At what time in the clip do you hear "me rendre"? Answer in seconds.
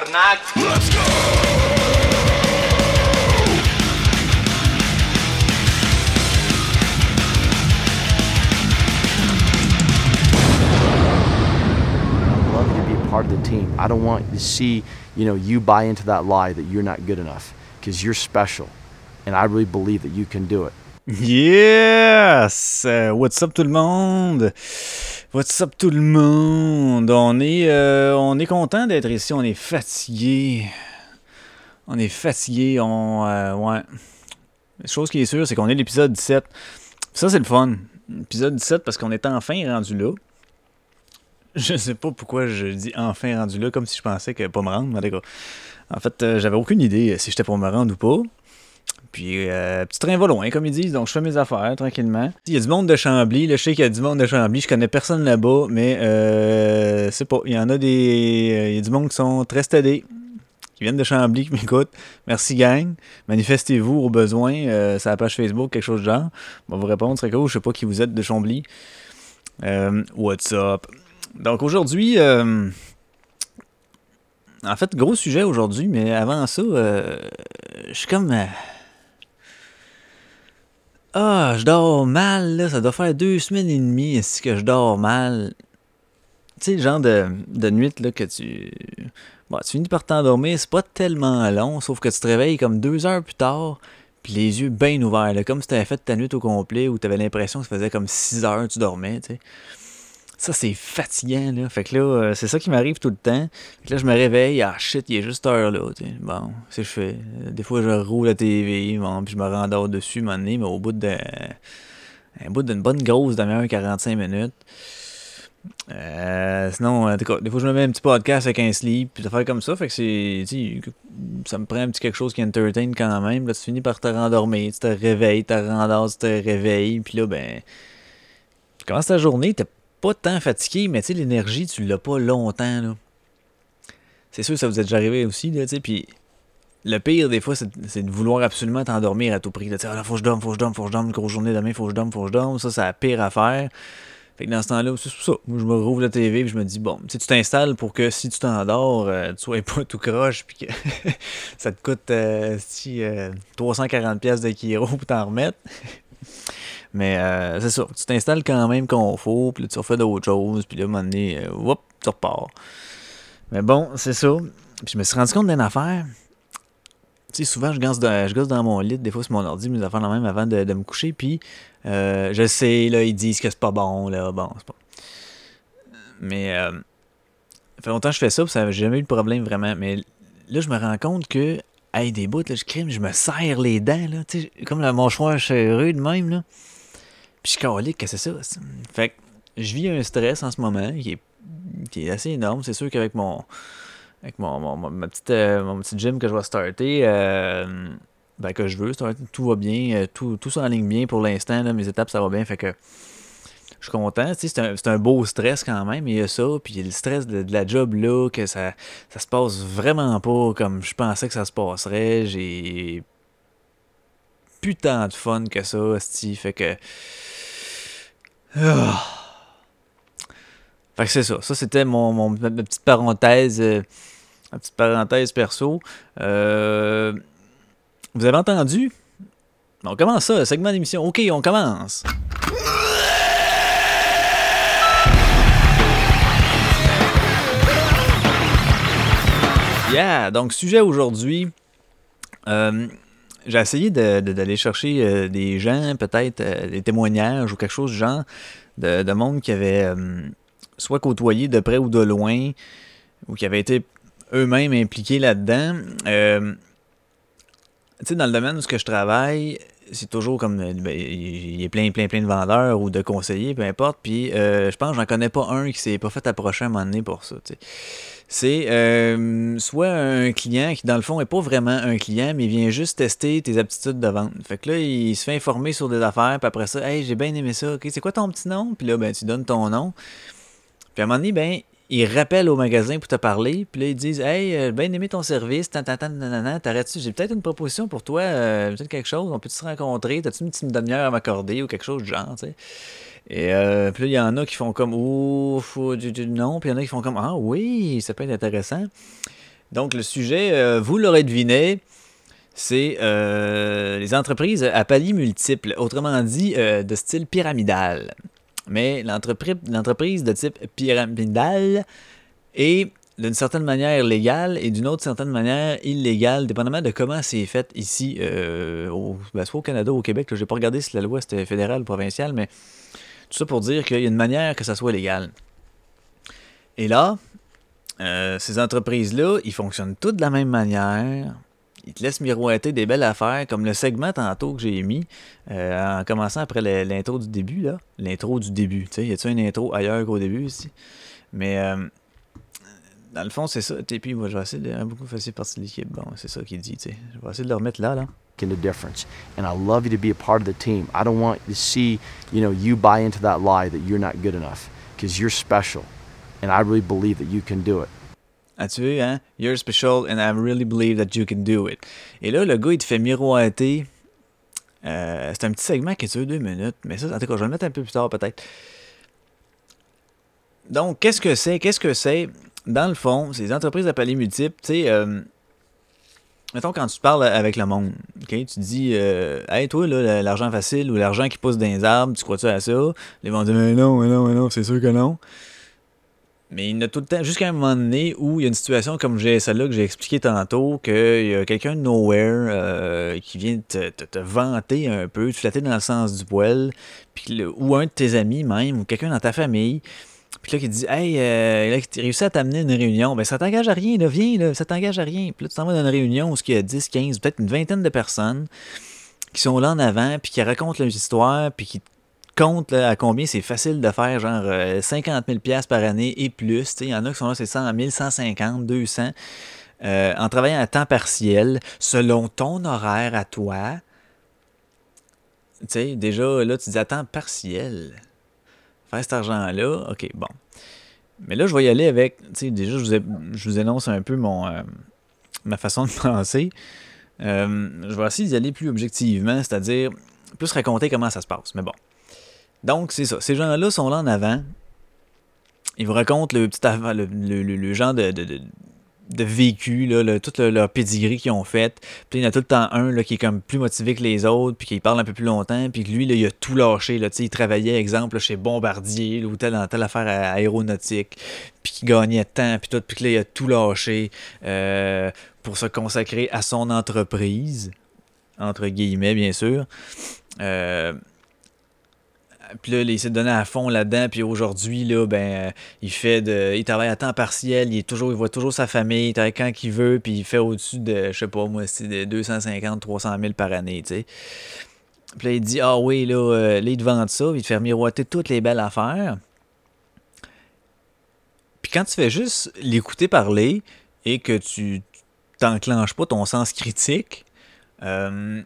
44.62-45.00, 47.56-47.94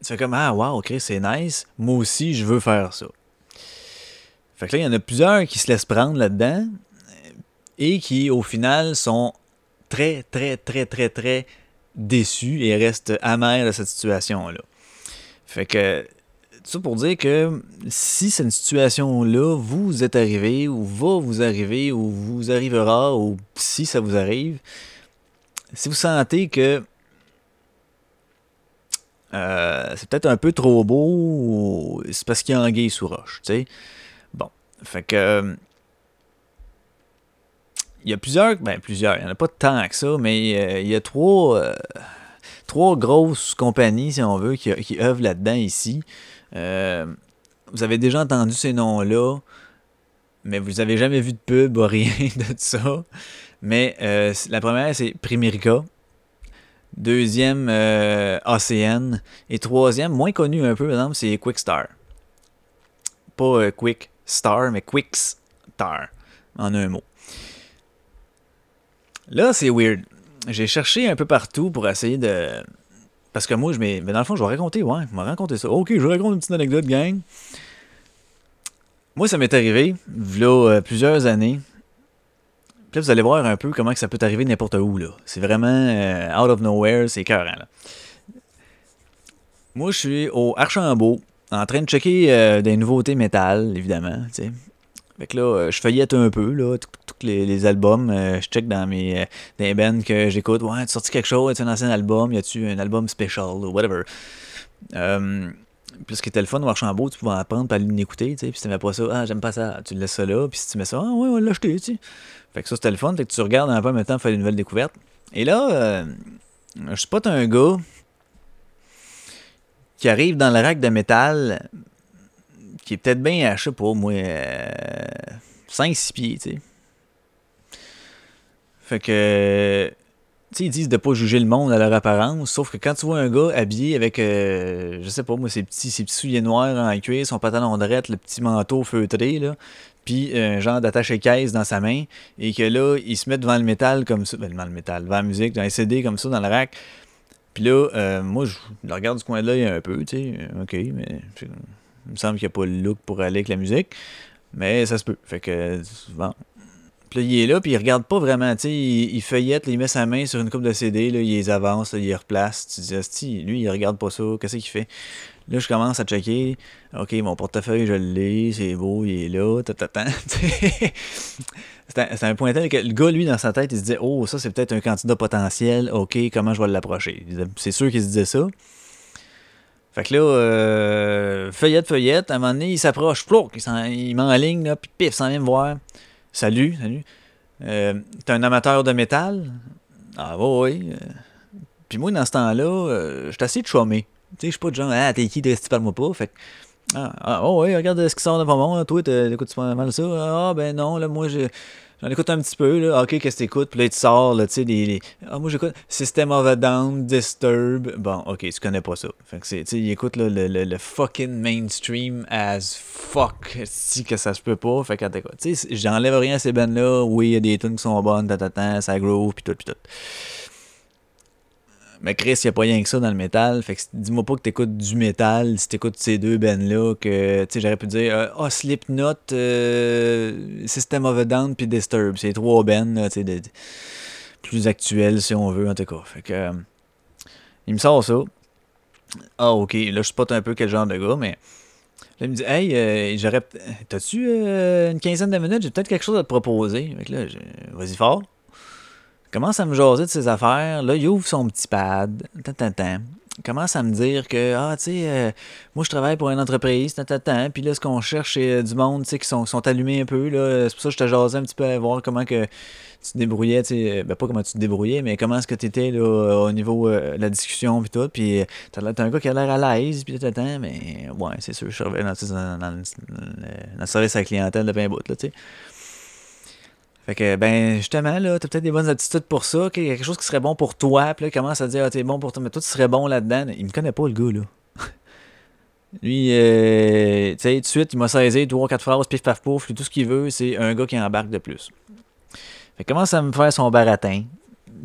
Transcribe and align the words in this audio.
tu 0.00 0.06
fais 0.06 0.16
comme 0.16 0.34
Ah, 0.34 0.52
wow, 0.52 0.78
ok, 0.78 0.94
c'est 0.98 1.20
nice. 1.20 1.66
Moi 1.78 1.96
aussi, 1.96 2.34
je 2.34 2.44
veux 2.44 2.60
faire 2.60 2.92
ça. 2.92 3.06
Fait 4.56 4.66
que 4.66 4.76
là, 4.76 4.82
il 4.82 4.84
y 4.84 4.88
en 4.88 4.92
a 4.92 4.98
plusieurs 4.98 5.44
qui 5.46 5.58
se 5.58 5.68
laissent 5.68 5.84
prendre 5.84 6.16
là-dedans 6.16 6.66
et 7.78 8.00
qui, 8.00 8.28
au 8.30 8.42
final, 8.42 8.96
sont 8.96 9.32
très, 9.88 10.24
très, 10.30 10.56
très, 10.56 10.84
très, 10.84 11.08
très 11.08 11.46
déçus 11.94 12.64
et 12.64 12.76
restent 12.76 13.18
amers 13.22 13.66
de 13.66 13.72
cette 13.72 13.86
situation-là. 13.86 14.60
Fait 15.46 15.66
que, 15.66 16.06
ça 16.64 16.80
pour 16.80 16.96
dire 16.96 17.16
que 17.16 17.62
si 17.88 18.30
cette 18.30 18.50
situation-là 18.50 19.56
vous 19.56 20.04
est 20.04 20.16
arrivée, 20.16 20.68
ou 20.68 20.84
va 20.84 21.20
vous 21.20 21.40
arriver, 21.42 21.92
ou 21.92 22.10
vous 22.10 22.50
arrivera, 22.50 23.16
ou 23.16 23.36
si 23.54 23.86
ça 23.86 24.00
vous 24.00 24.16
arrive, 24.16 24.58
si 25.72 25.88
vous 25.88 25.94
sentez 25.94 26.48
que 26.48 26.82
euh, 29.34 29.92
c'est 29.96 30.08
peut-être 30.08 30.26
un 30.26 30.36
peu 30.36 30.52
trop 30.52 30.84
beau, 30.84 32.02
c'est 32.10 32.26
parce 32.26 32.42
qu'il 32.42 32.54
y 32.54 32.58
a 32.58 32.60
un 32.60 32.70
gay 32.70 32.88
sous 32.88 33.08
roche, 33.08 33.40
tu 33.44 33.52
sais. 33.52 33.64
Bon, 34.34 34.50
fait 34.82 35.02
que. 35.02 35.16
Euh, 35.16 35.54
il 38.04 38.10
y 38.10 38.14
a 38.14 38.16
plusieurs, 38.16 38.56
ben 38.56 38.80
plusieurs, 38.80 39.16
il 39.16 39.20
n'y 39.20 39.26
en 39.26 39.30
a 39.30 39.34
pas 39.34 39.48
tant 39.48 39.86
que 39.86 39.94
ça, 39.94 40.16
mais 40.18 40.56
euh, 40.56 40.80
il 40.80 40.86
y 40.86 40.94
a 40.94 41.00
trois, 41.00 41.74
trois 42.66 42.96
grosses 42.96 43.54
compagnies, 43.54 44.12
si 44.12 44.22
on 44.22 44.38
veut, 44.38 44.54
qui, 44.54 44.72
qui 44.76 44.98
œuvrent 45.00 45.20
là-dedans 45.20 45.54
ici. 45.54 46.02
vous 46.52 47.82
avez 47.82 47.98
déjà 47.98 48.20
entendu 48.20 48.54
ces 48.54 48.72
noms-là, 48.72 49.38
mais 50.44 50.58
vous 50.58 50.74
n'avez 50.74 50.96
jamais 50.96 51.20
vu 51.20 51.32
de 51.32 51.38
pub, 51.44 51.76
rien 51.76 52.10
de 52.36 52.54
ça. 52.56 53.04
Mais 53.60 53.96
la 54.48 54.60
première, 54.60 54.94
c'est 54.94 55.14
Primerica. 55.20 55.82
Deuxième, 56.98 57.68
euh, 57.70 58.40
ACN. 58.44 59.22
Et 59.48 59.60
troisième, 59.60 60.10
moins 60.10 60.32
connu 60.32 60.64
un 60.64 60.74
peu, 60.74 60.86
par 60.86 60.94
exemple, 60.94 61.14
c'est 61.14 61.38
Quickstar. 61.38 61.86
Pas 63.36 63.44
euh, 63.44 63.70
Quick 63.70 64.10
Star, 64.26 64.72
mais 64.72 64.82
Quickstar, 64.82 66.08
en 66.58 66.74
un 66.74 66.88
mot. 66.88 67.04
Là, 69.28 69.52
c'est 69.52 69.70
weird. 69.70 70.00
J'ai 70.48 70.66
cherché 70.66 71.08
un 71.08 71.14
peu 71.14 71.24
partout 71.24 71.70
pour 71.70 71.88
essayer 71.88 72.18
de. 72.18 72.64
Parce 73.32 73.46
que 73.46 73.54
moi, 73.54 73.72
je 73.72 73.78
Mais 73.78 74.00
dans 74.00 74.18
le 74.18 74.24
fond, 74.24 74.34
je 74.34 74.42
vais 74.42 74.48
raconter, 74.48 74.82
ouais, 74.82 75.04
je 75.08 75.14
vais 75.16 75.22
raconter 75.22 75.56
ça. 75.56 75.70
Ok, 75.70 75.92
je 75.94 76.00
vais 76.00 76.14
raconter 76.14 76.34
une 76.34 76.40
petite 76.40 76.50
anecdote, 76.50 76.86
gang. 76.86 77.20
Moi, 79.14 79.28
ça 79.28 79.38
m'est 79.38 79.54
arrivé, 79.54 79.94
y 80.16 80.44
a 80.44 80.80
plusieurs 80.80 81.26
années. 81.26 81.60
Puis 82.90 82.98
là, 82.98 83.02
vous 83.02 83.10
allez 83.10 83.22
voir 83.22 83.44
un 83.44 83.56
peu 83.56 83.70
comment 83.70 83.92
que 83.92 83.98
ça 83.98 84.08
peut 84.08 84.18
arriver 84.20 84.44
n'importe 84.44 84.74
où. 84.74 84.96
là. 84.96 85.08
C'est 85.24 85.40
vraiment 85.40 85.66
euh, 85.66 86.42
out 86.42 86.50
of 86.50 86.60
nowhere, 86.60 87.08
c'est 87.08 87.20
écœurant. 87.20 87.44
Là. 87.44 87.68
Moi, 89.74 89.90
je 89.90 89.98
suis 89.98 90.28
au 90.30 90.54
Archambault, 90.56 91.20
en 91.50 91.66
train 91.66 91.82
de 91.82 91.86
checker 91.86 92.32
euh, 92.32 92.62
des 92.62 92.76
nouveautés 92.76 93.14
métal, 93.14 93.76
évidemment. 93.76 94.24
sais. 94.32 94.50
Fait 95.18 95.26
que 95.26 95.36
là, 95.36 95.42
euh, 95.42 95.70
je 95.70 95.80
feuillette 95.80 96.14
un 96.14 96.30
peu, 96.30 96.52
là, 96.52 96.76
tous 96.78 97.26
les, 97.26 97.66
albums. 97.66 98.10
Je 98.10 98.48
check 98.48 98.68
dans 98.68 98.86
mes 98.86 99.26
dans 99.58 99.74
bands 99.74 100.00
que 100.02 100.30
j'écoute. 100.30 100.62
Ouais, 100.62 100.86
tu 100.86 100.92
sorti 100.92 101.10
quelque 101.10 101.26
chose? 101.26 101.50
As-tu 101.50 101.62
un 101.62 101.72
ancien 101.72 101.90
album? 101.90 102.32
Y 102.32 102.38
a-tu 102.38 102.66
un 102.66 102.78
album 102.78 103.08
special? 103.08 103.44
Ou 103.44 103.70
whatever? 103.70 104.02
Euh, 104.94 105.50
puis 106.06 106.16
ce 106.16 106.22
qui 106.22 106.28
était 106.28 106.40
le 106.40 106.46
fun 106.46 106.62
au 106.62 106.68
Archambault, 106.68 107.10
tu 107.10 107.18
pouvais 107.18 107.34
apprendre 107.34 107.68
par 107.68 107.76
aller 107.76 107.86
l'écouter, 107.86 108.30
tu 108.30 108.46
sais. 108.46 108.50
Puis 108.50 108.58
si 108.58 108.62
t'aimais 108.62 108.78
pas 108.78 108.92
ça, 108.92 109.04
ah, 109.10 109.26
j'aime 109.26 109.40
pas 109.40 109.52
ça, 109.52 109.80
tu 109.84 109.94
laisses 109.94 110.12
ça 110.12 110.24
là. 110.24 110.48
Puis 110.48 110.58
si 110.58 110.70
tu 110.70 110.78
mets 110.78 110.84
ça, 110.84 110.98
ah, 110.98 111.12
ouais, 111.12 111.28
on 111.28 111.34
va 111.34 111.40
l'acheter, 111.40 111.74
tu 111.76 111.94
sais. 111.94 111.98
Fait 112.58 112.64
que 112.64 112.68
ça, 112.70 112.74
c'était 112.74 112.90
le 112.90 112.96
fun. 112.96 113.14
Fait 113.14 113.24
que 113.24 113.32
tu 113.32 113.40
regardes 113.40 113.70
un 113.70 113.80
peu 113.80 113.90
en 113.90 113.92
même 113.92 114.04
temps, 114.04 114.18
faire 114.18 114.32
une 114.32 114.40
nouvelle 114.40 114.56
découverte. 114.56 114.92
Et 115.32 115.44
là, 115.44 115.70
euh, 115.70 116.04
je 116.90 116.96
spot 116.96 117.28
un 117.28 117.46
gars 117.46 117.76
qui 119.96 120.08
arrive 120.08 120.36
dans 120.36 120.50
le 120.50 120.60
rack 120.60 120.80
de 120.80 120.88
métal 120.88 121.68
qui 122.84 122.94
est 122.94 122.96
peut-être 122.96 123.22
bien 123.22 123.48
à, 123.48 123.54
je 123.54 123.62
sais 123.62 123.70
pas, 123.70 123.94
moi, 123.94 124.12
5-6 125.70 126.12
pieds, 126.12 126.38
tu 126.42 126.50
sais. 126.50 126.60
Fait 128.80 128.98
que, 128.98 129.92
tu 130.50 130.56
sais, 130.56 130.64
ils 130.64 130.70
disent 130.70 130.88
de 130.88 130.96
pas 130.96 131.14
juger 131.14 131.38
le 131.38 131.46
monde 131.46 131.70
à 131.70 131.78
leur 131.78 131.92
apparence, 131.92 132.50
sauf 132.50 132.72
que 132.72 132.76
quand 132.76 132.94
tu 132.94 133.06
vois 133.06 133.20
un 133.20 133.28
gars 133.28 133.52
habillé 133.54 133.94
avec, 133.94 134.18
euh, 134.18 134.98
je 135.00 135.08
sais 135.10 135.22
pas, 135.22 135.36
moi, 135.36 135.48
ses 135.48 135.62
petits, 135.62 135.92
ses 135.92 136.02
petits 136.02 136.16
souliers 136.16 136.40
noirs 136.40 136.76
en 136.76 136.98
cuir, 136.98 137.24
son 137.24 137.38
pantalon 137.38 137.78
de 137.78 137.86
le 137.86 138.16
petit 138.16 138.42
manteau 138.42 138.82
feutré, 138.82 139.38
là, 139.38 139.54
puis 140.08 140.34
un 140.38 140.58
genre 140.58 140.80
d'attaché 140.80 141.18
caisse 141.18 141.52
dans 141.52 141.64
sa 141.64 141.80
main, 141.80 142.04
et 142.38 142.54
que 142.54 142.62
là, 142.62 142.96
il 142.96 143.14
se 143.14 143.28
met 143.28 143.36
devant 143.36 143.58
le 143.58 143.62
métal 143.62 144.06
comme 144.06 144.24
ça, 144.24 144.38
ben, 144.38 144.50
devant 144.50 144.64
le 144.64 144.70
métal, 144.70 145.04
devant 145.04 145.16
la 145.16 145.22
musique, 145.22 145.52
dans 145.52 145.60
les 145.60 145.68
CD 145.68 146.02
comme 146.02 146.16
ça, 146.16 146.30
dans 146.30 146.40
le 146.40 146.48
rack. 146.48 146.74
Puis 147.52 147.64
là, 147.64 147.88
euh, 147.94 148.22
moi, 148.22 148.46
je 148.46 148.54
le 148.84 148.94
regarde 148.94 149.18
du 149.18 149.24
coin 149.24 149.42
de 149.42 149.46
l'œil 149.46 149.66
un 149.66 149.82
peu, 149.82 150.02
tu 150.06 150.16
sais, 150.16 150.48
ok, 150.62 150.72
mais 150.72 151.20
il 151.42 152.12
me 152.12 152.16
semble 152.16 152.38
qu'il 152.38 152.46
n'y 152.46 152.52
a 152.52 152.54
pas 152.54 152.64
le 152.64 152.80
look 152.80 152.96
pour 153.04 153.20
aller 153.20 153.40
avec 153.40 153.48
la 153.48 153.56
musique. 153.56 153.88
Mais 154.54 154.86
ça 154.86 154.96
se 154.96 155.04
peut. 155.04 155.18
Fait 155.24 155.40
que, 155.40 155.82
bon. 156.14 156.32
Puis 157.10 157.20
là, 157.20 157.26
il 157.26 157.40
est 157.40 157.46
là, 157.46 157.60
puis 157.60 157.72
il 157.72 157.76
regarde 157.76 158.04
pas 158.04 158.18
vraiment. 158.18 158.56
Tu 158.56 158.62
sais, 158.62 158.72
il, 158.72 159.20
feuillette, 159.20 159.64
il 159.66 159.78
met 159.78 159.88
sa 159.88 160.06
main 160.06 160.24
sur 160.24 160.40
une 160.40 160.48
coupe 160.48 160.62
de 160.62 160.72
CD, 160.72 161.10
là, 161.10 161.20
il 161.20 161.28
les 161.28 161.50
avance, 161.50 161.92
il 161.92 162.06
les 162.06 162.16
replace. 162.16 162.66
Tu 162.66 162.80
te 162.80 163.18
dis, 163.18 163.42
lui, 163.42 163.60
il 163.60 163.68
regarde 163.68 163.98
pas 163.98 164.08
ça. 164.08 164.24
Qu'est-ce 164.40 164.56
qu'il 164.56 164.70
fait? 164.70 164.88
Là, 165.50 165.58
je 165.58 165.68
commence 165.68 165.98
à 165.98 166.04
checker. 166.04 166.56
OK, 166.98 167.12
mon 167.14 167.34
portefeuille, 167.36 167.86
je 167.86 167.94
l'ai, 167.94 168.52
c'est 168.52 168.74
beau, 168.74 169.04
il 169.04 169.24
est 169.24 169.28
là. 169.28 169.62
C'est 171.88 172.24
un, 172.24 172.34
point 172.34 172.52
tel 172.52 172.68
que 172.68 172.76
le 172.76 172.92
gars, 172.92 173.10
lui, 173.10 173.24
dans 173.24 173.38
sa 173.38 173.54
tête, 173.54 173.72
il 173.72 173.78
se 173.78 173.82
disait 173.82 173.98
Oh, 173.98 174.26
ça, 174.26 174.38
c'est 174.38 174.50
peut-être 174.50 174.72
un 174.72 174.80
candidat 174.80 175.16
potentiel. 175.16 175.90
OK, 175.90 176.18
comment 176.30 176.52
je 176.52 176.60
vais 176.60 176.68
l'approcher? 176.68 177.24
C'est 177.56 177.72
sûr 177.72 177.90
qu'il 177.90 178.02
se 178.02 178.08
disait 178.08 178.26
ça. 178.26 178.46
Fait 179.92 180.02
que 180.02 180.14
là, 180.14 180.20
euh, 180.20 181.50
feuillette, 181.50 181.88
feuillette, 181.88 182.30
à 182.30 182.34
un 182.34 182.38
moment 182.38 182.52
donné, 182.52 182.72
il 182.72 182.78
s'approche, 182.78 183.24
il, 183.54 183.94
il 183.94 184.14
m'enligne, 184.14 184.64
là, 184.64 184.76
puis 184.76 184.90
pif, 184.98 185.14
s'en 185.14 185.30
vient 185.30 185.40
me 185.40 185.46
voir. 185.46 185.78
Salut, 186.30 186.76
salut. 186.80 187.04
Euh, 187.64 187.94
T'es 188.24 188.32
un 188.32 188.42
amateur 188.42 188.84
de 188.84 188.92
métal? 188.92 189.50
Ah, 190.16 190.36
oui, 190.38 190.90
euh. 190.92 190.96
Puis 191.88 191.98
moi, 191.98 192.10
dans 192.10 192.24
ce 192.24 192.32
temps-là, 192.32 192.64
euh, 192.64 193.26
je 193.26 193.30
suis 193.32 193.42
assez 193.42 193.62
chômé. 193.64 194.06
Tu 194.38 194.46
sais, 194.46 194.46
je 194.48 194.52
suis 194.52 194.58
pas 194.58 194.70
de 194.70 194.76
genre, 194.76 194.90
ah, 194.92 195.12
t'es 195.12 195.26
qui, 195.28 195.42
tu 195.42 195.56
parles-moi 195.68 195.92
pas. 195.92 196.12
Fait 196.12 196.28
que, 196.28 196.32
ah, 196.94 197.12
ah, 197.20 197.40
oh, 197.44 197.64
oui, 197.64 197.76
regarde 197.76 198.06
ce 198.08 198.14
qui 198.14 198.22
sort 198.22 198.38
de 198.38 198.44
mon 198.44 198.56
monde. 198.56 198.86
Toi, 198.86 199.02
t'écoutes 199.02 199.54
pas 199.54 199.74
mal 199.74 199.92
ça? 199.92 200.02
Ah, 200.04 200.54
ben 200.54 200.74
non, 200.74 200.96
là, 200.96 201.08
moi, 201.08 201.28
je. 201.28 201.48
J'en 202.00 202.08
écoute 202.10 202.30
un 202.30 202.40
petit 202.40 202.54
peu, 202.54 202.78
là. 202.78 203.02
Ok, 203.02 203.18
qu'est-ce 203.18 203.36
que 203.36 203.38
t'écoutes? 203.38 203.70
Puis 203.70 203.80
là, 203.80 203.88
tu 203.88 203.98
sors, 203.98 204.32
là, 204.32 204.46
tu 204.46 204.54
sais, 204.54 204.64
les, 204.64 205.00
Ah, 205.28 205.40
moi, 205.40 205.50
j'écoute 205.50 205.74
System 205.88 206.30
of 206.30 206.46
a 206.46 206.54
Down, 206.54 207.04
Disturb. 207.06 207.96
Bon, 207.98 208.18
ok, 208.20 208.38
tu 208.38 208.60
connais 208.60 208.80
pas 208.80 208.94
ça. 208.94 209.08
Fait 209.24 209.40
que 209.40 209.46
c'est, 209.46 209.64
tu 209.64 209.70
sais, 209.70 209.80
il 209.80 209.90
écoute, 209.90 210.14
là, 210.14 210.28
le, 210.28 210.46
le, 210.46 210.78
fucking 210.78 211.42
mainstream 211.42 212.24
as 212.30 212.78
fuck. 212.80 213.58
Si 213.64 214.04
que 214.04 214.16
ça 214.16 214.32
se 214.32 214.40
peut 214.40 214.54
pas. 214.54 214.84
Fait 214.84 214.96
que, 214.96 215.04
tu 215.40 215.56
sais, 215.56 215.68
j'enlève 215.72 216.16
rien 216.16 216.36
à 216.36 216.38
ces 216.38 216.52
bands-là. 216.52 217.02
Oui, 217.02 217.30
il 217.30 217.32
y 217.32 217.36
a 217.36 217.40
des 217.40 217.58
tunes 217.58 217.74
qui 217.74 217.82
sont 217.82 218.00
bonnes, 218.00 218.28
ta, 218.28 218.80
ça 218.80 219.00
groove, 219.00 219.34
pis 219.34 219.42
tout, 219.42 219.56
pis 219.56 219.64
tout. 219.64 219.72
Mais 222.00 222.14
Chris, 222.14 222.38
il 222.44 222.48
a 222.48 222.52
pas 222.52 222.62
rien 222.62 222.80
que 222.82 222.88
ça 222.88 223.00
dans 223.00 223.08
le 223.08 223.16
métal. 223.16 223.62
Fait 223.62 223.74
que 223.74 223.80
dis-moi 223.92 224.22
pas 224.24 224.36
que 224.36 224.42
t'écoutes 224.42 224.76
du 224.76 224.94
métal 224.94 225.58
si 225.58 225.68
t'écoutes 225.68 225.96
ces 225.98 226.18
deux 226.18 226.38
bennes-là. 226.38 226.94
Que, 226.94 227.44
tu 227.44 227.54
sais, 227.54 227.60
j'aurais 227.60 227.76
pu 227.76 227.86
dire, 227.88 228.14
ah, 228.16 228.34
oh, 228.38 228.50
Slipknot, 228.50 229.14
euh, 229.32 230.66
System 230.66 231.04
of 231.04 231.18
a 231.18 231.24
Down, 231.24 231.56
puis 231.56 231.66
Disturb. 231.66 232.16
C'est 232.16 232.32
trois 232.32 232.64
sais, 233.10 233.42
plus 234.42 234.68
actuels, 234.68 235.20
si 235.20 235.34
on 235.34 235.50
veut, 235.50 235.68
en 235.68 235.74
tout 235.74 235.84
cas. 235.84 236.02
Fait 236.04 236.22
que, 236.22 236.32
euh, 236.32 236.52
il 237.66 237.74
me 237.74 237.78
sort 237.78 238.04
ça. 238.04 238.20
Ah, 239.38 239.52
ok, 239.52 239.72
là, 239.74 240.02
je 240.02 240.12
pas 240.12 240.26
un 240.30 240.42
peu 240.42 240.54
quel 240.54 240.68
genre 240.68 240.86
de 240.86 240.96
gars, 240.96 241.16
mais. 241.16 241.36
Là, 242.20 242.26
il 242.26 242.30
me 242.30 242.34
dit, 242.36 242.44
hey, 242.44 242.74
euh, 242.74 243.16
j'aurais. 243.18 243.42
T'as-tu 243.88 244.24
une 244.28 245.00
quinzaine 245.00 245.30
de 245.30 245.38
minutes? 245.38 245.62
J'ai 245.62 245.70
peut-être 245.70 245.88
quelque 245.88 246.04
chose 246.04 246.16
à 246.16 246.22
te 246.22 246.28
proposer. 246.28 246.94
Fait 246.98 247.04
que 247.04 247.12
là, 247.12 247.24
vas-y 247.72 247.96
fort 247.96 248.22
commence 249.30 249.60
à 249.60 249.66
me 249.66 249.74
jaser 249.74 250.04
de 250.04 250.10
ses 250.10 250.28
affaires? 250.28 250.82
Là, 250.82 250.96
il 250.96 251.08
ouvre 251.08 251.26
son 251.26 251.46
petit 251.48 251.68
pad. 251.68 252.22
Il 252.36 253.44
commence 253.44 253.76
à 253.76 253.82
me 253.84 253.92
dire 253.92 254.26
que, 254.26 254.54
ah, 254.54 254.76
tu 254.76 254.84
sais, 254.84 255.02
euh, 255.04 255.30
moi, 255.76 255.84
je 255.84 255.90
travaille 255.90 256.16
pour 256.16 256.30
une 256.30 256.40
entreprise. 256.40 256.94
Puis 257.54 257.62
là, 257.62 257.74
ce 257.74 257.80
qu'on 257.80 258.00
cherche, 258.00 258.34
c'est 258.34 258.50
euh, 258.50 258.62
du 258.62 258.74
monde, 258.74 259.04
tu 259.04 259.10
sais, 259.10 259.18
qui 259.18 259.28
sont, 259.28 259.46
sont 259.46 259.66
allumés 259.66 260.00
un 260.00 260.06
peu. 260.06 260.28
C'est 260.68 260.74
pour 260.74 260.82
ça 260.82 260.88
que 260.88 260.92
je 260.92 260.98
te 260.98 261.06
jasais 261.06 261.38
un 261.38 261.42
petit 261.42 261.54
peu 261.54 261.64
à 261.64 261.78
voir 261.78 262.02
comment 262.02 262.24
que 262.24 262.48
tu 263.02 263.12
te 263.12 263.18
débrouillais, 263.18 263.62
tu 263.62 263.68
sais, 263.68 264.02
ben 264.02 264.16
pas 264.16 264.26
comment 264.26 264.42
tu 264.42 264.52
te 264.52 264.58
débrouillais, 264.58 265.02
mais 265.02 265.16
comment 265.16 265.38
est-ce 265.38 265.46
que 265.46 265.54
tu 265.54 265.66
étais 265.66 265.90
là, 265.90 266.42
au 266.42 266.52
niveau 266.52 266.88
de 266.88 266.94
euh, 266.94 267.16
la 267.16 267.30
discussion 267.30 267.80
puis 267.80 267.90
tout, 267.90 268.08
puis 268.08 268.44
t'as, 268.72 268.82
un 268.82 269.10
gars 269.10 269.20
qui 269.20 269.28
a 269.28 269.34
l'air 269.34 269.50
à 269.50 269.78
l'aise, 269.78 270.02
puis 270.04 270.18
t'attends, 270.18 270.58
mais 270.58 271.08
ouais, 271.16 271.34
c'est 271.38 271.52
sûr, 271.52 271.70
je 271.70 271.82
travaille 271.82 272.02
dans, 272.02 272.12
dans, 272.12 272.58
dans, 272.58 272.82
le 273.78 273.86
service 273.86 274.16
à 274.16 274.20
la 274.20 274.24
clientèle 274.24 274.66
de 274.66 274.72
pain 274.72 274.88
bout, 274.88 275.08
là, 275.08 275.14
tu 275.14 275.28
sais. 275.28 275.32
Fait 277.08 277.14
que, 277.14 277.36
ben, 277.36 277.76
justement, 277.76 278.18
là, 278.18 278.38
t'as 278.38 278.48
peut-être 278.48 278.64
des 278.64 278.70
bonnes 278.70 278.90
attitudes 278.90 279.22
pour 279.22 279.46
ça, 279.46 279.70
qu'il 279.70 279.84
y 279.84 279.90
a 279.90 279.94
quelque 279.96 280.04
chose 280.04 280.18
qui 280.18 280.26
serait 280.26 280.40
bon 280.40 280.54
pour 280.54 280.74
toi, 280.74 281.14
puis 281.14 281.24
là, 281.24 281.28
il 281.28 281.32
commence 281.32 281.62
à 281.62 281.66
dire, 281.66 281.82
ah, 281.86 281.88
t'es 281.88 282.02
bon 282.02 282.18
pour 282.18 282.32
toi, 282.32 282.42
mais 282.42 282.50
toi, 282.50 282.60
tu 282.60 282.68
serais 282.68 282.86
bon 282.86 283.06
là-dedans. 283.06 283.46
Il 283.56 283.64
me 283.64 283.70
connaît 283.70 283.92
pas, 283.92 284.06
le 284.06 284.12
gars, 284.12 284.40
là. 284.40 284.44
Lui, 286.02 286.28
euh, 286.32 287.30
tu 287.30 287.38
sais, 287.38 287.54
tout 287.54 287.60
de 287.62 287.66
suite, 287.66 287.94
il 287.94 287.98
m'a 287.98 288.08
saisi 288.08 288.46
trois, 288.46 288.68
quatre 288.68 288.82
phrases, 288.82 289.06
pif, 289.06 289.22
paf, 289.22 289.40
pouf, 289.40 289.72
tout 289.72 289.82
ce 289.82 289.88
qu'il 289.88 290.06
veut, 290.06 290.28
c'est 290.28 290.58
un 290.58 290.74
gars 290.74 290.84
qui 290.84 291.00
embarque 291.00 291.30
de 291.30 291.38
plus. 291.38 291.70
Fait 292.76 292.84
que 292.84 292.92
commence 292.92 293.14
à 293.14 293.22
me 293.22 293.32
faire 293.32 293.54
son 293.54 293.70
baratin. 293.70 294.24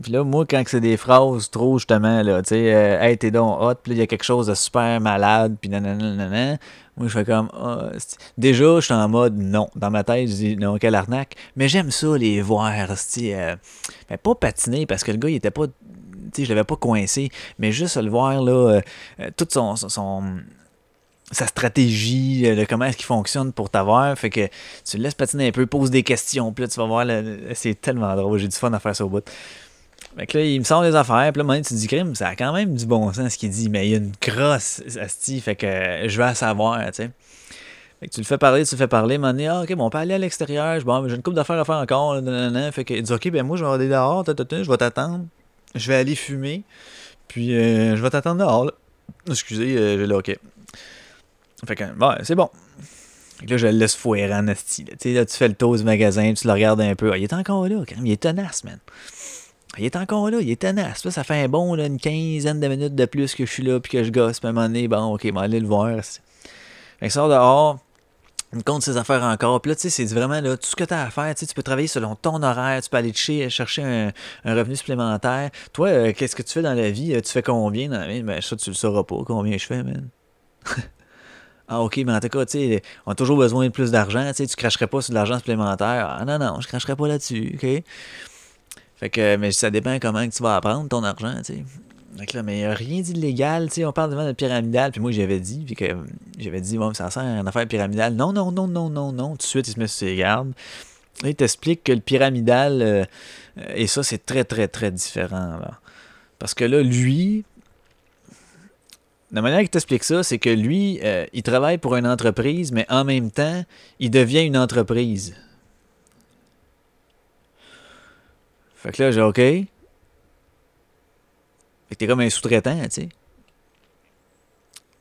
Puis 0.02 0.14
là, 0.14 0.24
moi, 0.24 0.46
quand 0.50 0.64
c'est 0.66 0.80
des 0.80 0.96
phrases 0.96 1.52
trop, 1.52 1.78
justement, 1.78 2.24
là, 2.24 2.42
tu 2.42 2.52
sais, 2.52 2.74
euh, 2.74 3.02
hey, 3.02 3.18
t'es 3.18 3.32
donc 3.32 3.62
hot, 3.62 3.76
puis 3.84 3.92
il 3.92 3.98
y 3.98 4.02
a 4.02 4.08
quelque 4.08 4.24
chose 4.24 4.48
de 4.48 4.56
super 4.56 5.02
malade, 5.02 5.58
puis 5.60 5.70
nanana, 5.70 6.58
moi, 6.96 7.08
je 7.08 7.14
fais 7.14 7.26
comme, 7.26 7.50
ah, 7.54 7.90
déjà, 8.38 8.76
je 8.76 8.82
suis 8.82 8.94
en 8.94 9.10
mode 9.10 9.36
non. 9.36 9.68
Dans 9.76 9.90
ma 9.90 10.04
tête, 10.04 10.30
je 10.30 10.34
dis, 10.34 10.58
non, 10.58 10.78
quelle 10.78 10.94
arnaque. 10.94 11.36
Mais 11.56 11.68
j'aime 11.68 11.90
ça, 11.90 12.16
les 12.18 12.42
voir, 12.42 12.72
euh, 12.72 13.56
mais 14.10 14.18
pas 14.18 14.36
patiner, 14.36 14.86
parce 14.86 15.04
que 15.04 15.12
le 15.12 15.18
gars, 15.18 15.30
il 15.30 15.36
était 15.36 15.52
pas, 15.52 15.66
tu 15.66 15.74
sais, 16.34 16.46
je 16.46 16.50
l'avais 16.50 16.64
pas 16.64 16.76
coincé, 16.76 17.32
mais 17.58 17.72
juste 17.72 17.98
le 17.98 18.12
voir, 18.12 18.42
là, 18.44 18.52
euh, 18.52 18.82
euh, 19.20 19.30
toute 19.36 19.52
son, 19.52 19.76
son, 19.76 20.24
sa 21.32 21.48
stratégie, 21.48 22.44
de 22.44 22.64
comment 22.66 22.86
est-ce 22.86 22.98
qu'il 22.98 23.08
fonctionne 23.08 23.54
pour 23.54 23.72
t'avoir. 23.72 24.16
Fait 24.16 24.30
que 24.30 24.48
tu 24.86 24.98
le 24.98 25.04
laisses 25.04 25.16
patiner 25.16 25.48
un 25.48 25.52
peu, 25.52 25.66
pose 25.66 25.90
des 25.90 26.04
questions, 26.04 26.54
puis 26.54 26.64
là, 26.64 26.68
tu 26.68 26.80
vas 26.80 26.86
voir, 26.86 27.08
c'est 27.56 27.80
tellement 27.82 28.16
drôle. 28.16 28.38
J'ai 28.38 28.48
du 28.48 28.56
fun 28.56 28.72
à 28.72 28.80
faire 28.80 28.96
ça 28.96 29.04
au 29.04 29.10
bout. 29.10 29.28
Fait 30.16 30.28
que 30.28 30.38
là, 30.38 30.46
il 30.46 30.60
me 30.60 30.64
sort 30.64 30.84
des 30.84 30.96
affaires, 30.96 31.32
puis 31.32 31.40
là, 31.40 31.44
moment, 31.44 31.62
tu 31.62 31.74
dis, 31.74 31.88
crime, 31.88 32.14
ça 32.14 32.30
a 32.30 32.36
quand 32.36 32.54
même 32.54 32.76
du 32.76 32.86
bon 32.86 33.12
sens 33.12 33.34
ce 33.34 33.38
qu'il 33.38 33.50
dit, 33.50 33.70
mais 33.70 33.88
il 33.88 33.92
y 33.92 33.94
a 33.96 33.98
une 33.98 34.16
crosse, 34.16 34.82
asti, 35.00 35.42
fait 35.42 35.56
que 35.56 35.68
je 36.08 36.18
vais 36.18 36.24
à 36.24 36.36
savoir, 36.36 36.80
tu 36.88 36.94
sais. 36.94 37.12
Fait 38.00 38.08
que 38.08 38.14
tu 38.14 38.20
le 38.20 38.26
fais 38.26 38.38
parler, 38.38 38.64
tu 38.66 38.76
le 38.76 38.78
fais 38.78 38.88
parler, 38.88 39.18
m'a 39.18 39.34
dit, 39.34 39.48
ah, 39.48 39.62
ok, 39.62 39.74
bon, 39.74 39.86
on 39.86 39.90
peut 39.90 39.98
aller 39.98 40.14
à 40.14 40.20
l'extérieur, 40.20 40.80
bon, 40.84 41.08
j'ai 41.08 41.16
une 41.16 41.24
coupe 41.24 41.34
d'affaires 41.34 41.60
à 41.60 41.66
faire 41.66 41.78
encore, 41.78 42.16
fait 42.72 42.84
que, 42.86 42.94
il 42.94 43.02
dit, 43.02 43.12
ok, 43.12 43.32
ben 43.32 43.44
moi, 43.44 43.58
je 43.58 43.66
vais 43.66 43.72
aller 43.72 43.90
dehors, 43.90 44.24
je 44.26 44.70
vais 44.70 44.78
t'attendre, 44.78 45.26
je 45.74 45.88
vais 45.88 45.96
aller 45.96 46.16
fumer, 46.16 46.64
puis 47.28 47.56
euh, 47.56 47.96
je 47.96 48.02
vais 48.02 48.10
t'attendre 48.12 48.40
dehors, 48.40 48.66
là. 48.66 48.72
Excusez, 49.30 49.78
euh, 49.78 49.98
j'ai 49.98 50.06
là, 50.06 50.18
ok. 50.18 50.38
Fait 51.66 51.76
que, 51.76 51.86
bon, 51.96 52.14
c'est 52.24 52.36
bon. 52.36 52.50
Que 53.42 53.50
là, 53.50 53.58
je 53.58 53.68
le 53.68 53.74
laisse 53.74 53.96
foirer 53.96 54.34
en 54.34 54.48
asti, 54.48 54.86
tu 54.86 54.96
sais, 55.00 55.14
là, 55.14 55.26
tu 55.26 55.36
fais 55.36 55.48
le 55.48 55.56
tour 55.56 55.76
du 55.76 55.84
magasin, 55.84 56.34
tu 56.34 56.46
le 56.46 56.54
regardes 56.54 56.82
un 56.82 56.94
peu, 56.94 57.12
ah, 57.12 57.18
il 57.18 57.24
est 57.24 57.34
encore 57.34 57.68
là, 57.68 57.84
quand 57.88 57.96
même, 57.96 58.06
il 58.06 58.12
est 58.12 58.22
tenace, 58.22 58.64
man. 58.64 58.78
Il 59.78 59.86
est 59.86 59.96
encore 59.96 60.30
là, 60.30 60.40
il 60.40 60.50
est 60.52 60.62
tenace. 60.62 61.08
ça 61.10 61.24
fait 61.24 61.44
un 61.44 61.48
bon 61.48 61.76
une 61.76 62.00
quinzaine 62.00 62.60
de 62.60 62.68
minutes 62.68 62.96
de 62.96 63.06
plus 63.06 63.34
que 63.34 63.46
je 63.46 63.52
suis 63.52 63.64
là 63.64 63.80
puis 63.80 63.92
que 63.92 64.04
je 64.04 64.12
gosse. 64.12 64.40
Puis 64.40 64.48
à 64.48 64.50
un 64.52 64.54
moment 64.54 64.68
donné, 64.68 64.88
bon, 64.88 65.16
ok, 65.16 65.26
va 65.34 65.42
aller 65.42 65.60
le 65.60 65.68
voir. 65.68 65.90
Fait 67.00 67.08
que 67.08 67.14
sort 67.14 67.28
dehors, 67.28 67.80
il 68.52 68.60
me 68.60 68.64
compte 68.64 68.84
ses 68.84 68.98
affaires 68.98 69.24
encore. 69.24 69.60
Puis 69.62 69.70
là, 69.70 69.76
tu 69.76 69.82
sais, 69.82 69.90
c'est 69.90 70.14
vraiment 70.14 70.40
là, 70.40 70.56
tout 70.56 70.68
ce 70.68 70.76
que 70.76 70.84
tu 70.84 70.94
as 70.94 71.06
à 71.06 71.10
faire. 71.10 71.34
Tu 71.34 71.46
peux 71.56 71.64
travailler 71.64 71.88
selon 71.88 72.16
ton 72.16 72.44
horaire, 72.44 72.82
tu 72.84 72.90
peux 72.90 72.98
aller 72.98 73.14
chercher 73.14 73.84
un, 73.84 74.12
revenu 74.46 74.76
supplémentaire. 74.76 75.50
Toi, 75.74 75.88
euh, 75.88 76.14
qu'est-ce 76.16 76.36
que 76.36 76.44
tu 76.44 76.54
fais 76.54 76.62
dans 76.62 76.76
la 76.76 76.92
vie? 76.92 77.20
Tu 77.24 77.32
fais 77.32 77.42
combien 77.42 77.90
dans 77.90 78.00
la 78.00 78.08
vie? 78.08 78.22
Ben, 78.22 78.42
ça, 78.42 78.56
tu 78.56 78.70
le 78.70 78.76
sauras 78.76 79.04
pas, 79.04 79.18
combien 79.26 79.58
je 79.58 79.66
fais, 79.66 79.82
man. 79.82 80.08
ah, 81.68 81.82
ok, 81.82 81.98
mais 82.06 82.14
en 82.14 82.20
tout 82.20 82.30
cas, 82.30 82.46
tu 82.46 82.52
sais, 82.52 82.84
on 83.08 83.14
a 83.14 83.16
toujours 83.16 83.38
besoin 83.38 83.66
de 83.66 83.72
plus 83.72 83.90
d'argent. 83.90 84.32
Tu 84.36 84.46
tu 84.46 84.56
cracherais 84.56 84.88
pas 84.88 85.02
sur 85.02 85.14
de 85.14 85.16
l'argent 85.16 85.40
supplémentaire. 85.40 86.18
Ah, 86.20 86.24
non, 86.24 86.38
non, 86.38 86.62
je 86.62 86.68
cracherais 86.68 86.96
pas 86.96 87.08
là-dessus, 87.08 87.56
ok? 87.56 87.84
Fait 88.98 89.10
que, 89.10 89.36
mais 89.38 89.52
ça 89.52 89.70
dépend 89.70 89.98
comment 90.00 90.28
tu 90.28 90.44
vas 90.44 90.56
apprendre 90.56 90.88
ton 90.88 91.04
argent, 91.04 91.42
tu. 91.46 91.64
Donc 92.18 92.34
là, 92.34 92.44
mais 92.44 92.60
il 92.60 92.66
a 92.66 92.74
rien 92.74 93.02
d'illégal, 93.02 93.70
tu 93.70 93.76
sais, 93.76 93.86
on 93.86 93.92
parle 93.92 94.12
devant 94.12 94.26
de 94.26 94.34
pyramidal, 94.34 94.92
puis 94.92 95.02
moi 95.02 95.12
j'avais 95.12 95.40
dit, 95.40 95.64
puis 95.66 95.76
que 95.76 95.86
j'avais 96.38 96.62
dit, 96.62 96.78
bon, 96.78 96.94
ça 96.94 97.10
sert 97.10 97.24
à 97.24 97.40
une 97.40 97.48
affaire 97.48 97.68
pyramidale. 97.68 98.14
Non, 98.14 98.32
non, 98.34 98.52
non, 98.52 98.68
non, 98.68 98.90
non, 98.90 99.12
non. 99.12 99.32
Tout 99.32 99.38
de 99.38 99.44
suite, 99.44 99.68
il 99.68 99.74
se 99.74 99.80
met 99.80 99.88
sur 99.88 100.08
ses 100.08 100.16
gardes. 100.16 100.54
Là, 101.24 101.30
il 101.30 101.36
t'explique 101.36 101.84
que 101.84 101.92
le 101.92 102.02
pyramidal, 102.02 102.82
euh, 102.82 103.06
et 103.76 103.88
ça, 103.88 104.04
c'est 104.04 104.26
très, 104.26 104.44
très, 104.44 104.68
très 104.68 104.92
différent. 104.92 105.58
Là. 105.58 105.80
Parce 106.38 106.54
que 106.54 106.66
là, 106.66 106.82
lui, 106.84 107.46
la 109.32 109.42
manière 109.42 109.60
qu'il 109.60 109.70
t'explique 109.70 110.04
ça, 110.04 110.22
c'est 110.22 110.38
que 110.38 110.50
lui, 110.50 111.00
euh, 111.04 111.26
il 111.34 111.42
travaille 111.42 111.80
pour 111.80 111.96
une 111.96 112.06
entreprise, 112.06 112.72
mais 112.72 112.86
en 112.90 113.04
même 113.04 113.32
temps, 113.32 113.64
il 114.00 114.12
devient 114.12 114.42
une 114.44 114.58
entreprise. 114.58 115.36
Fait 118.84 118.92
que 118.92 119.02
là, 119.02 119.12
j'ai 119.12 119.22
OK. 119.22 119.38
Fait 119.38 119.66
que 121.90 121.96
t'es 121.96 122.06
comme 122.06 122.20
un 122.20 122.30
sous-traitant, 122.30 122.78
tu 122.84 122.90
sais. 122.90 123.10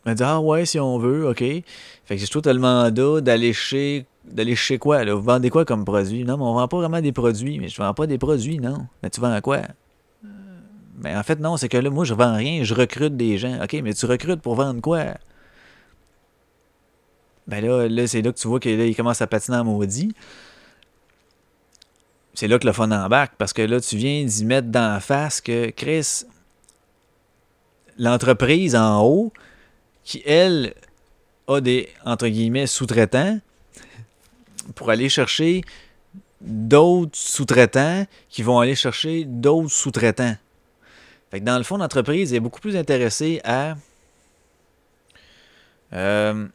M'a 0.06 0.14
dit 0.14 0.22
Ah 0.22 0.40
ouais, 0.40 0.64
si 0.66 0.78
on 0.78 0.98
veut, 0.98 1.28
OK. 1.28 1.40
Fait 1.40 1.64
que 2.08 2.16
j'ai 2.16 2.28
tout 2.28 2.42
le 2.44 2.58
mandat 2.58 3.20
d'aller 3.20 3.52
chez. 3.52 4.06
D'aller 4.24 4.54
chez 4.54 4.78
quoi, 4.78 5.02
là? 5.02 5.14
Vous 5.14 5.22
vendez 5.22 5.50
quoi 5.50 5.64
comme 5.64 5.84
produit? 5.84 6.22
Non, 6.22 6.36
mais 6.36 6.44
on 6.44 6.54
vend 6.54 6.68
pas 6.68 6.76
vraiment 6.76 7.00
des 7.00 7.10
produits. 7.10 7.58
Mais 7.58 7.66
je 7.66 7.76
vends 7.76 7.92
pas 7.92 8.06
des 8.06 8.18
produits, 8.18 8.60
non. 8.60 8.86
Mais 9.02 9.10
tu 9.10 9.20
vends 9.20 9.40
quoi? 9.40 9.62
Mais 11.02 11.16
en 11.16 11.22
fait, 11.24 11.40
non, 11.40 11.56
c'est 11.56 11.68
que 11.68 11.76
là, 11.76 11.90
moi, 11.90 12.04
je 12.04 12.14
vends 12.14 12.36
rien, 12.36 12.62
je 12.62 12.74
recrute 12.74 13.16
des 13.16 13.36
gens. 13.36 13.64
OK, 13.64 13.72
mais 13.82 13.94
tu 13.94 14.06
recrutes 14.06 14.40
pour 14.40 14.54
vendre 14.54 14.80
quoi? 14.80 15.06
Ben 17.48 17.64
là, 17.64 17.88
là 17.88 18.06
c'est 18.06 18.22
là 18.22 18.30
que 18.30 18.38
tu 18.38 18.46
vois 18.46 18.60
qu'il 18.60 18.94
commence 18.94 19.20
à 19.20 19.26
patiner 19.26 19.56
en 19.56 19.64
maudit. 19.64 20.14
C'est 22.34 22.48
là 22.48 22.58
que 22.58 22.66
le 22.66 22.72
fun 22.72 22.90
embarque, 22.90 23.34
parce 23.36 23.52
que 23.52 23.62
là, 23.62 23.80
tu 23.80 23.96
viens 23.96 24.24
d'y 24.24 24.44
mettre 24.44 24.68
dans 24.68 24.94
la 24.94 25.00
face 25.00 25.40
que 25.40 25.70
Chris, 25.70 26.24
l'entreprise 27.98 28.74
en 28.74 29.02
haut, 29.04 29.32
qui, 30.02 30.22
elle, 30.24 30.74
a 31.46 31.60
des, 31.60 31.88
entre 32.04 32.28
guillemets, 32.28 32.66
sous-traitants, 32.66 33.38
pour 34.74 34.90
aller 34.90 35.08
chercher 35.08 35.62
d'autres 36.40 37.16
sous-traitants 37.16 38.06
qui 38.28 38.42
vont 38.42 38.60
aller 38.60 38.74
chercher 38.74 39.24
d'autres 39.24 39.70
sous-traitants. 39.70 40.36
Fait 41.30 41.40
que 41.40 41.44
dans 41.44 41.58
le 41.58 41.64
fond, 41.64 41.76
l'entreprise 41.76 42.34
est 42.34 42.40
beaucoup 42.40 42.60
plus 42.60 42.76
intéressée 42.76 43.40
à, 43.44 43.74
euh, 45.92 46.46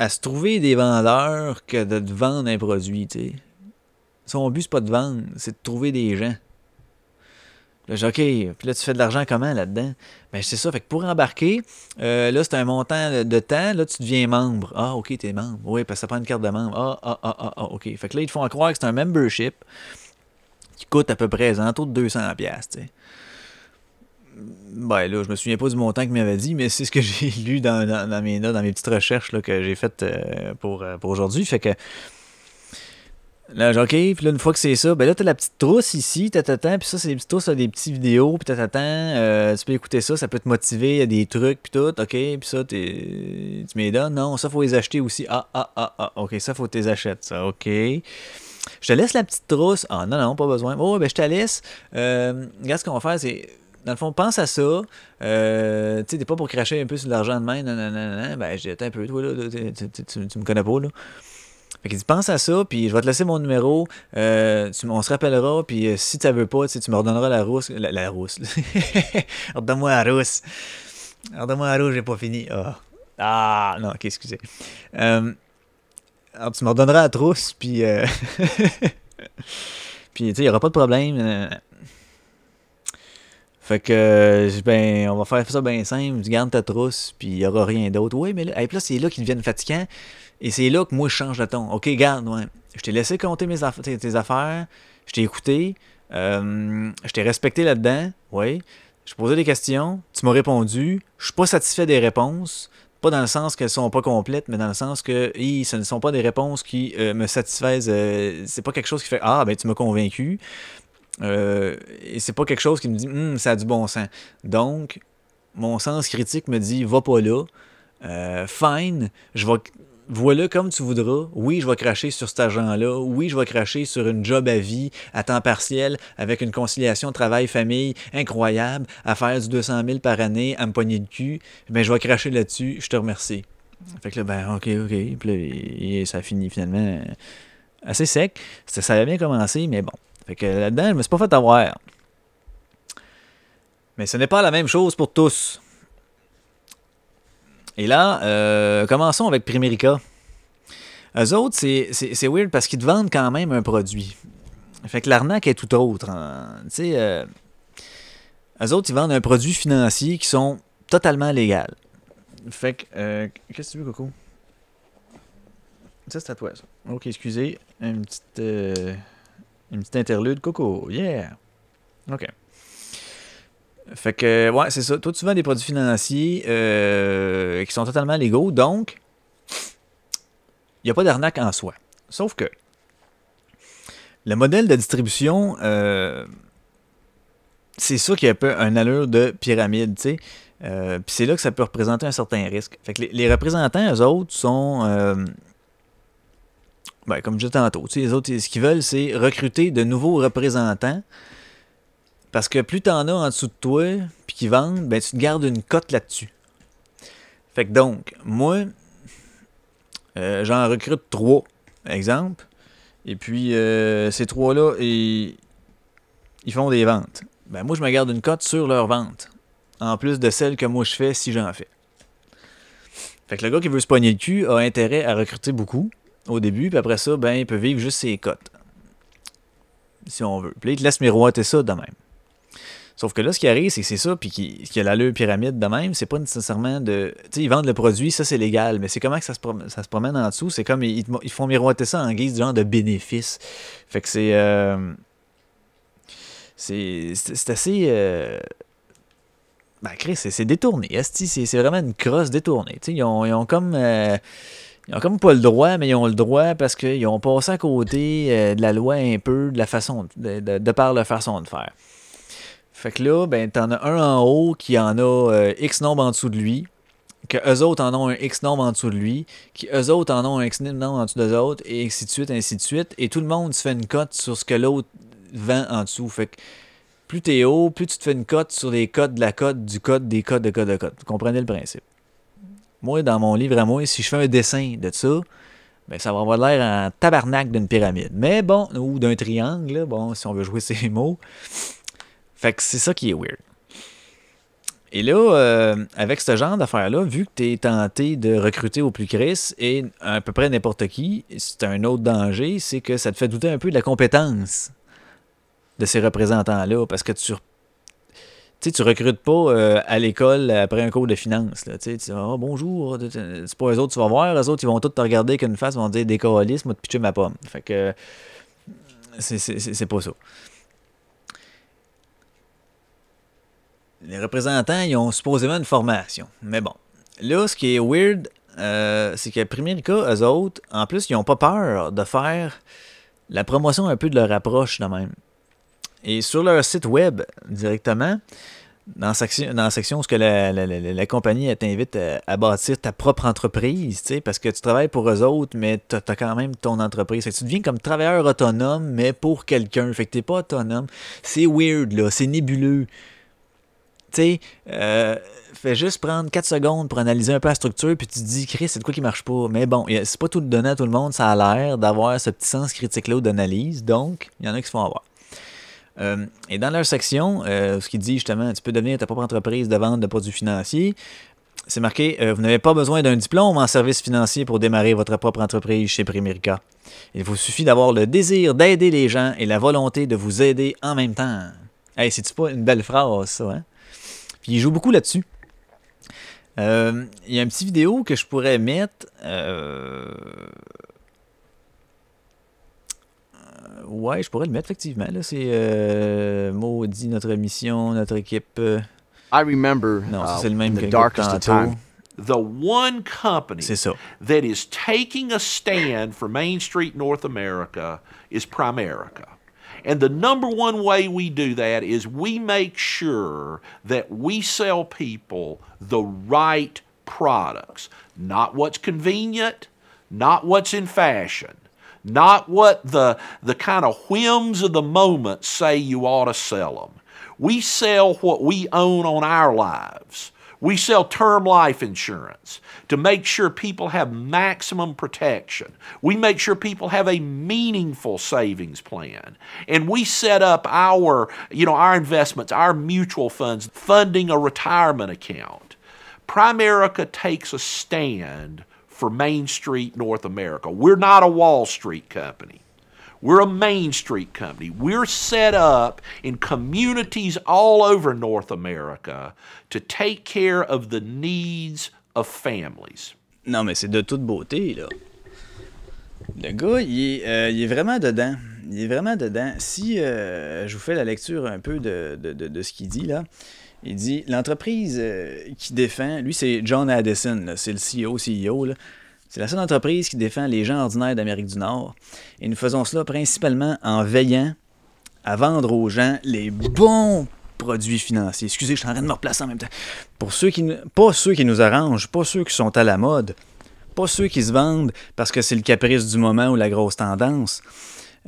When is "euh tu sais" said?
55.22-56.18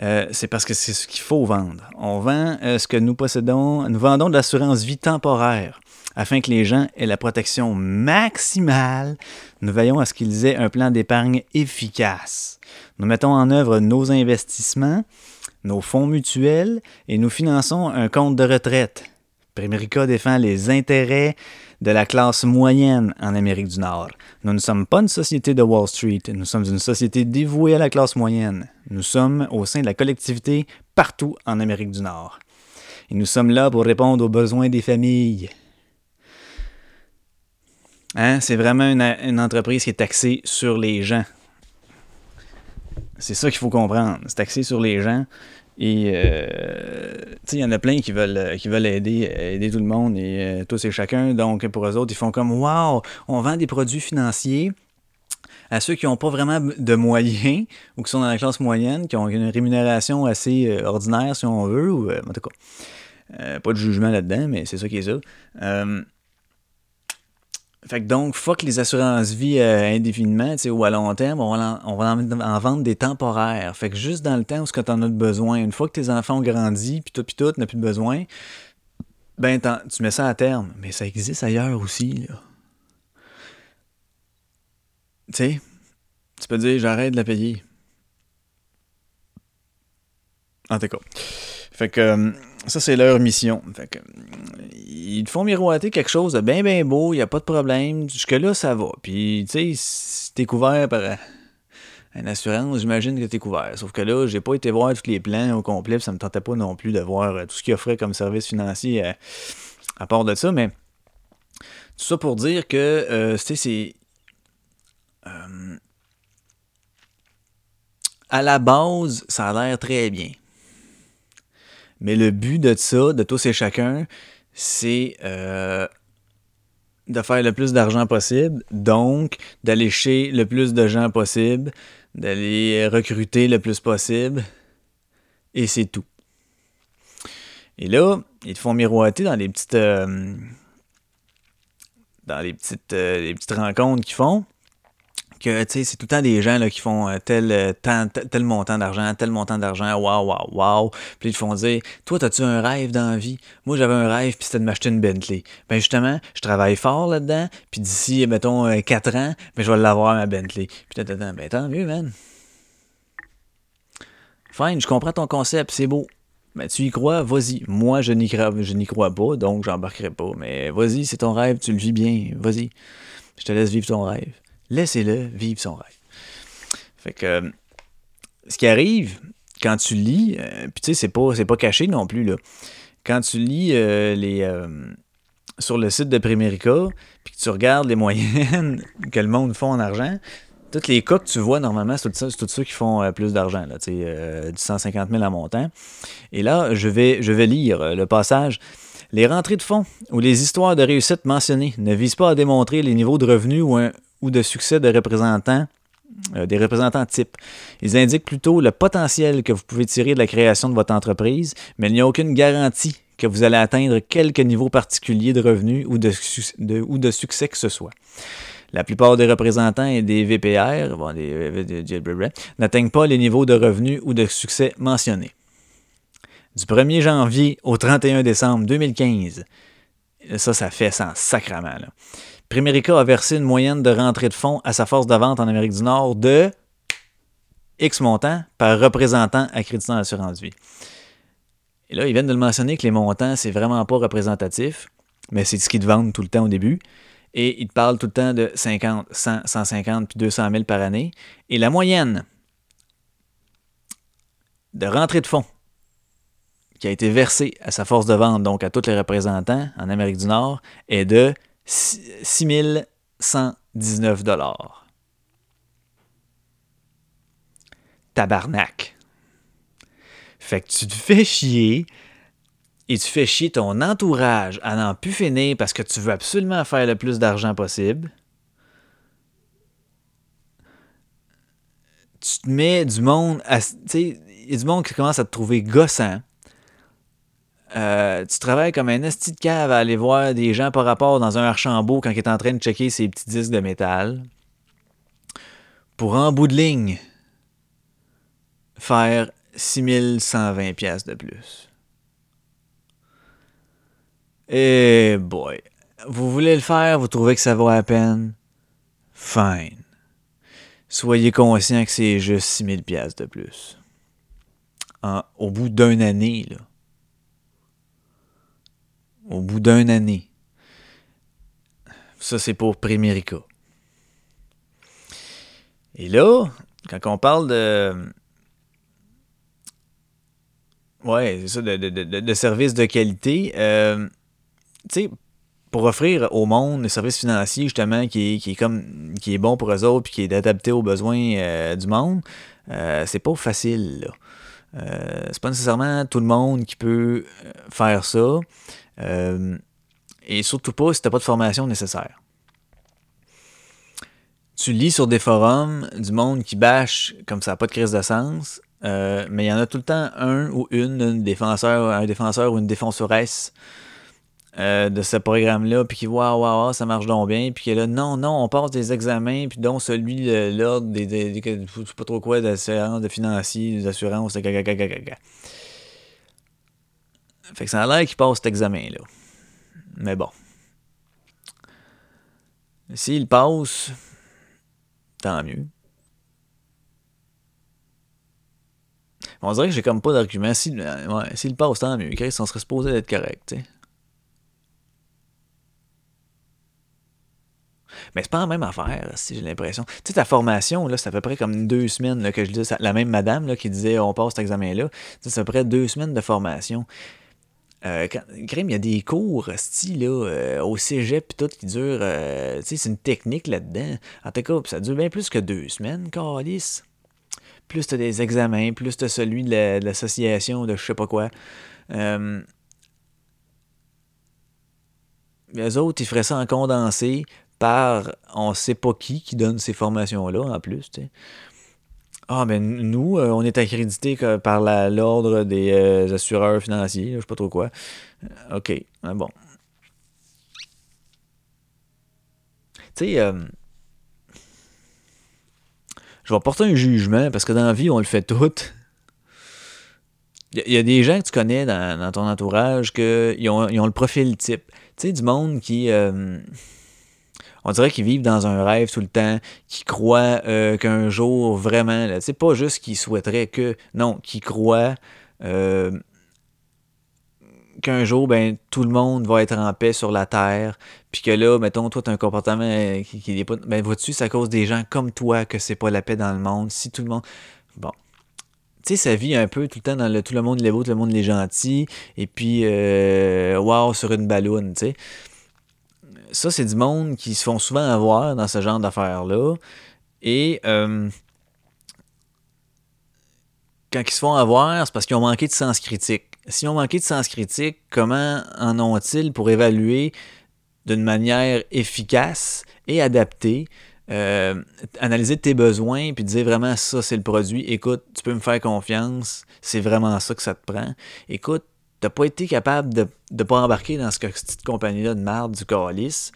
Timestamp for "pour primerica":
322.54-323.38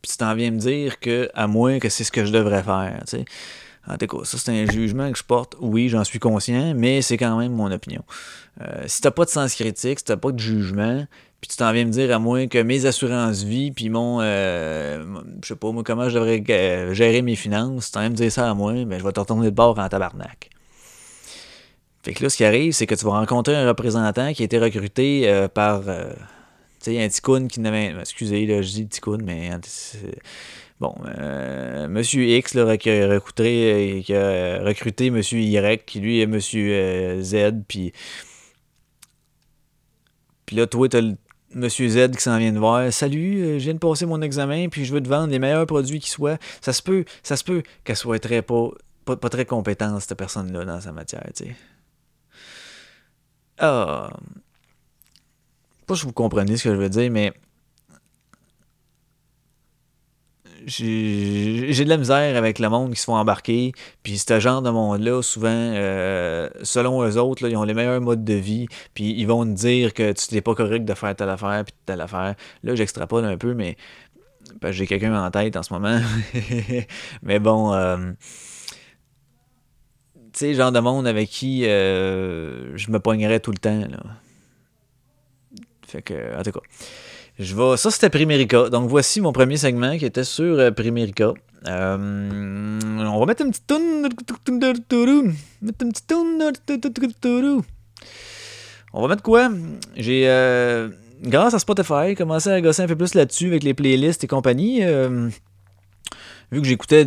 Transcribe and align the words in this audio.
puis 0.00 0.12
tu 0.12 0.16
t'en 0.16 0.34
viens 0.34 0.52
me 0.52 0.58
dire 0.58 1.00
que, 1.00 1.28
à 1.34 1.48
moins 1.48 1.80
que 1.80 1.88
c'est 1.88 2.04
ce 2.04 2.12
que 2.12 2.24
je 2.24 2.32
devrais 2.32 2.62
faire, 2.62 3.02
tu 3.06 3.18
sais. 3.18 3.24
En 3.88 3.96
tout 3.96 4.06
cas, 4.06 4.24
ça, 4.24 4.38
c'est 4.38 4.52
un 4.52 4.70
jugement 4.70 5.10
que 5.10 5.18
je 5.18 5.24
porte. 5.24 5.56
Oui, 5.58 5.88
j'en 5.88 6.04
suis 6.04 6.18
conscient, 6.18 6.74
mais 6.76 7.02
c'est 7.02 7.16
quand 7.16 7.36
même 7.38 7.52
mon 7.52 7.72
opinion. 7.72 8.02
Euh, 8.60 8.84
si 8.86 9.00
t'as 9.00 9.10
pas 9.10 9.24
de 9.24 9.30
sens 9.30 9.54
critique, 9.54 9.98
si 9.98 10.04
t'as 10.04 10.18
pas 10.18 10.30
de 10.30 10.38
jugement, 10.38 11.06
puis 11.40 11.48
tu 11.48 11.56
t'en 11.56 11.72
viens 11.72 11.86
me 11.86 11.90
dire 11.90 12.14
à 12.14 12.18
moins 12.18 12.46
que 12.46 12.58
mes 12.58 12.86
assurances 12.86 13.42
vie, 13.42 13.72
puis 13.72 13.88
mon, 13.88 14.20
euh, 14.20 15.02
je 15.42 15.48
sais 15.48 15.56
pas 15.56 15.72
moi, 15.72 15.82
comment 15.82 16.08
je 16.08 16.14
devrais 16.14 16.44
euh, 16.50 16.94
gérer 16.94 17.22
mes 17.22 17.36
finances, 17.36 17.86
si 17.86 17.92
t'en 17.92 18.00
viens 18.00 18.10
me 18.10 18.14
dire 18.14 18.30
ça 18.30 18.48
à 18.48 18.54
moi, 18.54 18.84
ben 18.84 18.98
je 18.98 19.04
vais 19.04 19.12
te 19.12 19.18
retourner 19.18 19.46
de 19.46 19.56
bord 19.56 19.78
en 19.78 19.88
tabarnak. 19.88 20.50
Fait 22.02 22.14
que 22.14 22.22
là, 22.22 22.30
ce 22.30 22.36
qui 22.36 22.44
arrive, 22.44 22.72
c'est 22.72 22.86
que 22.86 22.94
tu 22.94 23.04
vas 23.04 23.12
rencontrer 23.12 23.54
un 23.54 23.68
représentant 23.68 24.32
qui 24.32 24.42
a 24.42 24.44
été 24.46 24.58
recruté 24.58 25.28
euh, 25.28 25.48
par 25.48 25.82
euh, 25.88 26.10
tu 26.82 26.92
sais, 26.92 27.02
un 27.02 27.08
ticoun 27.08 27.48
qui 27.48 27.60
n'avait. 27.60 27.94
Excusez, 28.00 28.46
là, 28.46 28.62
je 28.62 28.70
dis 28.70 28.88
ticoun, 28.88 29.22
mais. 29.22 29.50
Bon, 30.80 30.94
euh, 31.18 31.88
Monsieur 31.88 32.24
X 32.24 32.54
là, 32.54 32.78
qui, 32.78 32.88
a 32.88 33.06
recruté, 33.06 34.02
qui 34.02 34.14
a 34.14 34.62
recruté 34.62 35.10
Monsieur 35.10 35.38
Y, 35.38 35.84
qui 35.84 36.00
lui 36.00 36.20
est 36.20 36.26
Monsieur 36.26 37.20
Z, 37.22 37.64
puis. 37.68 37.92
Puis 40.46 40.56
là, 40.56 40.66
toi, 40.66 40.88
t'as 40.88 41.02
le 41.02 41.16
Monsieur 41.54 41.86
Z 41.86 42.12
qui 42.12 42.22
s'en 42.22 42.38
vient 42.38 42.52
de 42.52 42.58
voir. 42.58 42.90
Salut, 42.94 43.58
je 43.58 43.64
viens 43.64 43.74
de 43.74 43.78
passer 43.78 44.06
mon 44.06 44.22
examen, 44.22 44.68
puis 44.70 44.86
je 44.86 44.94
veux 44.94 45.02
te 45.02 45.08
vendre 45.08 45.30
les 45.30 45.38
meilleurs 45.38 45.66
produits 45.66 46.00
qui 46.00 46.08
soient. 46.08 46.38
Ça 46.62 46.72
se 46.72 46.82
peut, 46.82 47.04
ça 47.22 47.36
se 47.36 47.44
peut 47.44 47.62
qu'elle 47.84 47.96
soit 47.96 48.18
très 48.18 48.40
pas, 48.40 48.70
pas, 49.04 49.16
pas 49.16 49.28
très 49.28 49.44
compétente, 49.44 50.00
cette 50.00 50.16
personne-là, 50.16 50.64
dans 50.64 50.80
sa 50.80 50.92
matière, 50.92 51.26
tu 51.36 51.44
sais. 51.44 51.56
Ah. 53.60 54.10
Pas 55.86 55.94
si 55.94 56.06
vous 56.06 56.12
comprenez 56.12 56.56
ce 56.56 56.64
que 56.64 56.74
je 56.74 56.80
veux 56.80 56.88
dire, 56.88 57.10
mais. 57.10 57.32
J'ai 60.66 61.84
de 61.84 61.88
la 61.88 61.96
misère 61.96 62.36
avec 62.36 62.58
le 62.58 62.68
monde 62.68 62.92
qui 62.92 63.00
se 63.00 63.04
font 63.04 63.16
embarquer. 63.16 63.72
Puis 64.02 64.18
ce 64.18 64.40
genre 64.40 64.62
de 64.62 64.70
monde-là, 64.70 65.22
souvent, 65.22 65.48
euh, 65.50 66.50
selon 66.62 67.02
eux 67.02 67.16
autres, 67.18 67.48
ils 67.48 67.56
ont 67.56 67.64
les 67.64 67.74
meilleurs 67.74 68.00
modes 68.00 68.24
de 68.24 68.34
vie. 68.34 68.66
Puis 68.94 69.14
ils 69.18 69.26
vont 69.26 69.44
te 69.44 69.52
dire 69.52 69.94
que 69.94 70.12
tu 70.12 70.34
n'es 70.34 70.42
pas 70.42 70.54
correct 70.54 70.84
de 70.84 70.94
faire 70.94 71.16
telle 71.16 71.30
affaire, 71.30 71.64
puis 71.64 71.74
telle 71.86 72.00
affaire. 72.00 72.34
Là, 72.62 72.74
j'extrapole 72.74 73.24
un 73.24 73.36
peu, 73.36 73.54
mais 73.54 73.76
j'ai 74.70 74.86
quelqu'un 74.86 75.14
en 75.14 75.30
tête 75.30 75.56
en 75.56 75.62
ce 75.62 75.72
moment. 75.72 75.98
mais 77.22 77.38
bon. 77.38 77.72
Euh, 77.72 78.12
sais, 80.38 80.54
genre 80.54 80.72
de 80.72 80.80
monde 80.80 81.06
avec 81.06 81.28
qui 81.28 81.64
euh, 81.66 82.76
je 82.76 82.90
me 82.90 82.98
poignerais 83.00 83.40
tout 83.40 83.50
le 83.50 83.58
temps. 83.58 83.78
Là. 83.78 84.00
Fait 85.86 86.02
que, 86.02 86.38
en 86.38 86.42
tout 86.42 86.52
cas. 86.52 86.60
Je 87.38 87.56
vais... 87.56 87.76
Ça, 87.76 87.90
c'était 87.90 88.10
Primerica. 88.10 88.68
Donc, 88.68 88.88
voici 88.88 89.20
mon 89.20 89.32
premier 89.32 89.56
segment 89.56 89.96
qui 89.96 90.04
était 90.04 90.24
sur 90.24 90.58
euh, 90.58 90.70
Primerica. 90.70 91.32
Euh, 91.66 92.78
on 92.98 93.18
va 93.18 93.26
mettre 93.26 93.44
une 93.44 93.50
petite 93.50 93.66
toune. 93.66 94.02
Mettre. 94.02 94.16
On 98.92 99.02
va 99.02 99.08
mettre 99.08 99.22
quoi? 99.22 99.50
J'ai. 99.96 100.22
grâce 101.22 101.54
à 101.54 101.58
Spotify, 101.58 102.14
commencé 102.16 102.50
à 102.50 102.60
gosser 102.60 102.82
un 102.82 102.86
peu 102.86 102.96
plus 102.96 103.14
là-dessus 103.14 103.48
avec 103.48 103.62
les 103.62 103.74
playlists 103.74 104.24
et 104.24 104.26
compagnie. 104.26 104.82
vu 104.82 106.60
que 106.60 106.66
j'écoutais 106.66 107.06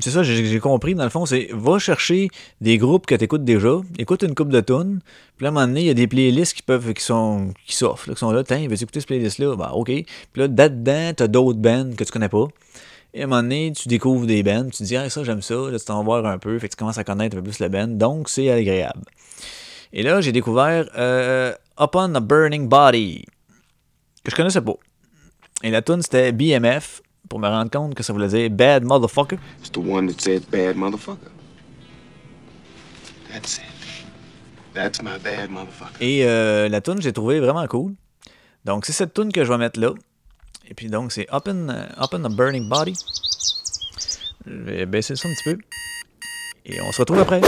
c'est 0.00 0.10
ça, 0.10 0.24
j'ai 0.24 0.58
compris, 0.58 0.96
dans 0.96 1.04
le 1.04 1.10
fond, 1.10 1.24
c'est 1.24 1.48
va 1.52 1.78
chercher 1.78 2.28
des 2.60 2.78
groupes 2.78 3.06
que 3.06 3.14
tu 3.14 3.24
écoutes 3.24 3.44
déjà, 3.44 3.80
écoute 3.96 4.22
une 4.22 4.34
coupe 4.34 4.48
de 4.48 4.60
tunes, 4.60 5.00
puis 5.36 5.44
là, 5.44 5.48
à 5.48 5.50
un 5.50 5.54
moment 5.54 5.66
donné, 5.68 5.82
il 5.82 5.86
y 5.86 5.90
a 5.90 5.94
des 5.94 6.08
playlists 6.08 6.54
qui 6.54 6.62
peuvent, 6.62 6.92
qui 6.92 7.02
sont, 7.02 7.52
qui 7.64 7.76
s'offrent, 7.76 8.12
qui 8.12 8.18
sont 8.18 8.32
là, 8.32 8.42
tiens, 8.42 8.66
veux 8.66 8.74
écouter 8.74 9.00
cette 9.00 9.06
playlist-là? 9.06 9.54
Bah, 9.54 9.70
ok. 9.74 9.86
Puis 9.86 10.04
là, 10.36 10.48
là-dedans, 10.48 11.12
t'as 11.16 11.28
d'autres 11.28 11.60
bands 11.60 11.90
que 11.96 12.02
tu 12.02 12.10
connais 12.10 12.28
pas. 12.28 12.46
Et 13.14 13.20
à 13.20 13.24
un 13.24 13.26
moment 13.28 13.42
donné, 13.42 13.72
tu 13.72 13.86
découvres 13.86 14.26
des 14.26 14.42
bands, 14.42 14.64
tu 14.64 14.78
te 14.78 14.82
dis, 14.82 14.96
ah, 14.96 15.08
ça, 15.08 15.22
j'aime 15.22 15.42
ça, 15.42 15.54
là, 15.54 15.78
tu 15.78 15.84
t'en 15.84 16.02
voir 16.02 16.26
un 16.26 16.38
peu, 16.38 16.58
fait 16.58 16.68
que 16.68 16.74
tu 16.74 16.76
commences 16.76 16.98
à 16.98 17.04
connaître 17.04 17.36
un 17.36 17.40
peu 17.40 17.44
plus 17.44 17.60
la 17.60 17.68
band, 17.68 17.86
donc 17.86 18.28
c'est 18.28 18.50
agréable. 18.50 19.04
Et 19.92 20.02
là, 20.02 20.20
j'ai 20.20 20.32
découvert 20.32 20.88
euh, 20.98 21.52
Upon 21.78 22.16
a 22.16 22.20
Burning 22.20 22.68
Body, 22.68 23.24
que 24.24 24.30
je 24.32 24.36
connaissais 24.36 24.60
pas. 24.60 24.74
Et 25.62 25.70
la 25.70 25.82
tune 25.82 26.02
c'était 26.02 26.32
BMF, 26.32 27.00
pour 27.28 27.38
me 27.38 27.48
rendre 27.48 27.70
compte 27.70 27.94
que 27.94 28.02
ça 28.02 28.12
voulait 28.12 28.28
dire 28.28 28.50
Bad 28.50 28.84
Motherfucker. 28.84 29.38
It's 29.60 29.70
the 29.70 29.78
one 29.78 30.06
that 30.08 30.20
said 30.20 30.42
Bad 30.50 30.76
Motherfucker. 30.76 31.30
That's 33.32 33.58
it. 33.58 33.74
That's 34.74 35.00
my 35.02 35.18
bad 35.22 35.50
motherfucker. 35.50 36.00
Et 36.00 36.24
euh, 36.24 36.68
la 36.68 36.80
tune 36.80 37.00
j'ai 37.00 37.12
trouvé 37.12 37.38
vraiment 37.38 37.66
cool. 37.68 37.94
Donc 38.64 38.86
c'est 38.86 38.92
cette 38.92 39.14
tune 39.14 39.32
que 39.32 39.44
je 39.44 39.52
vais 39.52 39.58
mettre 39.58 39.78
là. 39.78 39.92
Et 40.68 40.74
puis 40.74 40.88
donc 40.88 41.12
c'est 41.12 41.32
Up 41.32 41.46
in, 41.46 41.68
Up 41.68 42.12
in 42.12 42.28
the 42.28 42.32
Burning 42.32 42.68
Body. 42.68 42.94
Je 44.46 44.52
vais 44.52 44.86
baisser 44.86 45.14
ça 45.14 45.28
un 45.28 45.32
petit 45.32 45.54
peu. 45.54 45.58
Et 46.66 46.80
on 46.80 46.90
se 46.92 47.02
retrouve 47.02 47.20
après. 47.20 47.40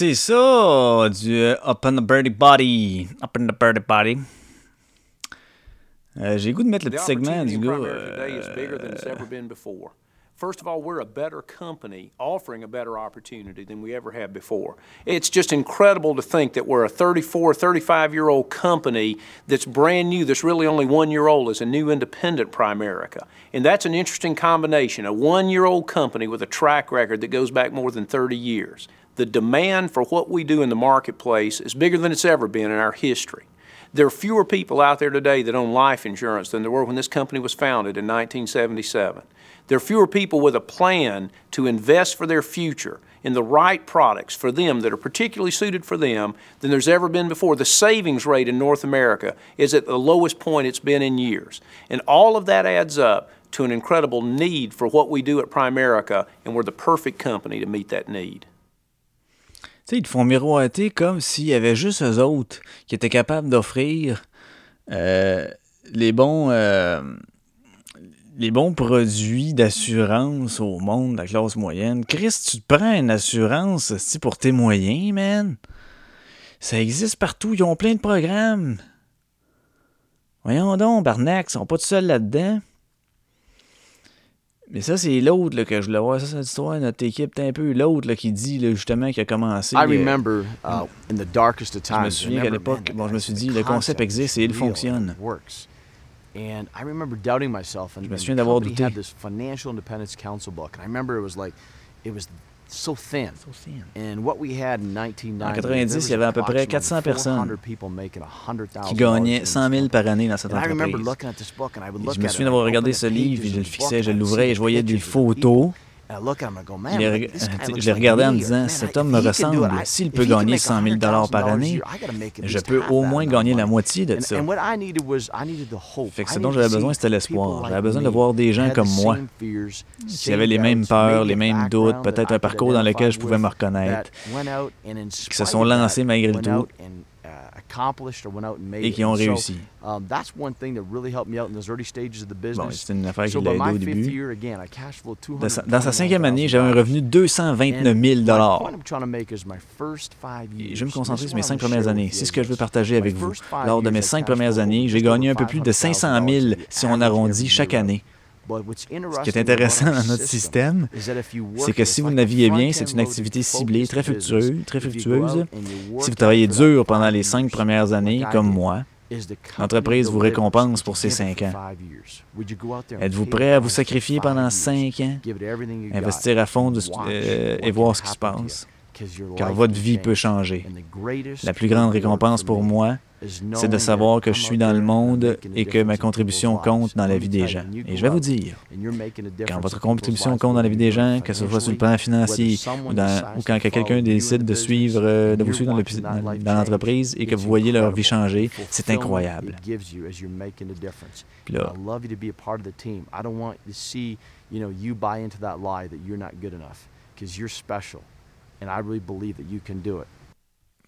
C'est 0.00 0.14
ça, 0.14 1.10
du 1.10 1.54
Up 1.62 1.84
on 1.84 1.96
the 1.96 2.00
Birdie 2.00 2.30
Body. 2.30 3.06
Up 3.22 3.36
on 3.38 3.46
the 3.46 3.52
Birdie 3.52 3.80
Body. 3.86 4.16
Euh, 6.18 6.38
J'ai 6.38 6.54
goût 6.54 6.62
de 6.62 6.70
mettre 6.70 6.86
le 6.86 6.92
petit 6.92 7.04
segment 7.04 7.44
du 7.44 7.58
gars. 7.58 7.72
Euh, 7.72 8.40
First 10.36 10.62
of 10.62 10.66
all, 10.66 10.80
we're 10.80 11.00
a 11.00 11.04
better 11.04 11.42
company 11.42 12.12
offering 12.18 12.62
a 12.62 12.66
better 12.66 12.98
opportunity 12.98 13.62
than 13.62 13.82
we 13.82 13.94
ever 13.94 14.12
have 14.12 14.32
before. 14.32 14.76
It's 15.04 15.28
just 15.28 15.52
incredible 15.52 16.14
to 16.14 16.22
think 16.22 16.54
that 16.54 16.66
we're 16.66 16.82
a 16.82 16.88
34, 16.88 17.52
35 17.52 18.14
year 18.14 18.30
old 18.30 18.48
company 18.48 19.18
that's 19.48 19.66
brand 19.66 20.08
new, 20.08 20.24
that's 20.24 20.42
really 20.42 20.66
only 20.66 20.86
one 20.86 21.10
year 21.10 21.26
old, 21.26 21.50
as 21.50 21.60
a 21.60 21.66
new 21.66 21.90
independent 21.90 22.52
Primerica. 22.52 23.26
And 23.52 23.62
that's 23.66 23.84
an 23.84 23.94
interesting 23.94 24.34
combination 24.34 25.04
a 25.04 25.12
one 25.12 25.50
year 25.50 25.66
old 25.66 25.86
company 25.86 26.26
with 26.26 26.40
a 26.40 26.46
track 26.46 26.90
record 26.90 27.20
that 27.20 27.28
goes 27.28 27.50
back 27.50 27.70
more 27.70 27.90
than 27.90 28.06
30 28.06 28.34
years. 28.34 28.88
The 29.20 29.26
demand 29.26 29.90
for 29.90 30.04
what 30.04 30.30
we 30.30 30.44
do 30.44 30.62
in 30.62 30.70
the 30.70 30.74
marketplace 30.74 31.60
is 31.60 31.74
bigger 31.74 31.98
than 31.98 32.10
it's 32.10 32.24
ever 32.24 32.48
been 32.48 32.70
in 32.70 32.78
our 32.78 32.92
history. 32.92 33.44
There 33.92 34.06
are 34.06 34.10
fewer 34.10 34.46
people 34.46 34.80
out 34.80 34.98
there 34.98 35.10
today 35.10 35.42
that 35.42 35.54
own 35.54 35.74
life 35.74 36.06
insurance 36.06 36.48
than 36.48 36.62
there 36.62 36.70
were 36.70 36.86
when 36.86 36.96
this 36.96 37.06
company 37.06 37.38
was 37.38 37.52
founded 37.52 37.98
in 37.98 38.06
1977. 38.06 39.20
There 39.66 39.76
are 39.76 39.78
fewer 39.78 40.06
people 40.06 40.40
with 40.40 40.56
a 40.56 40.60
plan 40.62 41.30
to 41.50 41.66
invest 41.66 42.16
for 42.16 42.26
their 42.26 42.40
future 42.40 42.98
in 43.22 43.34
the 43.34 43.42
right 43.42 43.86
products 43.86 44.34
for 44.34 44.50
them 44.50 44.80
that 44.80 44.92
are 44.94 44.96
particularly 44.96 45.50
suited 45.50 45.84
for 45.84 45.98
them 45.98 46.34
than 46.60 46.70
there's 46.70 46.88
ever 46.88 47.10
been 47.10 47.28
before. 47.28 47.56
The 47.56 47.66
savings 47.66 48.24
rate 48.24 48.48
in 48.48 48.58
North 48.58 48.84
America 48.84 49.36
is 49.58 49.74
at 49.74 49.84
the 49.84 49.98
lowest 49.98 50.38
point 50.40 50.66
it's 50.66 50.78
been 50.78 51.02
in 51.02 51.18
years. 51.18 51.60
And 51.90 52.00
all 52.06 52.38
of 52.38 52.46
that 52.46 52.64
adds 52.64 52.96
up 52.96 53.30
to 53.50 53.64
an 53.64 53.70
incredible 53.70 54.22
need 54.22 54.72
for 54.72 54.88
what 54.88 55.10
we 55.10 55.20
do 55.20 55.40
at 55.40 55.50
Primerica, 55.50 56.26
and 56.42 56.54
we're 56.54 56.62
the 56.62 56.72
perfect 56.72 57.18
company 57.18 57.60
to 57.60 57.66
meet 57.66 57.90
that 57.90 58.08
need. 58.08 58.46
Sais, 59.90 59.96
ils 59.96 60.02
te 60.02 60.08
font 60.08 60.22
miroiter 60.22 60.88
comme 60.88 61.20
s'il 61.20 61.46
y 61.46 61.52
avait 61.52 61.74
juste 61.74 62.02
eux 62.02 62.18
autres 62.22 62.60
qui 62.86 62.94
étaient 62.94 63.08
capables 63.08 63.48
d'offrir 63.48 64.22
euh, 64.92 65.48
les 65.92 66.12
bons. 66.12 66.50
Euh, 66.50 67.02
les 68.38 68.52
bons 68.52 68.72
produits 68.72 69.52
d'assurance 69.52 70.60
au 70.60 70.78
monde 70.78 71.14
de 71.14 71.16
la 71.16 71.26
classe 71.26 71.56
moyenne. 71.56 72.06
Chris, 72.06 72.36
tu 72.48 72.60
te 72.60 72.74
prends 72.76 72.94
une 72.94 73.10
assurance 73.10 73.92
pour 74.22 74.38
tes 74.38 74.52
moyens, 74.52 75.12
man. 75.12 75.56
Ça 76.60 76.80
existe 76.80 77.16
partout, 77.16 77.54
ils 77.54 77.64
ont 77.64 77.74
plein 77.74 77.94
de 77.94 78.00
programmes. 78.00 78.76
Voyons 80.44 80.76
donc, 80.76 81.04
Barnac, 81.04 81.48
ils 81.48 81.52
sont 81.52 81.66
pas 81.66 81.78
tout 81.78 81.84
seuls 81.84 82.06
là-dedans. 82.06 82.60
Mais 84.72 84.82
ça, 84.82 84.96
c'est 84.96 85.20
l'autre 85.20 85.64
que 85.64 85.80
je 85.80 85.86
voulais 85.86 85.98
voir. 85.98 86.20
Ça, 86.20 86.26
c'est 86.26 86.36
l'histoire 86.38 86.74
de 86.74 86.80
notre 86.80 87.04
équipe. 87.04 87.36
un 87.38 87.52
peu 87.52 87.72
l'autre 87.72 88.14
qui 88.14 88.32
dit 88.32 88.60
justement 88.70 89.10
qu'il 89.10 89.20
a 89.20 89.24
commencé. 89.24 89.74
I 89.74 89.80
remember, 89.80 90.44
uh, 90.64 90.86
in 91.10 91.16
the 91.16 91.26
darkest 91.32 91.74
of 91.74 91.82
times, 91.82 91.98
je 91.98 92.04
me 92.04 92.10
souviens 92.10 92.42
qu'à 92.42 92.50
l'époque, 92.50 92.92
bon, 92.94 93.08
je 93.08 93.14
me 93.14 93.18
suis 93.18 93.32
dit, 93.32 93.48
le 93.48 93.64
concept 93.64 94.00
existe 94.00 94.38
et 94.38 94.44
il 94.44 94.54
fonctionne. 94.54 95.16
And 96.36 96.68
I 96.76 96.84
remember 96.84 97.16
doubting 97.16 97.50
myself. 97.50 97.96
And, 97.96 98.04
Je 98.04 98.08
me 98.08 98.16
souviens 98.16 98.36
d'avoir 98.36 98.60
douté. 98.60 98.84
had 98.84 98.94
this 98.94 99.10
financial 99.10 99.72
independence 99.72 100.14
council 100.14 100.52
book, 100.52 100.76
and 100.76 100.82
I 100.82 100.86
remember 100.86 101.18
it 101.18 101.22
was 101.22 101.36
like, 101.36 101.52
it 102.04 102.14
was 102.14 102.28
so 102.70 102.94
thin. 102.94 103.30
So 103.36 103.50
thin. 103.52 103.84
And 103.96 104.24
what 104.24 104.36
we 104.38 104.60
had 104.60 104.80
in 104.80 104.94
1990, 104.94 105.44
en 105.44 105.52
90, 105.52 106.06
il 106.06 106.10
y 106.10 106.14
avait 106.14 106.24
à 106.24 106.32
peu 106.32 106.42
près 106.42 106.66
400 106.66 107.02
personnes 107.02 107.56
qui 108.88 108.94
gagnaient 108.94 109.44
100 109.44 109.70
000 109.70 109.88
par 109.88 110.06
année 110.06 110.28
dans 110.28 110.36
cette 110.36 110.54
entreprise. 110.54 110.78
Et 110.78 112.14
je 112.14 112.20
me 112.20 112.28
souviens 112.28 112.46
d'avoir 112.46 112.64
regardé 112.64 112.92
ce 112.92 113.06
livre, 113.06 113.44
et 113.44 113.48
je 113.48 113.56
le 113.58 113.64
fixais, 113.64 114.02
je 114.02 114.10
l'ouvrais 114.10 114.50
et 114.50 114.54
je 114.54 114.60
voyais 114.60 114.82
des 114.82 114.98
photos 114.98 115.70
je 116.10 117.86
l'ai 117.86 117.92
regardé 117.92 118.24
en 118.24 118.32
me 118.32 118.38
disant, 118.38 118.68
cet 118.68 118.96
homme 118.96 119.10
me 119.10 119.20
ressemble. 119.20 119.70
S'il 119.84 120.10
peut 120.10 120.24
gagner 120.24 120.58
100 120.58 120.82
000 120.82 120.96
par 121.30 121.46
année, 121.46 121.80
je 122.42 122.58
peux 122.58 122.82
au 122.90 123.02
moins 123.02 123.26
gagner 123.26 123.54
la 123.54 123.66
moitié 123.66 124.06
de 124.06 124.20
ça. 124.20 124.36
Fait 126.12 126.24
que 126.24 126.30
ce 126.30 126.38
dont 126.38 126.52
j'avais 126.52 126.68
besoin, 126.68 126.94
c'était 126.94 127.08
l'espoir. 127.08 127.68
J'avais 127.68 127.82
besoin 127.82 128.02
de 128.02 128.08
voir 128.08 128.34
des 128.34 128.52
gens 128.52 128.70
comme 128.70 128.88
moi, 128.88 129.16
qui 130.08 130.32
avaient 130.32 130.46
les 130.46 130.58
mêmes 130.58 130.86
peurs, 130.86 131.24
les 131.24 131.36
mêmes 131.36 131.68
doutes, 131.68 132.02
peut-être 132.02 132.32
un 132.32 132.38
parcours 132.38 132.72
dans 132.72 132.82
lequel 132.82 133.12
je 133.12 133.18
pouvais 133.18 133.38
me 133.38 133.48
reconnaître, 133.48 134.10
qui 135.28 135.36
se 135.36 135.44
sont 135.44 135.64
lancés 135.64 136.04
malgré 136.04 136.32
tout 136.32 136.66
et 138.82 138.92
qui 138.92 139.04
ont 139.04 139.12
réussi. 139.12 139.56
Um, 139.82 140.04
bon, 142.56 142.64
c'est 142.70 142.92
une 142.92 143.06
affaire 143.06 143.24
qui 143.26 143.32
l'a 143.40 143.52
aidé 143.54 143.60
au 143.74 143.78
début. 143.78 144.02
Dans 145.40 145.48
sa, 145.48 145.62
dans 145.62 145.80
sa 145.80 145.92
cinquième 145.92 146.24
année, 146.24 146.48
j'avais 146.48 146.68
un 146.70 146.74
revenu 146.74 147.00
de 147.00 147.06
229 147.08 147.96
000 147.96 148.24
et 150.58 150.74
Je 150.74 150.80
vais 150.80 150.86
me 150.86 150.92
concentrer 150.92 151.26
sur 151.28 151.36
mes 151.36 151.42
cinq 151.42 151.58
premières 151.58 151.88
années. 151.88 152.10
C'est 152.12 152.24
ce 152.24 152.32
que 152.32 152.42
je 152.42 152.48
veux 152.48 152.56
partager 152.56 152.96
avec 152.96 153.14
vous. 153.14 153.32
Lors 153.66 153.80
de 153.82 153.90
mes 153.90 154.02
cinq 154.02 154.26
premières 154.26 154.58
années, 154.58 154.88
j'ai 154.88 155.00
gagné 155.02 155.30
un 155.30 155.34
peu 155.34 155.46
plus 155.46 155.60
de 155.60 155.72
500 155.72 156.28
000 156.28 156.46
si 156.68 156.86
on 156.86 157.00
arrondit 157.00 157.48
chaque 157.48 157.74
année. 157.74 158.02
Ce 158.76 159.20
qui 159.22 159.30
est 159.30 159.36
intéressant 159.36 159.86
dans 159.86 160.04
notre 160.04 160.26
système, 160.26 160.88
c'est 161.56 161.72
que 161.72 161.84
si 161.84 162.00
vous 162.00 162.10
naviguez 162.10 162.50
bien, 162.50 162.72
c'est 162.72 162.90
une 162.90 163.00
activité 163.00 163.42
ciblée, 163.42 163.86
très 163.86 164.02
fructueuse, 164.02 164.52
très 164.66 164.80
fructueuse. 164.80 165.46
Si 166.00 166.10
vous 166.10 166.16
travaillez 166.16 166.46
dur 166.46 166.84
pendant 166.84 167.10
les 167.10 167.22
cinq 167.22 167.50
premières 167.50 167.92
années, 167.92 168.24
comme 168.32 168.50
moi, 168.50 168.84
l'entreprise 169.58 170.08
vous 170.08 170.18
récompense 170.18 170.82
pour 170.82 170.96
ces 170.96 171.10
cinq 171.10 171.42
ans. 171.42 171.52
Êtes-vous 173.00 173.26
prêt 173.26 173.52
à 173.52 173.58
vous 173.58 173.68
sacrifier 173.68 174.20
pendant 174.20 174.50
cinq 174.50 175.00
ans, 175.00 175.18
investir 175.92 176.38
à 176.38 176.46
fond 176.46 176.72
euh, 177.08 177.58
et 177.60 177.70
voir 177.70 177.96
ce 177.96 178.02
qui 178.02 178.08
se 178.08 178.18
passe? 178.18 178.66
Car 179.36 179.52
votre 179.52 179.74
vie 179.74 179.98
peut 179.98 180.14
changer. 180.14 180.66
La 181.44 181.52
plus 181.52 181.68
grande 181.68 181.92
récompense 181.92 182.42
pour 182.42 182.62
moi, 182.62 182.98
c'est 183.54 183.68
de 183.68 183.78
savoir 183.78 184.20
que 184.20 184.32
je 184.32 184.40
suis 184.40 184.58
dans 184.58 184.72
le 184.72 184.80
monde 184.80 185.38
et 185.54 185.66
que 185.66 185.82
ma 185.82 185.96
contribution 185.96 186.56
compte 186.56 186.96
dans 186.96 187.06
la 187.06 187.18
vie 187.18 187.28
des 187.28 187.46
gens. 187.46 187.64
Et 187.86 187.96
je 187.96 188.02
vais 188.02 188.08
vous 188.08 188.20
dire, 188.20 188.56
quand 189.46 189.60
votre 189.60 189.80
contribution 189.80 190.38
compte 190.38 190.54
dans 190.54 190.62
la 190.62 190.68
vie 190.68 190.76
des 190.76 190.92
gens, 190.92 191.20
que 191.20 191.32
ce 191.32 191.46
soit 191.46 191.60
sur 191.60 191.72
le 191.72 191.78
plan 191.78 191.98
financier 191.98 192.58
ou, 193.36 193.42
quand 193.46 193.58
quelqu'un 193.58 194.02
décide 194.02 194.44
de 194.44 194.54
suivre, 194.54 195.00
euh, 195.02 195.36
de 195.36 195.44
vous 195.44 195.52
suivre 195.52 195.82
dans 196.38 196.54
l'entreprise 196.54 197.14
et 197.18 197.26
que 197.26 197.34
vous 197.34 197.46
voyez 197.48 197.72
leur 197.72 197.92
vie 197.92 198.02
changer, 198.02 198.50
c'est 198.70 198.90
incroyable. 198.90 199.56
Puis 201.44 201.54
là, 201.54 201.72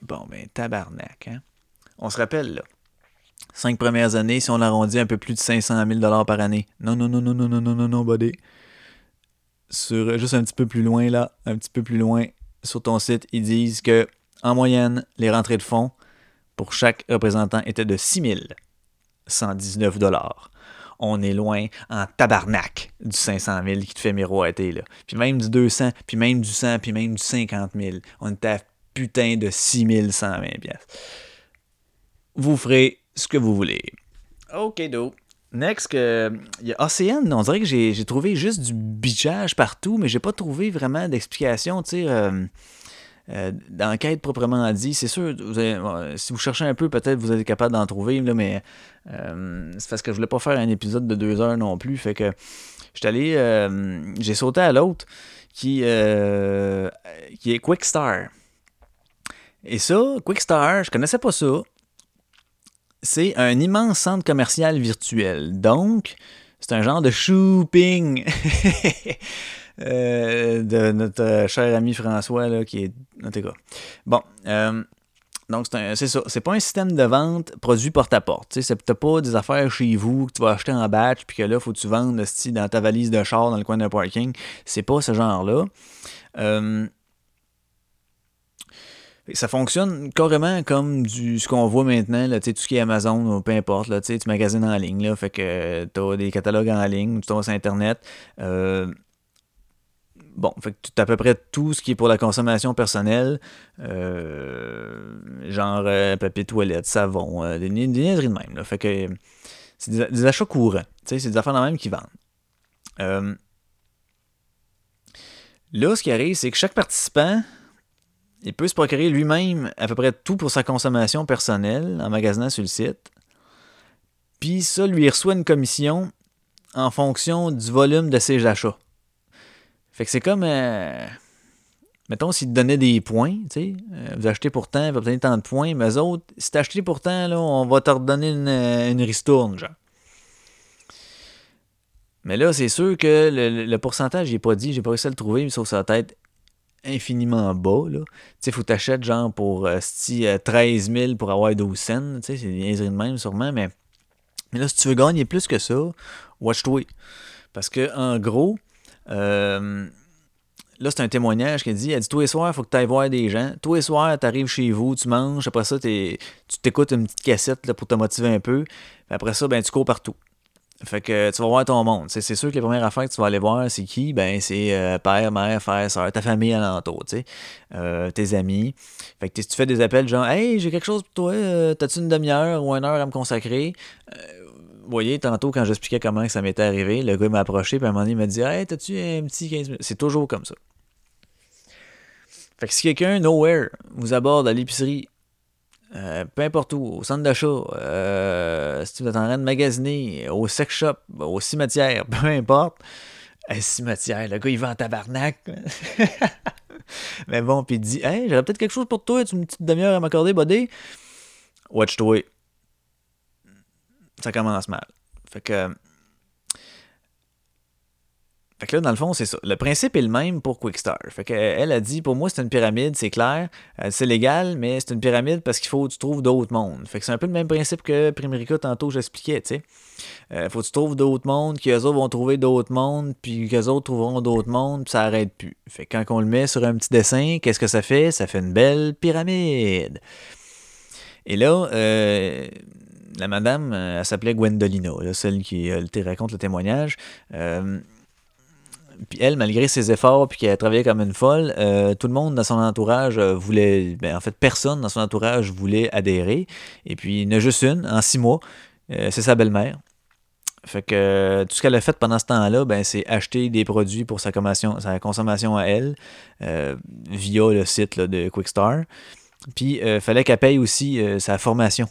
Bon, 0.02 0.26
ben, 0.28 0.46
tabarnak, 0.52 1.28
hein? 1.28 1.40
On 1.98 2.10
se 2.10 2.16
rappelle, 2.16 2.54
là. 2.54 2.62
Cinq 3.54 3.78
premières 3.78 4.14
années, 4.14 4.40
si 4.40 4.50
on 4.50 4.60
arrondit 4.60 4.98
un 4.98 5.06
peu 5.06 5.18
plus 5.18 5.34
de 5.34 5.38
500 5.38 5.84
000 5.86 6.24
par 6.24 6.40
année. 6.40 6.66
Non, 6.80 6.96
non, 6.96 7.08
non, 7.08 7.20
non, 7.20 7.34
non, 7.34 7.48
non, 7.48 7.60
non, 7.60 7.74
non, 7.74 7.88
non, 7.88 8.04
buddy. 8.04 8.32
Sur, 9.70 10.18
juste 10.18 10.34
un 10.34 10.42
petit 10.42 10.54
peu 10.54 10.66
plus 10.66 10.82
loin, 10.82 11.08
là, 11.10 11.32
un 11.46 11.56
petit 11.56 11.70
peu 11.70 11.82
plus 11.82 11.98
loin, 11.98 12.26
sur 12.62 12.82
ton 12.82 12.98
site, 12.98 13.26
ils 13.32 13.42
disent 13.42 13.80
que, 13.80 14.06
en 14.42 14.54
moyenne, 14.54 15.04
les 15.18 15.30
rentrées 15.30 15.56
de 15.56 15.62
fonds 15.62 15.92
pour 16.56 16.72
chaque 16.72 17.04
représentant 17.08 17.62
étaient 17.66 17.84
de 17.84 17.96
6 17.96 18.22
119 19.26 19.98
on 20.98 21.22
est 21.22 21.34
loin 21.34 21.66
en 21.90 22.06
tabarnak 22.16 22.92
du 23.00 23.16
500 23.16 23.60
000 23.64 23.80
qui 23.80 23.94
te 23.94 24.00
fait 24.00 24.12
miroiter, 24.12 24.72
là. 24.72 24.82
Puis 25.06 25.16
même 25.16 25.40
du 25.40 25.50
200, 25.50 25.90
puis 26.06 26.16
même 26.16 26.40
du 26.40 26.50
100, 26.50 26.78
puis 26.78 26.92
même 26.92 27.14
du 27.14 27.22
50 27.22 27.72
000. 27.74 27.98
On 28.20 28.32
était 28.32 28.48
à 28.48 28.58
putain 28.94 29.36
de 29.36 29.48
6 29.50 30.10
120 30.10 30.60
pièces 30.60 30.86
vous 32.34 32.56
ferez 32.56 32.98
ce 33.14 33.28
que 33.28 33.36
vous 33.36 33.54
voulez. 33.54 33.82
OK, 34.54 34.82
do. 34.90 35.14
Next, 35.52 35.88
il 35.92 36.40
y 36.62 36.72
a 36.72 36.84
Océane. 36.84 37.30
On 37.32 37.42
dirait 37.42 37.60
que 37.60 37.66
j'ai 37.66 38.04
trouvé 38.06 38.36
juste 38.36 38.60
du 38.60 38.72
bitchage 38.72 39.54
partout, 39.54 39.98
mais 39.98 40.08
j'ai 40.08 40.18
pas 40.18 40.32
trouvé 40.32 40.70
vraiment 40.70 41.08
d'explication, 41.08 41.82
tu 41.82 41.90
sais. 41.90 42.08
Euh, 42.08 42.46
euh, 43.32 43.52
d'enquête 43.68 44.20
proprement 44.20 44.72
dit, 44.72 44.94
c'est 44.94 45.08
sûr, 45.08 45.34
si 46.16 46.32
vous 46.32 46.38
cherchez 46.38 46.64
un 46.64 46.74
peu, 46.74 46.88
peut-être 46.88 47.18
vous 47.18 47.32
êtes 47.32 47.44
capable 47.44 47.72
d'en 47.72 47.86
trouver, 47.86 48.20
mais 48.20 48.62
euh, 49.10 49.72
c'est 49.78 49.88
parce 49.88 50.02
que 50.02 50.10
je 50.12 50.16
voulais 50.16 50.26
pas 50.26 50.38
faire 50.38 50.58
un 50.58 50.68
épisode 50.68 51.06
de 51.06 51.14
deux 51.14 51.40
heures 51.40 51.56
non 51.56 51.78
plus. 51.78 51.96
Fait 51.96 52.14
que 52.14 52.32
j'étais 52.94 53.08
allé, 53.08 54.14
j'ai 54.20 54.34
sauté 54.34 54.60
à 54.60 54.72
l'autre 54.72 55.06
qui, 55.52 55.78
qui 57.40 57.52
est 57.52 57.58
Quickstar. 57.60 58.28
Et 59.64 59.78
ça, 59.78 60.00
Quickstar, 60.24 60.84
je 60.84 60.90
connaissais 60.90 61.18
pas 61.18 61.32
ça 61.32 61.62
c'est 63.02 63.36
un 63.36 63.58
immense 63.58 63.98
centre 63.98 64.24
commercial 64.24 64.78
virtuel. 64.78 65.60
Donc, 65.60 66.14
c'est 66.60 66.72
un 66.72 66.82
genre 66.82 67.02
de 67.02 67.10
shopping 67.10 68.24
euh, 69.80 70.62
de 70.62 70.92
notre 70.92 71.46
cher 71.48 71.74
ami 71.76 71.94
François, 71.94 72.48
là, 72.48 72.64
qui 72.64 72.84
est. 72.84 72.92
En 73.24 73.30
tout 73.30 73.42
cas. 73.42 73.52
Bon. 74.06 74.22
Euh, 74.46 74.82
donc, 75.48 75.66
c'est 75.70 76.06
ça. 76.06 76.22
C'est 76.26 76.40
pas 76.40 76.54
un 76.54 76.60
système 76.60 76.92
de 76.92 77.02
vente 77.02 77.54
produit 77.60 77.90
porte-à-porte. 77.90 78.52
Tu 78.52 78.62
sais, 78.62 78.74
pas 78.76 79.20
des 79.20 79.36
affaires 79.36 79.70
chez 79.70 79.96
vous 79.96 80.26
que 80.26 80.32
tu 80.32 80.42
vas 80.42 80.50
acheter 80.52 80.72
en 80.72 80.88
batch, 80.88 81.24
puis 81.26 81.36
que 81.36 81.42
là, 81.42 81.60
faut 81.60 81.72
que 81.72 81.78
tu 81.78 81.88
vendes 81.88 82.16
dans 82.46 82.68
ta 82.68 82.80
valise 82.80 83.10
de 83.10 83.22
char 83.22 83.50
dans 83.50 83.58
le 83.58 83.64
coin 83.64 83.76
d'un 83.76 83.90
parking. 83.90 84.32
C'est 84.64 84.82
pas 84.82 85.02
ce 85.02 85.12
genre-là. 85.12 85.64
Euh, 86.38 86.86
ça 89.34 89.46
fonctionne 89.46 90.12
carrément 90.12 90.62
comme 90.62 91.06
du, 91.06 91.38
ce 91.38 91.48
qu'on 91.48 91.66
voit 91.66 91.84
maintenant, 91.84 92.26
là, 92.26 92.40
tout 92.40 92.52
ce 92.54 92.66
qui 92.66 92.76
est 92.76 92.80
Amazon, 92.80 93.40
peu 93.42 93.52
importe, 93.52 93.88
là, 93.88 94.00
tu 94.00 94.18
magasines 94.26 94.64
en 94.64 94.76
ligne, 94.76 95.06
là, 95.08 95.16
fait 95.16 95.30
que 95.30 95.84
tu 95.84 96.00
as 96.00 96.16
des 96.16 96.30
catalogues 96.30 96.70
en 96.70 96.84
ligne, 96.86 97.20
tu 97.20 97.32
vas 97.32 97.42
sur 97.42 97.52
Internet. 97.52 97.98
Bon, 100.36 100.52
fait 100.60 100.72
que 100.72 101.00
à 101.00 101.06
peu 101.06 101.16
près 101.16 101.34
tout 101.34 101.74
ce 101.74 101.82
qui 101.82 101.92
est 101.92 101.94
pour 101.94 102.08
la 102.08 102.18
consommation 102.18 102.74
personnelle, 102.74 103.40
euh, 103.80 105.16
genre 105.48 105.84
euh, 105.86 106.16
papier 106.16 106.44
toilette, 106.44 106.86
savon, 106.86 107.58
des, 107.58 107.68
des 107.68 107.86
niaiseries 107.86 108.28
de 108.28 108.32
même. 108.32 108.54
Là. 108.56 108.64
Fait 108.64 108.78
que 108.78 109.08
c'est 109.78 109.90
des, 109.90 110.26
achats 110.26 110.44
courants. 110.44 110.84
C'est 111.04 111.16
des 111.16 111.36
affaires 111.36 111.54
de 111.54 111.60
même 111.60 111.76
qui 111.76 111.88
vendent. 111.88 113.36
là, 115.72 115.96
ce 115.96 116.02
qui 116.02 116.12
arrive, 116.12 116.36
c'est 116.36 116.50
que 116.50 116.56
chaque 116.56 116.74
participant, 116.74 117.42
il 118.42 118.54
peut 118.54 118.68
se 118.68 118.74
procurer 118.74 119.08
lui-même 119.08 119.72
à 119.76 119.86
peu 119.86 119.94
près 119.94 120.12
tout 120.12 120.36
pour 120.36 120.50
sa 120.50 120.62
consommation 120.62 121.26
personnelle 121.26 122.00
en 122.02 122.10
magasinant 122.10 122.50
sur 122.50 122.62
le 122.62 122.68
site. 122.68 123.10
Puis 124.40 124.62
ça 124.62 124.86
lui 124.86 125.08
reçoit 125.08 125.34
une 125.34 125.44
commission 125.44 126.10
en 126.74 126.90
fonction 126.90 127.50
du 127.50 127.70
volume 127.70 128.10
de 128.10 128.18
ses 128.18 128.44
achats. 128.46 128.76
Fait 129.92 130.04
que 130.04 130.10
c'est 130.10 130.20
comme. 130.20 130.42
Euh, 130.42 131.06
mettons, 132.08 132.32
s'ils 132.32 132.48
te 132.48 132.52
donnaient 132.52 132.78
des 132.78 133.00
points, 133.00 133.36
tu 133.42 133.46
sais, 133.50 133.74
euh, 133.92 134.14
vous 134.16 134.26
achetez 134.26 134.50
pour 134.50 134.68
tant, 134.68 134.90
vous 134.90 134.98
obtenez 134.98 135.18
tant 135.18 135.36
de 135.36 135.42
points, 135.42 135.74
mais 135.74 135.90
eux 135.90 135.98
autres, 135.98 136.24
si 136.38 136.56
acheté 136.56 136.82
pour 136.82 137.00
tant, 137.00 137.28
là, 137.28 137.38
on 137.38 137.66
va 137.66 137.80
te 137.80 137.90
redonner 137.90 138.30
une, 138.30 138.48
euh, 138.48 138.90
une 138.90 139.02
ristourne, 139.02 139.58
genre. 139.58 139.70
Mais 142.24 142.36
là, 142.36 142.52
c'est 142.52 142.68
sûr 142.68 142.96
que 142.96 143.30
le, 143.32 143.76
pourcentage, 143.78 144.28
j'ai 144.28 144.38
pas 144.38 144.54
dit, 144.54 144.72
j'ai 144.72 144.80
pas 144.80 144.90
réussi 144.90 145.08
à 145.08 145.10
le 145.10 145.16
trouver, 145.16 145.42
mais 145.42 145.50
sauf 145.50 145.68
sa 145.68 145.82
tête 145.82 146.16
infiniment 146.84 147.52
bas. 147.54 147.84
Tu 147.90 147.98
sais, 148.38 148.52
faut 148.52 148.62
t'acheter 148.62 149.02
genre 149.02 149.32
pour 149.32 149.68
13 149.68 150.90
000 150.92 151.16
pour 151.16 151.32
avoir 151.32 151.54
12 151.54 151.78
cents. 151.78 152.20
Tu 152.20 152.22
sais, 152.22 152.36
c'est 152.36 152.46
des 152.46 152.76
de 152.76 152.88
même 152.90 153.18
sûrement, 153.18 153.52
mais, 153.52 153.70
mais 154.52 154.60
là, 154.60 154.68
si 154.68 154.76
tu 154.76 154.88
veux 154.88 154.94
gagner 154.94 155.24
plus 155.24 155.48
que 155.48 155.58
ça, 155.58 155.74
watch-toi. 156.40 156.82
Parce 157.52 157.68
que, 157.68 157.92
en 157.96 158.20
gros, 158.20 158.56
euh, 159.10 159.86
là, 160.78 160.90
c'est 160.90 161.02
un 161.02 161.08
témoignage 161.08 161.62
qui 161.62 161.72
dit 161.72 161.92
Elle 161.92 162.00
dit 162.00 162.08
Tous 162.08 162.20
les 162.20 162.26
soirs, 162.26 162.50
il 162.50 162.54
faut 162.54 162.62
que 162.62 162.70
tu 162.70 162.76
ailles 162.76 162.86
voir 162.86 163.08
des 163.08 163.28
gens. 163.28 163.52
Tous 163.62 163.74
les 163.74 163.82
soirs, 163.82 164.18
tu 164.18 164.26
arrives 164.26 164.46
chez 164.46 164.70
vous, 164.70 164.94
tu 164.94 165.08
manges. 165.08 165.46
Après 165.48 165.64
ça, 165.64 165.78
tu 165.78 166.18
t'écoutes 166.60 166.92
une 166.92 167.04
petite 167.04 167.22
cassette 167.22 167.66
là, 167.66 167.74
pour 167.74 167.86
te 167.86 167.94
motiver 167.94 168.28
un 168.28 168.40
peu. 168.40 168.64
Après 169.10 169.34
ça, 169.34 169.48
ben, 169.48 169.62
tu 169.62 169.70
cours 169.70 169.84
partout. 169.84 170.14
Fait 170.84 171.00
que 171.00 171.30
tu 171.30 171.40
vas 171.40 171.48
voir 171.48 171.64
ton 171.64 171.84
monde. 171.84 172.10
C'est 172.10 172.34
sûr 172.34 172.50
que 172.50 172.56
les 172.56 172.60
premières 172.60 172.82
affaires 172.82 173.04
que 173.04 173.14
tu 173.14 173.20
vas 173.20 173.28
aller 173.28 173.38
voir, 173.38 173.70
c'est 173.70 173.84
qui? 173.84 174.12
Ben, 174.12 174.40
c'est 174.40 174.74
euh, 174.74 174.98
père, 174.98 175.30
mère, 175.30 175.62
frère, 175.62 175.88
soeur, 175.88 176.10
ta 176.10 176.20
famille 176.20 176.52
alentour, 176.52 177.04
tu 177.06 177.18
sais, 177.18 177.24
euh, 177.72 178.10
tes 178.10 178.34
amis. 178.34 178.74
Fait 179.20 179.28
que 179.28 179.40
tu 179.40 179.54
fais 179.54 179.66
des 179.66 179.80
appels 179.80 180.08
genre, 180.08 180.26
hey, 180.26 180.58
j'ai 180.58 180.72
quelque 180.72 180.84
chose 180.84 181.04
pour 181.04 181.12
toi, 181.12 181.34
t'as-tu 181.76 182.00
une 182.00 182.08
demi-heure 182.08 182.64
ou 182.64 182.74
une 182.74 182.84
heure 182.84 183.00
à 183.00 183.06
me 183.06 183.12
consacrer? 183.12 183.74
Vous 184.84 184.90
voyez, 184.90 185.18
tantôt, 185.18 185.50
quand 185.50 185.64
j'expliquais 185.64 186.00
comment 186.00 186.28
ça 186.28 186.42
m'était 186.42 186.62
arrivé, 186.62 187.02
le 187.02 187.16
gars 187.16 187.28
m'a 187.28 187.40
approché, 187.40 187.78
puis 187.78 187.86
à 187.86 187.90
un 187.90 187.92
moment 187.92 188.04
donné, 188.04 188.12
il 188.12 188.18
m'a 188.18 188.26
dit 188.26 188.40
Hey, 188.40 188.66
t'as-tu 188.66 188.98
un 188.98 189.22
petit 189.22 189.48
15 189.48 189.68
minutes 189.68 189.82
C'est 189.82 189.96
toujours 189.96 190.26
comme 190.28 190.44
ça. 190.44 190.54
Fait 192.58 192.68
que 192.68 192.74
si 192.74 192.82
quelqu'un, 192.82 193.18
nowhere, 193.18 193.70
vous 193.90 194.14
aborde 194.14 194.46
à 194.46 194.52
l'épicerie, 194.52 195.08
euh, 195.94 196.24
peu 196.34 196.42
importe 196.42 196.72
où, 196.72 196.84
au 196.84 197.02
centre 197.02 197.22
d'achat, 197.22 197.46
euh, 197.46 198.84
si 198.84 199.02
vous 199.02 199.08
êtes 199.08 199.16
en 199.16 199.24
train 199.24 199.38
de 199.38 199.42
magasiner, 199.42 200.28
au 200.28 200.48
sex 200.48 200.74
shop, 200.74 200.94
au 201.18 201.40
cimetière, 201.40 202.06
peu 202.10 202.26
importe, 202.26 202.78
un 203.48 203.60
cimetière, 203.60 204.28
le 204.28 204.38
gars, 204.38 204.50
il 204.50 204.58
va 204.58 204.70
en 204.70 204.74
tabarnak. 204.74 205.38
Mais 207.28 207.42
bon, 207.42 207.64
puis 207.64 207.76
il 207.76 207.80
dit 207.80 208.00
Hey, 208.02 208.28
j'aurais 208.28 208.42
peut-être 208.42 208.58
quelque 208.58 208.72
chose 208.72 208.86
pour 208.88 209.04
toi, 209.04 209.24
tu 209.24 209.36
une 209.36 209.46
petite 209.46 209.62
demi-heure 209.62 209.94
à 209.94 210.00
m'accorder, 210.00 210.32
buddy 210.32 210.68
Watch-toi 211.70 212.24
ça 214.22 214.32
commence 214.32 214.68
mal. 214.68 214.86
Fait 215.30 215.40
que. 215.40 215.74
Fait 218.62 218.68
que 218.68 218.76
là, 218.76 218.80
dans 218.80 218.90
le 218.90 218.96
fond, 218.96 219.12
c'est 219.12 219.26
ça. 219.26 219.38
Le 219.42 219.56
principe 219.56 219.96
est 219.96 220.02
le 220.02 220.08
même 220.08 220.40
pour 220.40 220.60
Quickstar. 220.60 220.96
Fait 221.08 221.24
qu'elle 221.24 221.72
a 221.72 221.80
dit, 221.80 222.00
pour 222.00 222.14
moi, 222.14 222.30
c'est 222.30 222.42
une 222.42 222.48
pyramide, 222.48 222.94
c'est 222.94 223.10
clair. 223.10 223.48
Euh, 223.82 223.88
c'est 223.90 224.06
légal, 224.06 224.56
mais 224.56 224.78
c'est 224.78 224.94
une 224.94 225.00
pyramide 225.00 225.40
parce 225.40 225.58
qu'il 225.58 225.68
faut 225.68 225.88
que 225.88 225.92
tu 225.92 225.98
trouves 225.98 226.22
d'autres 226.22 226.52
mondes. 226.52 226.86
Fait 226.86 227.00
que 227.00 227.04
c'est 227.04 227.10
un 227.10 227.18
peu 227.18 227.26
le 227.26 227.32
même 227.32 227.48
principe 227.48 227.82
que 227.82 228.12
Primerica, 228.12 228.56
tantôt, 228.58 228.88
j'expliquais, 228.88 229.40
tu 229.40 229.56
sais. 229.56 229.62
Euh, 230.32 230.48
faut 230.48 230.60
que 230.60 230.66
tu 230.66 230.70
trouves 230.70 230.94
d'autres 230.94 231.26
mondes, 231.26 231.58
qu'eux 231.58 231.74
autres 231.74 231.94
vont 231.94 232.08
trouver 232.08 232.36
d'autres 232.36 232.72
mondes, 232.72 233.14
puis 233.20 233.48
qu'eux 233.48 233.66
autres 233.66 233.86
trouveront 233.86 234.20
d'autres 234.20 234.48
mondes, 234.48 234.84
puis 234.84 234.92
ça 234.92 235.02
arrête 235.02 235.34
plus. 235.36 235.56
Fait 235.68 235.84
que 235.84 235.96
quand 235.96 236.14
on 236.14 236.20
le 236.20 236.26
met 236.26 236.46
sur 236.46 236.62
un 236.62 236.76
petit 236.76 236.90
dessin, 236.90 237.38
qu'est-ce 237.42 237.58
que 237.58 237.66
ça 237.66 237.82
fait? 237.82 238.12
Ça 238.12 238.28
fait 238.28 238.38
une 238.38 238.52
belle 238.52 238.94
pyramide. 238.94 239.98
Et 241.26 241.36
là, 241.36 241.68
euh, 241.72 242.46
la 243.18 243.28
madame, 243.28 243.72
euh, 243.72 243.98
elle 243.98 244.04
s'appelait 244.04 244.34
Gwendolina, 244.34 244.90
celle 245.12 245.42
qui 245.42 245.70
euh, 245.70 245.84
raconte 246.04 246.32
le 246.32 246.38
témoignage. 246.38 246.96
Euh, 247.34 247.78
puis 249.08 249.18
elle, 249.20 249.36
malgré 249.36 249.68
ses 249.68 249.90
efforts, 249.90 250.28
puis 250.28 250.38
qu'elle 250.38 250.56
travaillait 250.56 250.84
comme 250.84 251.00
une 251.00 251.14
folle, 251.14 251.52
tout 251.98 252.06
le 252.06 252.12
monde 252.12 252.36
dans 252.36 252.44
son 252.44 252.54
entourage 252.54 253.18
voulait, 253.18 253.96
ben, 254.00 254.14
en 254.16 254.20
fait, 254.20 254.30
personne 254.38 254.80
dans 254.80 254.88
son 254.88 255.00
entourage 255.00 255.50
voulait 255.50 255.92
adhérer. 255.92 256.46
Et 256.86 256.94
puis, 256.94 257.22
il 257.22 257.32
y 257.32 257.34
en 257.34 257.36
a 257.36 257.40
juste 257.40 257.62
une, 257.62 257.84
en 257.84 258.00
six 258.00 258.18
mois, 258.18 258.38
c'est 258.88 259.22
sa 259.22 259.34
belle-mère. 259.34 259.78
Fait 260.64 260.82
que 260.82 261.44
tout 261.48 261.56
ce 261.56 261.62
qu'elle 261.62 261.74
a 261.74 261.80
fait 261.80 261.96
pendant 261.98 262.20
ce 262.20 262.26
temps-là, 262.26 262.64
ben, 262.64 262.84
c'est 262.84 263.04
acheter 263.08 263.50
des 263.50 263.64
produits 263.64 264.04
pour 264.04 264.20
sa 264.20 264.30
consommation 264.30 265.56
à 265.56 265.64
elle 265.64 265.96
via 266.40 267.50
le 267.50 267.64
site 267.64 267.98
de 267.98 268.28
Quickstar. 268.28 268.82
Puis, 269.56 269.80
il 269.82 270.00
fallait 270.00 270.22
qu'elle 270.22 270.38
paye 270.38 270.58
aussi 270.58 271.02
sa 271.18 271.38
formation 271.38 271.88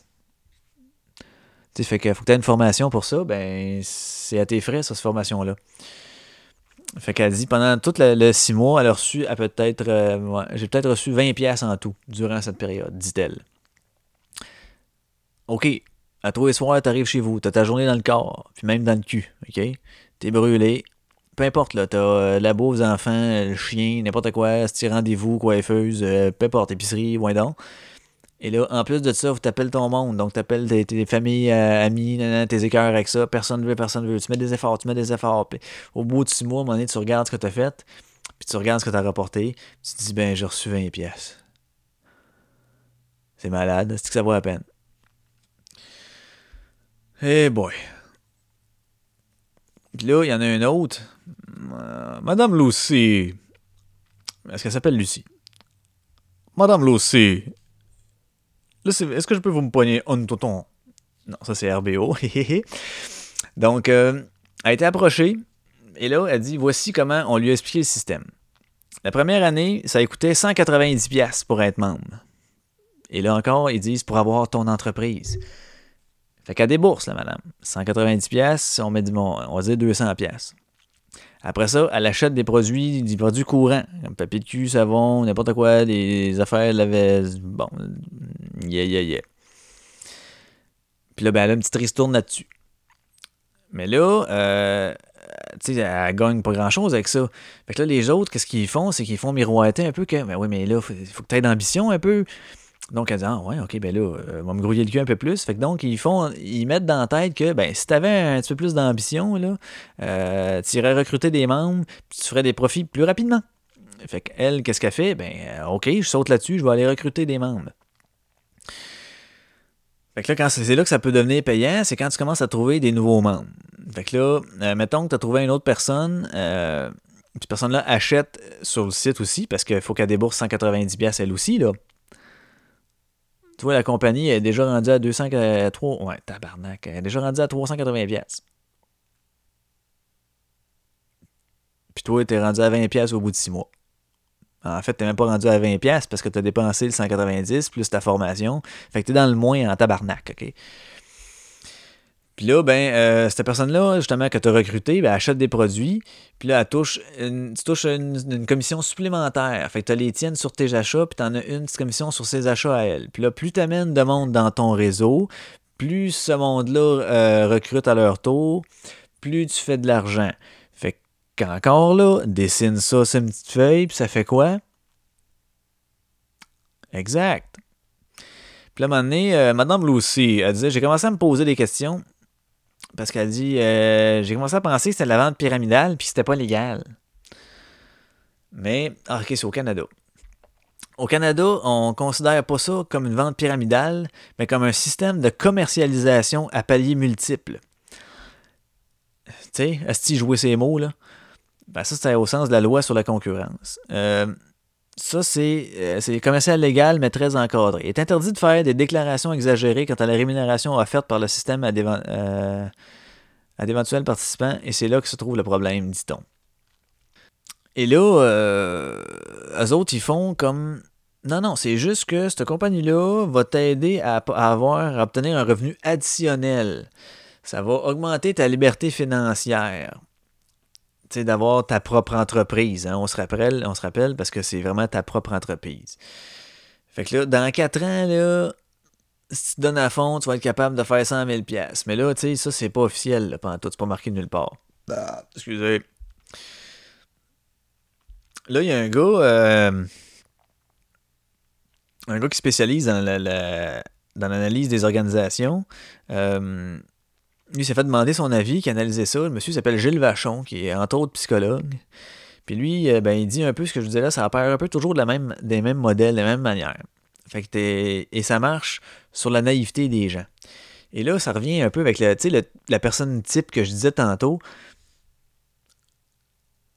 tu 1.74 1.84
fait 1.84 2.00
qu'il 2.00 2.14
faut 2.14 2.22
que 2.22 2.26
tu 2.26 2.32
aies 2.32 2.36
une 2.36 2.44
formation 2.44 2.90
pour 2.90 3.06
ça, 3.06 3.24
ben 3.24 3.80
c'est 3.84 4.40
à 4.40 4.46
tes 4.46 4.62
frais, 4.62 4.84
ça, 4.84 4.94
cette 4.94 5.04
formation-là. 5.04 5.56
Fait 7.00 7.14
qu'elle 7.14 7.32
dit, 7.32 7.48
pendant 7.48 7.78
tout 7.78 7.94
le, 8.00 8.32
six 8.34 8.54
mois, 8.54 8.82
elle 8.82 8.88
a 8.88 8.94
reçu 8.94 9.26
à 9.26 9.36
peut-être, 9.36 9.88
euh, 9.88 10.44
j'ai 10.56 10.68
peut-être 10.68 10.90
reçu 10.90 11.12
20 11.12 11.34
pièces 11.34 11.64
en 11.64 11.78
tout 11.78 11.96
durant 12.10 12.42
cette 12.42 12.58
période, 12.58 12.98
dit-elle. 12.98 13.46
OK, 15.48 15.68
à 16.24 16.32
tous 16.32 16.48
les 16.48 16.54
soirs, 16.54 16.82
t'arrives 16.82 17.06
chez 17.06 17.22
vous, 17.22 17.40
t'as 17.40 17.52
ta 17.52 17.64
journée 17.64 17.86
dans 17.86 17.96
le 17.96 18.02
corps, 18.02 18.52
puis 18.56 18.68
même 18.68 18.84
dans 18.84 18.96
le 18.96 19.04
cul, 19.04 19.34
OK? 19.48 19.62
T'es 20.20 20.32
brûlé, 20.32 20.84
peu 21.36 21.44
importe, 21.44 21.74
là, 21.74 21.88
t'as 21.88 21.98
euh, 21.98 22.40
la 22.40 22.54
bouffe, 22.54 22.78
les 22.78 22.84
enfants, 22.84 23.46
le 23.46 23.56
chien, 23.56 24.02
n'importe 24.04 24.32
quoi, 24.32 24.66
petit 24.66 24.88
rendez-vous, 24.88 25.40
coiffeuse, 25.40 26.04
euh, 26.04 26.32
peu 26.32 26.48
importe, 26.48 26.72
épicerie, 26.72 27.18
ouais 27.18 27.34
donc. 27.34 27.58
Et 28.44 28.50
là, 28.50 28.66
en 28.72 28.84
plus 28.84 29.04
de 29.04 29.14
ça, 29.14 29.32
tu 29.34 29.40
t'appelles 29.40 29.70
ton 29.70 29.88
monde. 29.88 30.18
Donc, 30.18 30.34
tu 30.34 30.40
appelles 30.40 30.68
tes, 30.68 31.06
familles, 31.06 31.52
euh, 31.52 31.86
amis, 31.86 32.20
tes 32.50 32.64
écœurs 32.64 32.88
avec 32.88 33.08
ça. 33.08 33.28
Personne 33.28 33.62
ne 33.62 33.68
veut, 33.68 33.76
personne 33.76 34.04
ne 34.04 34.12
veut. 34.12 34.20
Tu 34.20 34.32
mets 34.32 34.38
des 34.38 34.52
efforts, 34.52 34.80
tu 34.80 34.88
mets 34.88 34.96
des 34.96 35.14
efforts. 35.14 35.48
Puis, 35.48 35.60
au 35.94 36.04
bout 36.04 36.24
de 36.24 36.30
six 36.30 36.44
mois, 36.44 36.60
à 36.60 36.62
un 36.62 36.66
moment 36.66 36.74
donné, 36.74 36.88
tu 36.88 36.98
regardes 36.98 37.28
ce 37.28 37.32
que 37.32 37.38
tu 37.38 37.46
as 37.46 37.52
fait, 37.52 37.86
puis 38.40 38.48
tu 38.50 38.58
regardes 38.58 38.80
ce 38.80 38.86
que 38.86 38.90
tu 38.90 38.96
as 38.96 39.02
rapporté. 39.04 39.56
Tu 39.84 39.94
te 39.94 40.02
dis, 40.02 40.14
ben, 40.14 40.36
j'ai 40.36 40.46
reçu 40.46 40.70
20 40.70 40.90
pièces. 40.90 41.38
C'est 43.38 43.52
malade. 43.52 43.94
C'est 43.96 44.08
que 44.08 44.14
ça 44.14 44.24
vaut 44.24 44.32
la 44.32 44.42
peine? 44.42 44.64
Eh 47.22 47.52
boy. 47.52 47.74
Puis 49.96 50.08
là, 50.08 50.24
il 50.24 50.30
y 50.30 50.34
en 50.34 50.42
a 50.42 50.46
un 50.46 50.62
autre. 50.64 51.00
Euh, 51.80 52.20
Madame 52.22 52.58
Lucy. 52.58 53.36
Est-ce 54.52 54.64
qu'elle 54.64 54.72
s'appelle 54.72 54.98
Lucie? 54.98 55.26
Madame 56.58 56.84
Lucy, 56.84 57.44
Est-ce 58.86 59.28
que 59.28 59.36
je 59.36 59.40
peux 59.40 59.50
vous 59.50 59.62
me 59.62 59.70
poigner 59.70 60.02
un 60.08 60.26
tonton? 60.26 60.66
Non, 61.28 61.38
ça 61.44 61.56
c'est 61.56 61.72
RBO. 61.72 62.16
Donc, 63.58 63.90
euh, 63.90 64.24
elle 64.64 64.70
a 64.70 64.74
été 64.74 64.86
approchée 64.86 65.36
et 65.96 66.10
là, 66.10 66.26
elle 66.28 66.40
dit 66.40 66.58
voici 66.58 66.92
comment 66.92 67.24
on 67.28 67.38
lui 67.38 67.50
a 67.50 67.54
expliqué 67.54 67.80
le 67.80 67.84
système. 67.84 68.26
La 69.04 69.12
première 69.12 69.44
année, 69.44 69.82
ça 69.86 70.06
coûté 70.06 70.34
190$ 70.34 71.46
pour 71.46 71.62
être 71.62 71.78
membre. 71.78 72.26
Et 73.10 73.22
là 73.22 73.36
encore, 73.36 73.70
ils 73.72 73.80
disent 73.80 74.04
pour 74.04 74.18
avoir 74.18 74.50
ton 74.50 74.68
entreprise. 74.68 75.40
Fait 76.44 76.56
qu'elle 76.56 76.68
débourse, 76.68 77.08
la 77.08 77.14
madame. 77.14 77.42
190$, 77.64 78.82
on 78.82 78.90
met 78.90 79.02
du, 79.02 79.12
on 79.16 79.56
va 79.56 79.62
dire 79.62 79.76
200$. 79.76 80.54
Après 81.44 81.68
ça, 81.68 81.90
elle 81.92 82.06
achète 82.06 82.34
des 82.34 82.44
produits, 82.44 83.02
des 83.02 83.18
produits 83.18 83.44
courants, 83.44 83.84
comme 84.04 84.16
papier 84.16 84.40
de 84.40 84.46
cul, 84.46 84.70
savon, 84.70 85.26
n'importe 85.26 85.54
quoi, 85.54 85.86
des 85.86 86.40
affaires, 86.40 86.74
la 86.74 86.86
Bon, 86.86 87.68
yeah, 88.68 88.84
yeah, 88.84 89.02
yeah. 89.02 89.22
Puis 91.16 91.26
là, 91.26 91.32
ben, 91.32 91.44
elle 91.44 91.52
a 91.52 91.54
une 91.54 91.60
petite 91.60 91.76
ristourne 91.76 92.14
là-dessus. 92.14 92.48
Mais 93.74 93.88
là, 93.88 94.26
euh, 94.30 94.94
tu 95.64 95.74
sais, 95.74 95.82
elle 95.82 96.16
gagne 96.16 96.42
pas 96.42 96.52
grand-chose 96.52 96.94
avec 96.94 97.08
ça. 97.08 97.28
Fait 97.68 97.74
que 97.74 97.82
là, 97.82 97.86
les 97.86 98.10
autres, 98.10 98.32
qu'est-ce 98.32 98.46
qu'ils 98.46 98.68
font? 98.68 98.92
C'est 98.92 99.04
qu'ils 99.04 99.18
font 99.18 99.34
miroiter 99.34 99.86
un 99.86 99.92
peu 99.92 100.06
que, 100.06 100.24
ben 100.24 100.36
oui, 100.36 100.48
mais 100.48 100.66
là, 100.66 100.76
il 100.90 101.06
faut, 101.08 101.24
que 101.24 101.28
tu 101.28 101.36
aies 101.36 101.42
d'ambition 101.42 101.92
un 101.92 102.00
peu. 102.00 102.26
Donc, 102.92 103.10
elle 103.10 103.20
dit, 103.20 103.26
ah 103.26 103.38
ouais, 103.38 103.58
ok, 103.60 103.80
ben 103.80 103.96
là, 103.96 104.02
euh, 104.02 104.42
on 104.42 104.48
va 104.48 104.54
me 104.54 104.62
grouiller 104.62 104.84
le 104.84 104.92
cul 104.92 105.00
un 105.00 105.06
peu 105.06 105.16
plus. 105.16 105.44
Fait 105.44 105.56
que 105.56 105.60
donc, 105.60 105.84
ils 105.84 105.98
font, 105.98 106.30
ils 106.32 106.66
mettent 106.66 106.86
dans 106.86 107.00
la 107.00 107.08
tête 107.08 107.34
que, 107.34 107.54
ben, 107.54 107.74
si 107.74 107.88
t'avais 107.88 108.20
un 108.20 108.42
petit 108.42 108.50
peu 108.50 108.58
plus 108.58 108.74
d'ambition, 108.74 109.36
là, 109.36 109.58
euh, 110.02 110.62
tu 110.62 110.78
irais 110.78 110.94
recruter 110.94 111.32
des 111.32 111.48
membres, 111.48 111.86
tu 112.10 112.22
ferais 112.22 112.44
des 112.44 112.52
profits 112.52 112.84
plus 112.84 113.06
rapidement. 113.06 113.42
Fait 114.08 114.20
qu'elle, 114.20 114.62
qu'est-ce 114.62 114.82
qu'elle 114.82 114.92
fait? 114.92 115.16
Ben, 115.16 115.32
euh, 115.32 115.66
ok, 115.68 115.90
je 115.90 116.02
saute 116.02 116.28
là-dessus, 116.28 116.60
je 116.60 116.66
vais 116.66 116.72
aller 116.72 116.88
recruter 116.88 117.26
des 117.26 117.40
membres. 117.40 117.72
Fait 120.16 120.24
que 120.24 120.34
là, 120.34 120.50
c'est 120.50 120.76
là 120.76 120.84
que 120.84 120.90
ça 120.90 121.00
peut 121.00 121.14
devenir 121.14 121.44
payant, 121.44 121.84
c'est 121.86 121.96
quand 121.96 122.10
tu 122.10 122.18
commences 122.18 122.42
à 122.42 122.50
trouver 122.50 122.82
des 122.82 122.92
nouveaux 122.92 123.22
membres. 123.22 123.48
Fait 123.96 124.04
que 124.04 124.18
là, 124.18 124.76
mettons 124.76 125.04
que 125.04 125.10
tu 125.10 125.16
as 125.16 125.20
trouvé 125.20 125.44
une 125.44 125.50
autre 125.50 125.64
personne, 125.64 126.28
cette 126.34 127.48
personne-là 127.48 127.84
achète 127.88 128.42
sur 128.62 128.84
le 128.84 128.92
site 128.92 129.22
aussi 129.22 129.48
parce 129.48 129.64
qu'il 129.64 129.80
faut 129.80 129.94
qu'elle 129.94 130.08
débourse 130.08 130.42
190$ 130.42 131.22
elle 131.22 131.32
aussi. 131.32 131.58
Là. 131.58 131.72
Tu 133.62 133.66
vois, 133.66 133.76
la 133.76 133.84
compagnie 133.84 134.28
est 134.32 134.42
déjà 134.42 134.66
rendue 134.66 134.90
à 134.90 134.98
200, 134.98 135.26
ouais, 135.26 136.20
tabarnak, 136.26 136.88
elle 136.88 136.96
est 136.96 137.02
déjà 137.04 137.20
rendue 137.20 137.42
à 137.42 137.46
380$. 137.46 138.42
Puis 141.94 142.04
toi, 142.04 142.26
t'es 142.26 142.42
rendu 142.42 142.60
à 142.60 142.72
20$ 142.72 143.14
au 143.14 143.20
bout 143.20 143.30
de 143.30 143.36
6 143.36 143.52
mois. 143.52 143.70
En 144.64 144.82
fait, 144.82 144.94
t'es 144.96 145.06
même 145.06 145.16
pas 145.16 145.28
rendu 145.28 145.48
à 145.48 145.60
20$ 145.60 146.08
parce 146.08 146.24
que 146.24 146.30
t'as 146.30 146.42
dépensé 146.42 146.86
le 146.86 146.92
190$ 146.92 147.70
plus 147.70 147.88
ta 147.88 148.02
formation. 148.02 148.64
Fait 148.92 149.04
que 149.04 149.08
t'es 149.10 149.14
dans 149.14 149.30
le 149.30 149.36
moins 149.36 149.70
en 149.70 149.76
tabarnak, 149.76 150.32
OK? 150.32 150.56
Puis 152.36 152.46
là, 152.46 152.64
ben, 152.64 152.94
euh, 152.94 153.30
cette 153.30 153.46
personne-là, 153.46 153.98
justement, 153.98 154.30
que 154.30 154.38
tu 154.38 154.48
as 154.48 154.52
recruté, 154.52 155.02
ben, 155.02 155.12
achète 155.12 155.38
des 155.38 155.48
produits. 155.48 156.02
Puis 156.40 156.48
là, 156.50 156.62
elle 156.62 156.68
touche 156.68 157.00
une, 157.20 157.54
tu 157.54 157.64
touches 157.64 157.86
une, 157.86 158.46
commission 158.46 158.82
supplémentaire. 158.82 159.70
Fait 159.70 159.84
que 159.84 159.92
tu 159.92 160.00
les 160.00 160.12
tiennes 160.12 160.36
sur 160.36 160.52
tes 160.52 160.74
achats, 160.74 161.06
puis 161.06 161.16
tu 161.18 161.24
en 161.24 161.36
as 161.36 161.44
une 161.44 161.66
petite 161.66 161.78
commission 161.78 162.10
sur 162.10 162.26
ses 162.26 162.48
achats 162.48 162.76
à 162.76 162.84
elle. 162.84 163.10
Puis 163.10 163.22
là, 163.22 163.32
plus 163.32 163.52
tu 163.52 163.60
amènes 163.60 163.94
de 163.94 164.02
monde 164.02 164.32
dans 164.32 164.50
ton 164.50 164.72
réseau, 164.72 165.28
plus 165.78 166.12
ce 166.12 166.32
monde-là 166.32 167.04
euh, 167.04 167.48
recrute 167.48 167.88
à 167.88 167.96
leur 167.96 168.20
tour, 168.20 168.64
plus 169.20 169.46
tu 169.48 169.60
fais 169.60 169.78
de 169.78 169.88
l'argent. 169.88 170.32
Fait 170.74 170.98
qu'encore 171.36 171.94
là, 171.96 172.22
dessine 172.26 172.78
ça 172.78 173.04
c'est 173.04 173.20
une 173.20 173.30
petite 173.30 173.52
feuille, 173.52 173.88
puis 173.88 173.96
ça 173.96 174.08
fait 174.08 174.26
quoi? 174.26 174.60
Exact. 176.94 177.56
Puis 178.76 178.84
là, 178.84 178.86
à 178.86 178.86
un 178.86 178.90
moment 178.90 179.04
donné, 179.04 179.36
euh, 179.36 179.54
Madame 179.54 179.86
Lucy, 179.86 180.40
elle 180.40 180.54
disait 180.54 180.70
J'ai 180.70 180.82
commencé 180.82 181.08
à 181.08 181.12
me 181.12 181.18
poser 181.18 181.46
des 181.46 181.56
questions 181.56 182.04
parce 182.96 183.12
qu'elle 183.12 183.30
dit 183.30 183.60
euh, 183.60 184.24
J'ai 184.24 184.36
commencé 184.36 184.56
à 184.56 184.62
penser 184.62 184.90
que 184.90 184.94
c'était 184.94 185.06
de 185.06 185.10
la 185.10 185.18
vente 185.18 185.38
pyramidale 185.38 185.98
puis 185.98 186.08
c'était 186.08 186.24
pas 186.24 186.36
légal. 186.36 186.84
Mais, 188.52 188.94
ah, 189.08 189.20
ok, 189.22 189.28
c'est 189.30 189.46
au 189.46 189.52
Canada. 189.52 189.84
Au 190.98 191.08
Canada, 191.08 191.46
on 191.64 191.94
considère 191.94 192.44
pas 192.44 192.58
ça 192.58 192.84
comme 192.90 193.06
une 193.06 193.16
vente 193.16 193.38
pyramidale, 193.38 194.08
mais 194.38 194.46
comme 194.46 194.64
un 194.64 194.74
système 194.74 195.22
de 195.22 195.30
commercialisation 195.30 196.50
à 196.52 196.64
paliers 196.64 196.96
multiples. 196.96 197.60
Tu 199.26 199.34
sais, 199.54 199.80
est-ce 199.88 200.14
jouer 200.14 200.38
ces 200.38 200.56
mots, 200.56 200.78
là? 200.78 200.92
Ben, 201.68 201.84
ça, 201.86 201.96
c'est 201.96 202.16
au 202.16 202.26
sens 202.26 202.50
de 202.50 202.54
la 202.54 202.60
loi 202.60 202.82
sur 202.82 202.94
la 202.94 203.04
concurrence. 203.04 203.80
Euh, 203.92 204.28
ça, 205.02 205.22
euh, 205.38 206.00
c'est 206.00 206.20
commercial 206.20 206.60
légal, 206.60 207.00
mais 207.00 207.10
très 207.10 207.36
encadré. 207.36 207.82
Il 207.84 207.90
est 207.90 208.00
interdit 208.00 208.32
de 208.32 208.38
faire 208.38 208.64
des 208.64 208.74
déclarations 208.74 209.34
exagérées 209.34 209.86
quant 209.86 209.96
à 209.96 210.06
la 210.06 210.14
rémunération 210.14 210.76
offerte 210.76 211.08
par 211.08 211.20
le 211.20 211.28
système 211.28 211.64
à 211.64 211.72
euh, 211.72 212.68
d'éventuels 213.66 214.04
participants, 214.04 214.58
et 214.64 214.72
c'est 214.72 214.88
là 214.88 215.02
que 215.02 215.08
se 215.08 215.16
trouve 215.16 215.36
le 215.38 215.44
problème, 215.44 215.92
dit-on. 215.92 216.22
Et 217.76 217.86
là, 217.86 218.22
euh, 218.22 219.04
eux 219.60 219.72
autres, 219.74 219.94
ils 219.94 220.02
font 220.02 220.36
comme. 220.36 220.82
Non, 221.24 221.42
non, 221.42 221.56
c'est 221.56 221.78
juste 221.78 222.06
que 222.06 222.30
cette 222.30 222.46
compagnie-là 222.46 223.28
va 223.28 223.44
t'aider 223.44 224.02
à, 224.02 224.18
avoir, 224.18 225.00
à 225.00 225.04
obtenir 225.04 225.38
un 225.38 225.44
revenu 225.44 225.78
additionnel. 225.84 226.90
Ça 227.44 227.62
va 227.62 227.74
augmenter 227.74 228.34
ta 228.34 228.48
liberté 228.48 228.90
financière 228.90 230.00
d'avoir 231.18 231.66
ta 231.66 231.80
propre 231.80 232.16
entreprise. 232.16 232.88
Hein. 232.88 232.98
On, 232.98 233.08
se 233.08 233.16
rappelle, 233.16 233.64
on 233.66 233.76
se 233.76 233.82
rappelle 233.82 234.16
parce 234.16 234.32
que 234.32 234.42
c'est 234.42 234.62
vraiment 234.62 234.88
ta 234.88 235.04
propre 235.04 235.34
entreprise. 235.34 235.98
Fait 236.88 237.06
que 237.06 237.18
là, 237.18 237.26
dans 237.26 237.52
4 237.52 237.84
ans, 237.84 238.06
là, 238.08 238.54
si 239.32 239.56
tu 239.56 239.62
donnes 239.62 239.78
à 239.78 239.90
fond, 239.90 240.20
tu 240.20 240.28
vas 240.28 240.36
être 240.36 240.42
capable 240.42 240.76
de 240.76 240.84
faire 240.84 241.06
100 241.06 241.26
000 241.26 241.42
Mais 241.88 241.96
là, 241.96 242.14
tu 242.14 242.22
sais, 242.22 242.36
ça, 242.36 242.52
c'est 242.52 242.70
pas 242.70 242.82
officiel, 242.82 243.30
là, 243.30 243.38
pendant 243.38 243.58
tout. 243.58 243.70
C'est 243.72 243.80
pas 243.80 243.86
marqué 243.86 244.12
nulle 244.12 244.28
part. 244.28 244.58
Ah, 244.90 245.24
excusez. 245.36 245.82
Là, 248.50 248.62
il 248.62 248.68
y 248.68 248.72
a 248.72 248.80
un 248.80 248.90
gars... 248.90 249.02
Euh, 249.02 249.86
un 252.08 252.20
gars 252.20 252.30
qui 252.30 252.38
spécialise 252.38 252.86
dans 252.88 253.04
la, 253.04 253.84
dans 254.16 254.28
l'analyse 254.28 254.70
des 254.70 254.84
organisations. 254.84 255.64
Euh, 256.10 256.80
lui 257.56 257.66
s'est 257.66 257.74
fait 257.74 257.84
demander 257.84 258.14
son 258.14 258.32
avis, 258.32 258.62
qui 258.62 258.70
analysait 258.70 259.06
ça. 259.06 259.20
Le 259.20 259.30
monsieur 259.30 259.54
s'appelle 259.54 259.78
Gilles 259.78 260.00
Vachon, 260.00 260.44
qui 260.44 260.68
est 260.68 260.74
entre 260.74 260.98
autres 260.98 261.14
psychologue. 261.14 261.76
Puis 262.46 262.56
lui, 262.56 262.90
euh, 262.90 263.02
ben, 263.02 263.14
il 263.14 263.28
dit 263.28 263.44
un 263.44 263.54
peu 263.54 263.66
ce 263.66 263.74
que 263.74 263.80
je 263.80 263.86
vous 263.86 263.92
disais 263.92 264.02
là, 264.02 264.12
ça 264.12 264.26
apparaît 264.26 264.52
un 264.52 264.58
peu 264.58 264.70
toujours 264.70 264.94
de 264.94 264.98
la 264.98 265.06
même, 265.06 265.36
des 265.42 265.62
mêmes 265.62 265.78
modèles, 265.78 266.16
des 266.16 266.24
mêmes 266.24 266.42
manières. 266.42 266.84
Fait 267.28 267.44
que 267.44 267.48
et 268.12 268.24
ça 268.24 268.40
marche 268.40 268.82
sur 269.14 269.30
la 269.30 269.42
naïveté 269.42 269.88
des 269.88 270.10
gens. 270.10 270.26
Et 270.94 271.04
là, 271.04 271.20
ça 271.20 271.32
revient 271.32 271.62
un 271.62 271.70
peu 271.70 271.80
avec 271.80 272.00
le, 272.00 272.16
la 272.68 272.80
personne 272.80 273.22
type 273.22 273.52
que 273.52 273.64
je 273.64 273.70
disais 273.70 273.94
tantôt. 273.94 274.40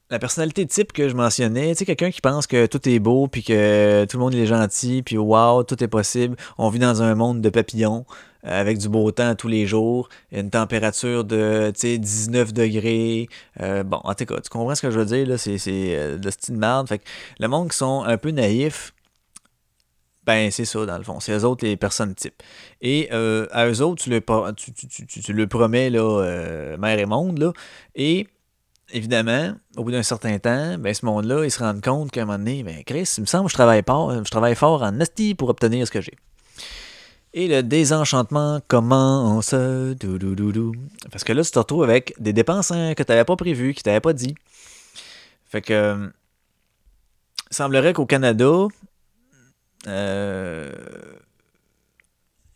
La 0.09 0.19
personnalité 0.19 0.65
type 0.67 0.93
que 0.93 1.09
je 1.09 1.15
mentionnais, 1.15 1.73
tu 1.73 1.79
sais, 1.79 1.85
quelqu'un 1.85 2.11
qui 2.11 2.21
pense 2.21 2.47
que 2.47 2.67
tout 2.67 2.87
est 2.87 2.99
beau, 2.99 3.27
puis 3.27 3.43
que 3.43 4.05
tout 4.05 4.17
le 4.17 4.23
monde 4.23 4.35
est 4.35 4.45
gentil, 4.45 5.01
puis 5.01 5.17
wow, 5.17 5.63
tout 5.63 5.83
est 5.83 5.87
possible. 5.87 6.37
On 6.57 6.69
vit 6.69 6.79
dans 6.79 7.01
un 7.01 7.15
monde 7.15 7.41
de 7.41 7.49
papillons. 7.49 8.05
Euh, 8.45 8.61
avec 8.61 8.77
du 8.77 8.89
beau 8.89 9.11
temps 9.11 9.35
tous 9.35 9.47
les 9.47 9.65
jours, 9.65 10.09
une 10.31 10.49
température 10.49 11.23
de 11.23 11.71
19 11.71 12.53
degrés. 12.53 13.27
Euh, 13.61 13.83
bon, 13.83 13.99
en 14.03 14.13
tout 14.13 14.25
cas, 14.25 14.39
tu 14.39 14.49
comprends 14.49 14.75
ce 14.75 14.83
que 14.83 14.91
je 14.91 14.99
veux 14.99 15.05
dire, 15.05 15.27
là, 15.27 15.37
c'est, 15.37 15.57
euh, 15.67 16.17
de 16.17 16.29
style 16.29 16.57
merde. 16.57 16.87
Fait 16.87 16.99
que 16.99 17.05
le 17.39 17.47
monde 17.47 17.69
qui 17.71 17.77
sont 17.77 18.03
un 18.03 18.17
peu 18.17 18.31
naïfs, 18.31 18.93
ben 20.25 20.49
c'est 20.49 20.65
ça 20.65 20.85
dans 20.85 20.97
le 20.97 21.03
fond, 21.03 21.19
c'est 21.19 21.33
eux 21.33 21.45
autres 21.45 21.65
les 21.65 21.77
personnes 21.77 22.15
types. 22.15 22.41
Et 22.81 23.11
à 23.11 23.67
eux 23.67 23.81
autres, 23.81 24.03
tu 24.03 24.09
le, 24.09 24.21
tu, 24.55 25.33
le 25.33 25.47
promets, 25.47 25.91
là, 25.91 26.77
mère 26.79 26.97
et 26.97 27.05
monde, 27.05 27.37
là, 27.37 27.53
et 27.93 28.27
évidemment, 28.91 29.53
au 29.77 29.83
bout 29.83 29.91
d'un 29.91 30.01
certain 30.01 30.39
temps, 30.39 30.79
ben, 30.79 30.95
ce 30.95 31.05
monde-là, 31.05 31.45
ils 31.45 31.51
se 31.51 31.59
rendent 31.59 31.83
compte 31.83 32.09
qu'à 32.09 32.23
un 32.23 32.25
moment 32.25 32.39
donné, 32.39 32.63
ben, 32.63 32.83
Chris, 32.83 33.07
il 33.17 33.21
me 33.21 33.25
semble 33.27 33.45
que 33.45 33.51
je 33.51 33.55
travaille 33.55 33.83
pas, 33.83 34.23
je 34.23 34.31
travaille 34.31 34.55
fort 34.55 34.81
en 34.81 34.99
esti 34.99 35.35
pour 35.35 35.49
obtenir 35.49 35.85
ce 35.85 35.91
que 35.91 36.01
j'ai. 36.01 36.15
Et 37.37 37.49
le 37.49 37.61
désenchantement 37.63 38.61
commence. 38.69 39.51
Parce 39.51 41.23
que 41.25 41.33
là, 41.33 41.43
tu 41.43 41.51
te 41.51 41.59
retrouves 41.59 41.83
avec 41.83 42.15
des 42.17 42.31
dépenses 42.31 42.71
hein, 42.71 42.93
que 42.95 43.03
tu 43.03 43.11
n'avais 43.11 43.25
pas 43.25 43.35
prévues, 43.35 43.73
qui 43.73 43.83
t'avais 43.83 43.99
pas 43.99 44.13
dit. 44.13 44.35
Fait 45.45 45.61
que. 45.61 46.09
Il 47.51 47.55
semblerait 47.55 47.93
qu'au 47.93 48.05
Canada, 48.05 48.67
euh, 49.87 50.71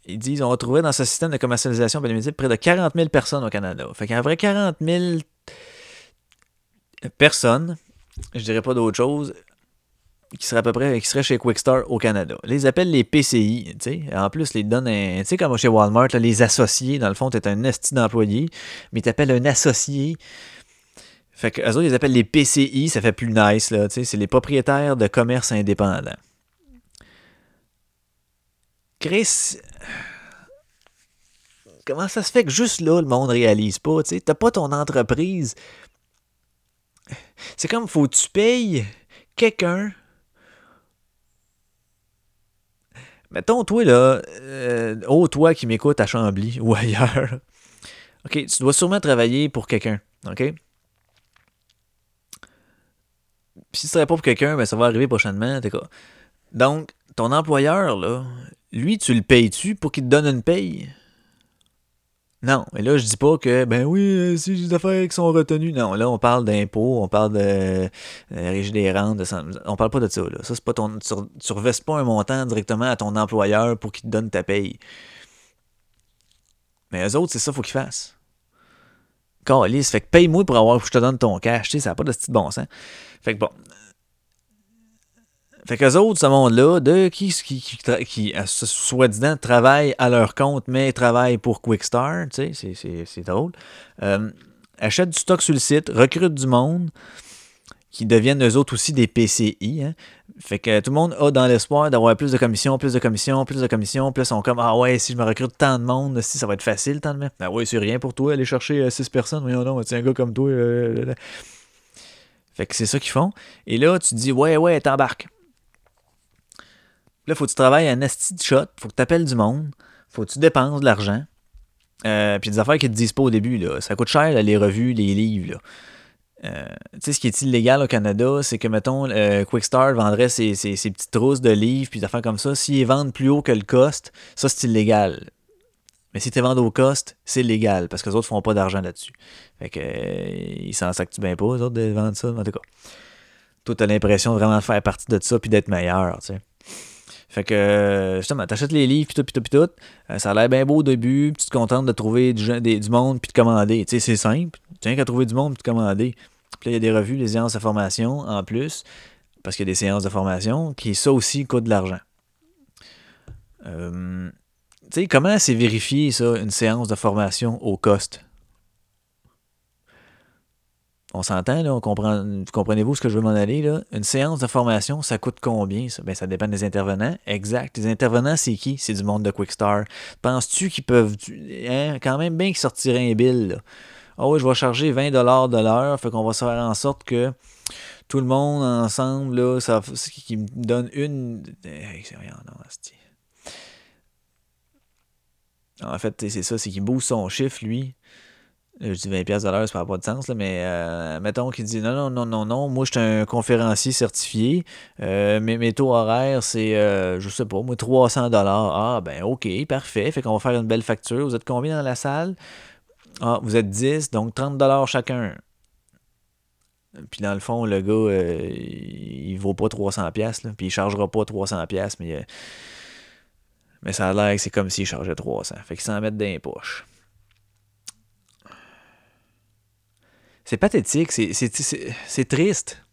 ils 0.06 0.18
disent 0.18 0.42
on 0.42 0.50
retrouvé 0.50 0.82
dans 0.82 0.92
ce 0.92 1.06
système 1.06 1.32
de 1.32 1.38
commercialisation 1.38 2.02
bénéfique 2.02 2.36
près 2.36 2.48
de 2.48 2.56
40 2.56 2.94
000 2.96 3.10
personnes 3.10 3.44
au 3.44 3.50
Canada. 3.50 3.88
Fait 3.94 4.12
un 4.12 4.22
vrai 4.22 4.36
40 4.36 4.78
000 4.82 5.20
personnes, 7.18 7.78
je 8.34 8.44
dirais 8.44 8.62
pas 8.62 8.74
d'autre 8.74 8.98
chose, 8.98 9.34
qui 10.38 10.46
serait 10.46 10.60
à 10.60 10.62
peu 10.62 10.72
près 10.72 11.00
qui 11.02 11.08
serait 11.08 11.24
chez 11.24 11.38
Quickstar 11.38 11.90
au 11.90 11.98
Canada. 11.98 12.38
Les 12.44 12.66
appellent 12.66 12.92
les 12.92 13.04
PCI, 13.04 13.76
tu 13.80 14.06
sais. 14.06 14.16
En 14.16 14.30
plus, 14.30 14.54
les 14.54 14.64
donnent 14.64 14.86
tu 14.86 15.26
sais, 15.26 15.38
comme 15.38 15.58
chez 15.58 15.68
Walmart, 15.68 16.10
les 16.14 16.42
associés, 16.42 17.00
dans 17.00 17.08
le 17.08 17.16
fond, 17.16 17.30
tu 17.30 17.38
es 17.38 17.48
un 17.48 17.64
esti 17.64 17.96
d'employé, 17.96 18.48
mais 18.92 19.02
tu 19.02 19.10
appelles 19.10 19.32
un 19.32 19.46
associé. 19.46 20.18
Fait 21.32 21.52
que 21.52 21.62
eux 21.62 21.70
autres, 21.70 21.84
ils 21.84 21.96
appellent 21.96 22.14
les 22.14 22.24
PCI, 22.24 22.90
ça 22.90 23.02
fait 23.02 23.14
plus 23.14 23.32
nice, 23.32 23.72
là, 23.72 23.88
tu 23.88 23.96
sais. 23.96 24.04
C'est 24.04 24.18
les 24.18 24.28
propriétaires 24.28 24.96
de 24.98 25.08
commerce 25.08 25.52
indépendants. 25.52 26.18
Chris, 29.00 29.58
comment 31.88 32.08
ça 32.08 32.22
se 32.22 32.32
fait 32.32 32.44
que 32.44 32.52
juste 32.52 32.82
là, 32.82 33.02
le 33.02 33.08
monde 33.08 33.30
réalise 33.30 33.80
pas, 33.80 34.04
tu 34.04 34.10
sais? 34.10 34.22
T'as 34.22 34.36
pas 34.36 34.52
ton 34.52 34.72
entreprise. 34.72 35.56
C'est 37.58 37.68
comme, 37.68 37.88
faut 37.88 38.08
que 38.08 38.16
tu 38.16 38.30
payes 38.30 38.86
quelqu'un 39.36 39.92
Mettons, 43.32 43.64
toi, 43.64 43.84
là, 43.84 44.22
euh, 44.42 44.96
oh, 45.08 45.28
toi 45.28 45.54
qui 45.54 45.68
m'écoutes 45.68 46.00
à 46.00 46.08
Chambly 46.08 46.60
ou 46.62 46.74
ailleurs, 46.76 47.40
OK, 48.26 48.46
tu 48.46 48.60
dois 48.60 48.74
sûrement 48.74 49.00
travailler 49.00 49.50
pour 49.50 49.68
quelqu'un, 49.68 50.00
OK? 50.28 50.54
Puis 53.72 53.82
si 53.82 53.88
ce 53.88 53.94
serait 53.94 54.06
pas 54.06 54.16
pour 54.16 54.24
quelqu'un, 54.24 54.58
ben 54.58 54.66
ça 54.66 54.76
va 54.76 54.88
arriver 54.88 55.08
prochainement, 55.08 55.60
Donc, 56.54 56.92
ton 57.16 57.32
employeur, 57.32 57.98
là, 57.98 58.26
lui, 58.72 58.98
tu 58.98 59.14
le 59.14 59.22
payes-tu 59.22 59.76
pour 59.76 59.92
qu'il 59.92 60.04
te 60.06 60.10
donne 60.10 60.26
une 60.26 60.44
paye? 60.44 60.90
Non, 62.42 62.66
mais 62.72 62.82
là, 62.82 62.98
je 62.98 63.06
dis 63.06 63.18
pas 63.18 63.38
que, 63.38 63.66
ben 63.66 63.84
oui, 63.84 64.00
euh, 64.00 64.38
c'est 64.38 64.54
des 64.54 64.74
affaires 64.74 65.06
qui 65.08 65.14
sont 65.14 65.30
retenues. 65.34 65.74
Non, 65.74 65.94
là, 65.96 66.10
on 66.10 66.18
parle 66.18 66.46
d'impôts, 66.46 67.04
on 67.04 67.10
parle 67.10 67.34
de 67.34 67.40
euh, 67.40 67.90
régie 68.32 68.72
des 68.72 68.92
rentes, 68.94 69.18
de, 69.18 69.26
on 69.66 69.76
parle 69.76 69.90
pas 69.90 70.00
de 70.00 70.08
ça. 70.08 70.22
Là. 70.22 70.38
Ça, 70.44 70.56
c'est 70.56 70.64
pas. 70.64 70.74
Tu, 70.74 71.16
tu 71.40 71.54
revestes 71.54 71.84
pas 71.84 72.00
un 72.00 72.06
montant 72.06 72.46
directement 72.46 72.86
à 72.86 72.96
ton 72.96 73.14
employeur 73.18 73.78
pour 73.78 73.92
qu'il 73.92 74.04
te 74.04 74.08
donne 74.08 74.30
ta 74.30 74.44
paye. 74.44 74.80
Mais 76.92 77.08
eux 77.08 77.16
autres, 77.18 77.34
c'est 77.34 77.40
ça 77.40 77.52
qu'il 77.52 77.56
faut 77.58 77.62
qu'ils 77.62 77.74
fassent. 77.74 78.16
Calice, 79.46 79.90
fait 79.90 80.02
que 80.02 80.08
paye-moi 80.08 80.46
pour 80.46 80.58
avoir 80.58 80.80
que 80.80 80.86
je 80.86 80.92
te 80.92 80.98
donne 80.98 81.18
ton 81.18 81.40
cash, 81.40 81.70
tu 81.70 81.72
sais, 81.78 81.84
ça 81.84 81.92
n'a 81.92 81.96
pas 81.96 82.04
de 82.04 82.12
style 82.12 82.34
bon 82.34 82.52
sens. 82.52 82.66
Fait 83.22 83.34
que 83.34 83.40
bon, 83.40 83.50
fait 85.70 85.78
qu'eux 85.78 85.98
autres, 85.98 86.20
ce 86.20 86.26
monde-là, 86.26 86.80
de 86.80 87.10
qui, 87.10 87.32
qui, 87.32 87.62
qui, 87.62 87.78
qui 88.06 88.34
soi-disant, 88.46 89.38
travaillent 89.38 89.94
à 90.00 90.10
leur 90.10 90.34
compte, 90.34 90.64
mais 90.68 90.92
travaillent 90.94 91.38
pour 91.38 91.62
Quickstar, 91.62 92.26
tu 92.34 92.56
sais, 92.56 93.06
c'est 93.06 93.22
drôle, 93.22 93.52
euh, 94.02 94.32
achètent 94.80 95.12
du 95.12 95.20
stock 95.20 95.44
sur 95.44 95.54
le 95.54 95.60
site, 95.60 95.92
recrutent 95.94 96.34
du 96.34 96.48
monde, 96.48 96.90
qui 97.92 98.08
deviennent 98.08 98.44
eux 98.44 98.58
autres 98.58 98.74
aussi 98.74 98.94
des 98.94 99.06
PCI. 99.06 99.84
Hein. 99.84 99.94
Fait 100.40 100.58
que 100.58 100.80
tout 100.80 100.90
le 100.90 100.96
monde 100.96 101.16
a 101.20 101.30
dans 101.30 101.46
l'espoir 101.46 101.92
d'avoir 101.92 102.18
plus 102.18 102.32
de 102.32 102.40
commissions, 102.40 102.80
plus 102.80 102.94
de 102.94 103.00
commissions, 103.00 103.46
plus 103.46 103.62
de 103.62 103.68
commissions. 103.68 104.12
Plus 104.12 104.24
ils 104.24 104.26
sont 104.26 104.42
comme 104.42 104.58
Ah 104.58 104.76
ouais, 104.76 104.98
si 104.98 105.14
je 105.14 105.18
me 105.18 105.24
recrute 105.24 105.56
tant 105.56 105.78
de 105.78 105.84
monde, 105.84 106.20
si 106.22 106.40
ça 106.40 106.48
va 106.48 106.56
être 106.56 106.64
facile, 106.64 107.00
tant 107.00 107.14
de 107.14 107.20
même. 107.20 107.32
Ah 107.40 107.52
ouais, 107.52 107.66
c'est 107.66 107.78
rien 107.78 108.00
pour 108.00 108.16
toi, 108.16 108.34
aller 108.34 108.46
chercher 108.46 108.90
6 108.90 109.10
personnes. 109.10 109.44
Voyons 109.44 109.64
non, 109.64 109.80
c'est 109.86 109.98
un 109.98 110.02
gars 110.02 110.14
comme 110.14 110.34
toi. 110.34 110.50
fait 112.56 112.66
que 112.66 112.76
c'est 112.76 112.88
ça 112.88 113.00
qu'ils 113.00 113.12
font. 113.12 113.32
Et 113.68 113.78
là, 113.78 114.00
tu 114.00 114.16
dis 114.16 114.32
Ouais, 114.32 114.58
ouais, 114.58 114.82
t'embarques. 114.82 115.28
Là, 117.30 117.36
faut 117.36 117.46
que 117.46 117.52
tu 117.52 117.56
travailles 117.56 117.88
un 117.88 118.02
asti 118.02 118.34
de 118.34 118.42
shot, 118.42 118.66
faut 118.80 118.88
que 118.88 118.96
tu 118.96 119.04
appelles 119.04 119.24
du 119.24 119.36
monde, 119.36 119.70
faut 120.10 120.26
que 120.26 120.32
tu 120.32 120.40
dépenses 120.40 120.80
de 120.80 120.86
l'argent. 120.86 121.24
Euh, 122.08 122.40
puis 122.40 122.50
des 122.50 122.58
affaires 122.58 122.80
qu'ils 122.80 122.90
te 122.90 122.96
disent 122.96 123.14
pas 123.14 123.22
au 123.22 123.30
début, 123.30 123.60
là. 123.60 123.82
ça 123.82 123.96
coûte 123.96 124.08
cher 124.08 124.32
les 124.42 124.58
revues, 124.58 124.94
les 124.94 125.14
livres. 125.14 125.60
Euh, 126.44 126.66
tu 126.94 127.00
sais, 127.04 127.14
ce 127.14 127.20
qui 127.20 127.28
est 127.28 127.42
illégal 127.44 127.84
au 127.84 127.88
Canada, 127.88 128.40
c'est 128.42 128.58
que, 128.58 128.68
mettons, 128.68 129.08
euh, 129.12 129.46
Quickstar 129.46 129.94
vendrait 129.94 130.30
ses, 130.30 130.54
petites 130.54 131.12
trousses 131.12 131.40
de 131.40 131.52
livres 131.52 131.92
puis 131.92 132.00
des 132.00 132.06
affaires 132.08 132.24
comme 132.24 132.40
ça. 132.40 132.56
S'ils 132.56 132.88
vendent 132.88 133.14
plus 133.14 133.30
haut 133.30 133.44
que 133.44 133.52
le 133.52 133.62
cost, 133.62 134.12
ça, 134.36 134.50
c'est 134.50 134.66
illégal. 134.66 135.30
Mais 136.16 136.20
si 136.20 136.32
tu 136.32 136.42
vendu 136.42 136.62
au 136.62 136.72
cost, 136.72 137.16
c'est 137.26 137.44
légal 137.44 137.90
parce 137.90 138.02
que 138.02 138.10
les 138.10 138.16
autres 138.16 138.28
font 138.28 138.42
pas 138.42 138.56
d'argent 138.56 138.82
là-dessus. 138.82 139.14
Fait 139.60 139.70
que, 139.70 139.80
euh, 139.80 140.56
ils 140.62 140.74
s'en 140.74 140.90
tu 140.94 141.22
bien 141.22 141.36
pas, 141.36 141.56
les 141.56 141.62
autres, 141.62 141.76
de 141.76 141.92
vendre 141.92 142.18
ça. 142.18 142.30
En 142.30 142.44
tout 142.44 142.52
cas, 142.52 142.62
toi, 143.66 143.76
t'as 143.76 143.86
l'impression 143.86 144.34
de 144.34 144.40
vraiment 144.40 144.62
faire 144.62 144.82
partie 144.82 145.06
de 145.10 145.20
ça 145.22 145.38
puis 145.38 145.52
d'être 145.52 145.68
meilleur, 145.68 146.18
tu 146.22 146.28
sais. 146.28 146.40
Fait 147.30 147.44
que, 147.44 148.16
justement, 148.18 148.48
t'achètes 148.48 148.72
les 148.72 148.88
livres, 148.88 149.08
puis 149.08 149.14
tout, 149.14 149.24
puis 149.24 149.34
tout, 149.34 149.42
puis 149.42 149.52
tout. 149.52 150.20
ça 150.20 150.32
a 150.32 150.34
l'air 150.34 150.50
bien 150.50 150.66
beau 150.66 150.78
au 150.78 150.84
début, 150.84 151.32
puis 151.32 151.44
tu 151.44 151.50
te 151.50 151.56
contentes 151.56 151.86
de 151.86 151.92
trouver 151.92 152.34
du, 152.34 152.90
monde, 152.90 153.22
puis 153.22 153.28
de 153.28 153.34
commander. 153.34 153.86
Tu 153.86 153.92
sais, 153.92 154.00
c'est 154.00 154.18
simple. 154.18 154.60
Tu 154.82 154.96
qu'à 154.96 155.06
trouver 155.06 155.28
du 155.28 155.36
monde, 155.36 155.54
puis 155.54 155.62
de 155.64 155.72
commander. 155.72 156.16
Puis 156.60 156.70
là, 156.70 156.72
il 156.72 156.74
y 156.74 156.76
a 156.76 156.80
des 156.80 156.92
revues, 156.92 157.18
des 157.18 157.30
séances 157.30 157.54
de 157.54 157.60
formation 157.60 158.20
en 158.20 158.44
plus, 158.44 158.84
parce 159.44 159.56
qu'il 159.56 159.68
y 159.68 159.70
a 159.70 159.72
des 159.72 159.76
séances 159.76 160.04
de 160.04 160.10
formation, 160.10 160.74
qui 160.74 160.96
ça 160.96 161.14
aussi 161.14 161.46
coûte 161.46 161.66
de 161.66 161.70
l'argent. 161.70 162.00
Euh, 163.66 164.30
tu 164.92 165.02
sais, 165.02 165.08
comment 165.08 165.38
c'est 165.38 165.54
vérifié, 165.54 166.12
ça, 166.12 166.38
une 166.38 166.50
séance 166.50 166.88
de 166.88 166.96
formation 166.96 167.64
au 167.64 167.78
cost? 167.78 168.26
On 171.14 171.24
s'entend, 171.24 171.66
on 171.66 171.82
comprenez-vous 171.82 172.94
ce 172.96 173.02
que 173.02 173.10
je 173.10 173.16
veux 173.16 173.24
m'en 173.24 173.30
aller, 173.30 173.64
là? 173.64 173.82
Une 173.92 174.04
séance 174.04 174.40
de 174.40 174.46
formation, 174.46 175.02
ça 175.02 175.18
coûte 175.18 175.38
combien, 175.42 175.90
ça? 175.90 176.04
Ben, 176.04 176.14
ça 176.14 176.28
dépend 176.28 176.48
des 176.48 176.64
intervenants. 176.64 177.18
Exact. 177.26 177.76
Les 177.78 177.88
intervenants, 177.88 178.36
c'est 178.36 178.54
qui? 178.54 178.78
C'est 178.78 178.94
du 178.94 179.04
monde 179.04 179.24
de 179.24 179.32
Quickstar. 179.32 179.86
Penses-tu 180.22 180.70
qu'ils 180.70 180.84
peuvent, 180.84 181.16
hein, 181.68 181.98
quand 182.00 182.20
même 182.20 182.38
bien 182.38 182.48
qu'ils 182.48 182.58
sortiraient 182.58 183.12
un 183.12 183.16
bill, 183.16 183.60
ah 184.20 184.28
oui, 184.28 184.38
je 184.38 184.48
vais 184.48 184.54
charger 184.54 184.92
20 184.92 185.12
de 185.12 185.64
l'heure, 185.64 186.00
fait 186.00 186.12
qu'on 186.12 186.26
va 186.26 186.34
se 186.34 186.44
faire 186.46 186.60
en 186.62 186.74
sorte 186.74 187.06
que 187.06 187.32
tout 188.10 188.20
le 188.20 188.26
monde 188.26 188.64
ensemble, 188.64 189.36
là, 189.36 189.60
ça, 189.62 189.82
qui 190.12 190.36
me 190.36 190.46
donne 190.54 190.90
une. 190.94 191.42
En 195.82 195.98
fait, 195.98 196.30
c'est 196.30 196.44
ça, 196.44 196.58
c'est 196.58 196.70
qu'il 196.70 196.84
booste 196.84 197.08
son 197.08 197.30
chiffre, 197.30 197.64
lui. 197.64 197.96
Je 198.82 198.94
dis 198.94 199.10
20$ 199.10 199.44
de 199.44 199.50
l'heure, 199.50 199.68
ça 199.68 199.80
n'a 199.80 199.86
pas 199.86 199.98
de 199.98 200.04
sens, 200.04 200.30
là, 200.30 200.36
mais 200.36 200.62
euh, 200.64 201.20
mettons 201.20 201.50
qu'il 201.50 201.66
dit 201.66 201.82
non, 201.82 201.94
non, 201.94 202.10
non, 202.10 202.26
non, 202.26 202.46
non, 202.46 202.70
moi 202.70 202.86
je 202.86 202.92
suis 202.92 203.00
un 203.00 203.26
conférencier 203.26 203.92
certifié, 203.92 204.64
euh, 205.02 205.42
mes, 205.42 205.74
taux 205.74 205.94
horaires 205.94 206.44
c'est, 206.44 206.78
euh, 206.78 207.20
je 207.20 207.28
sais 207.28 207.46
pas, 207.46 207.62
moi 207.62 207.76
300$. 207.76 208.32
Ah, 208.34 209.02
ben 209.04 209.24
ok, 209.24 209.48
parfait, 209.68 210.12
fait 210.12 210.22
qu'on 210.22 210.34
va 210.34 210.40
faire 210.40 210.58
une 210.60 210.68
belle 210.68 210.82
facture. 210.84 211.26
Vous 211.26 211.36
êtes 211.36 211.44
combien 211.44 211.76
dans 211.78 211.84
la 211.84 211.96
salle? 211.96 212.36
Ah, 213.22 213.40
vous 213.44 213.56
êtes 213.58 213.70
10, 213.70 214.12
donc 214.12 214.34
30 214.34 214.62
chacun. 214.88 215.36
Puis 217.12 217.22
dans 217.22 217.34
le 217.34 217.40
fond, 217.40 217.66
le 217.66 217.82
gars, 217.82 217.94
euh, 217.94 218.50
il 218.50 219.38
vaut 219.38 219.54
pas 219.54 219.70
300 219.70 220.12
pièces, 220.12 220.42
puis 220.58 220.68
il 220.68 220.70
chargera 220.70 221.08
pas 221.08 221.26
300 221.26 221.66
pièces, 221.68 222.00
mais 222.00 222.16
euh, 222.16 222.22
mais 223.84 223.94
ça 223.94 224.10
a 224.10 224.14
l'air 224.14 224.36
que 224.36 224.42
c'est 224.42 224.50
comme 224.50 224.70
s'il 224.70 224.86
chargeait 224.86 225.16
300. 225.16 225.56
Fait 225.64 225.76
qu'il 225.76 225.84
s'en 225.84 226.02
met 226.02 226.12
dans 226.12 226.18
les. 226.26 226.42
C'est 230.50 230.58
pathétique, 230.58 231.12
c'est 231.12 232.28
triste. 232.28 232.84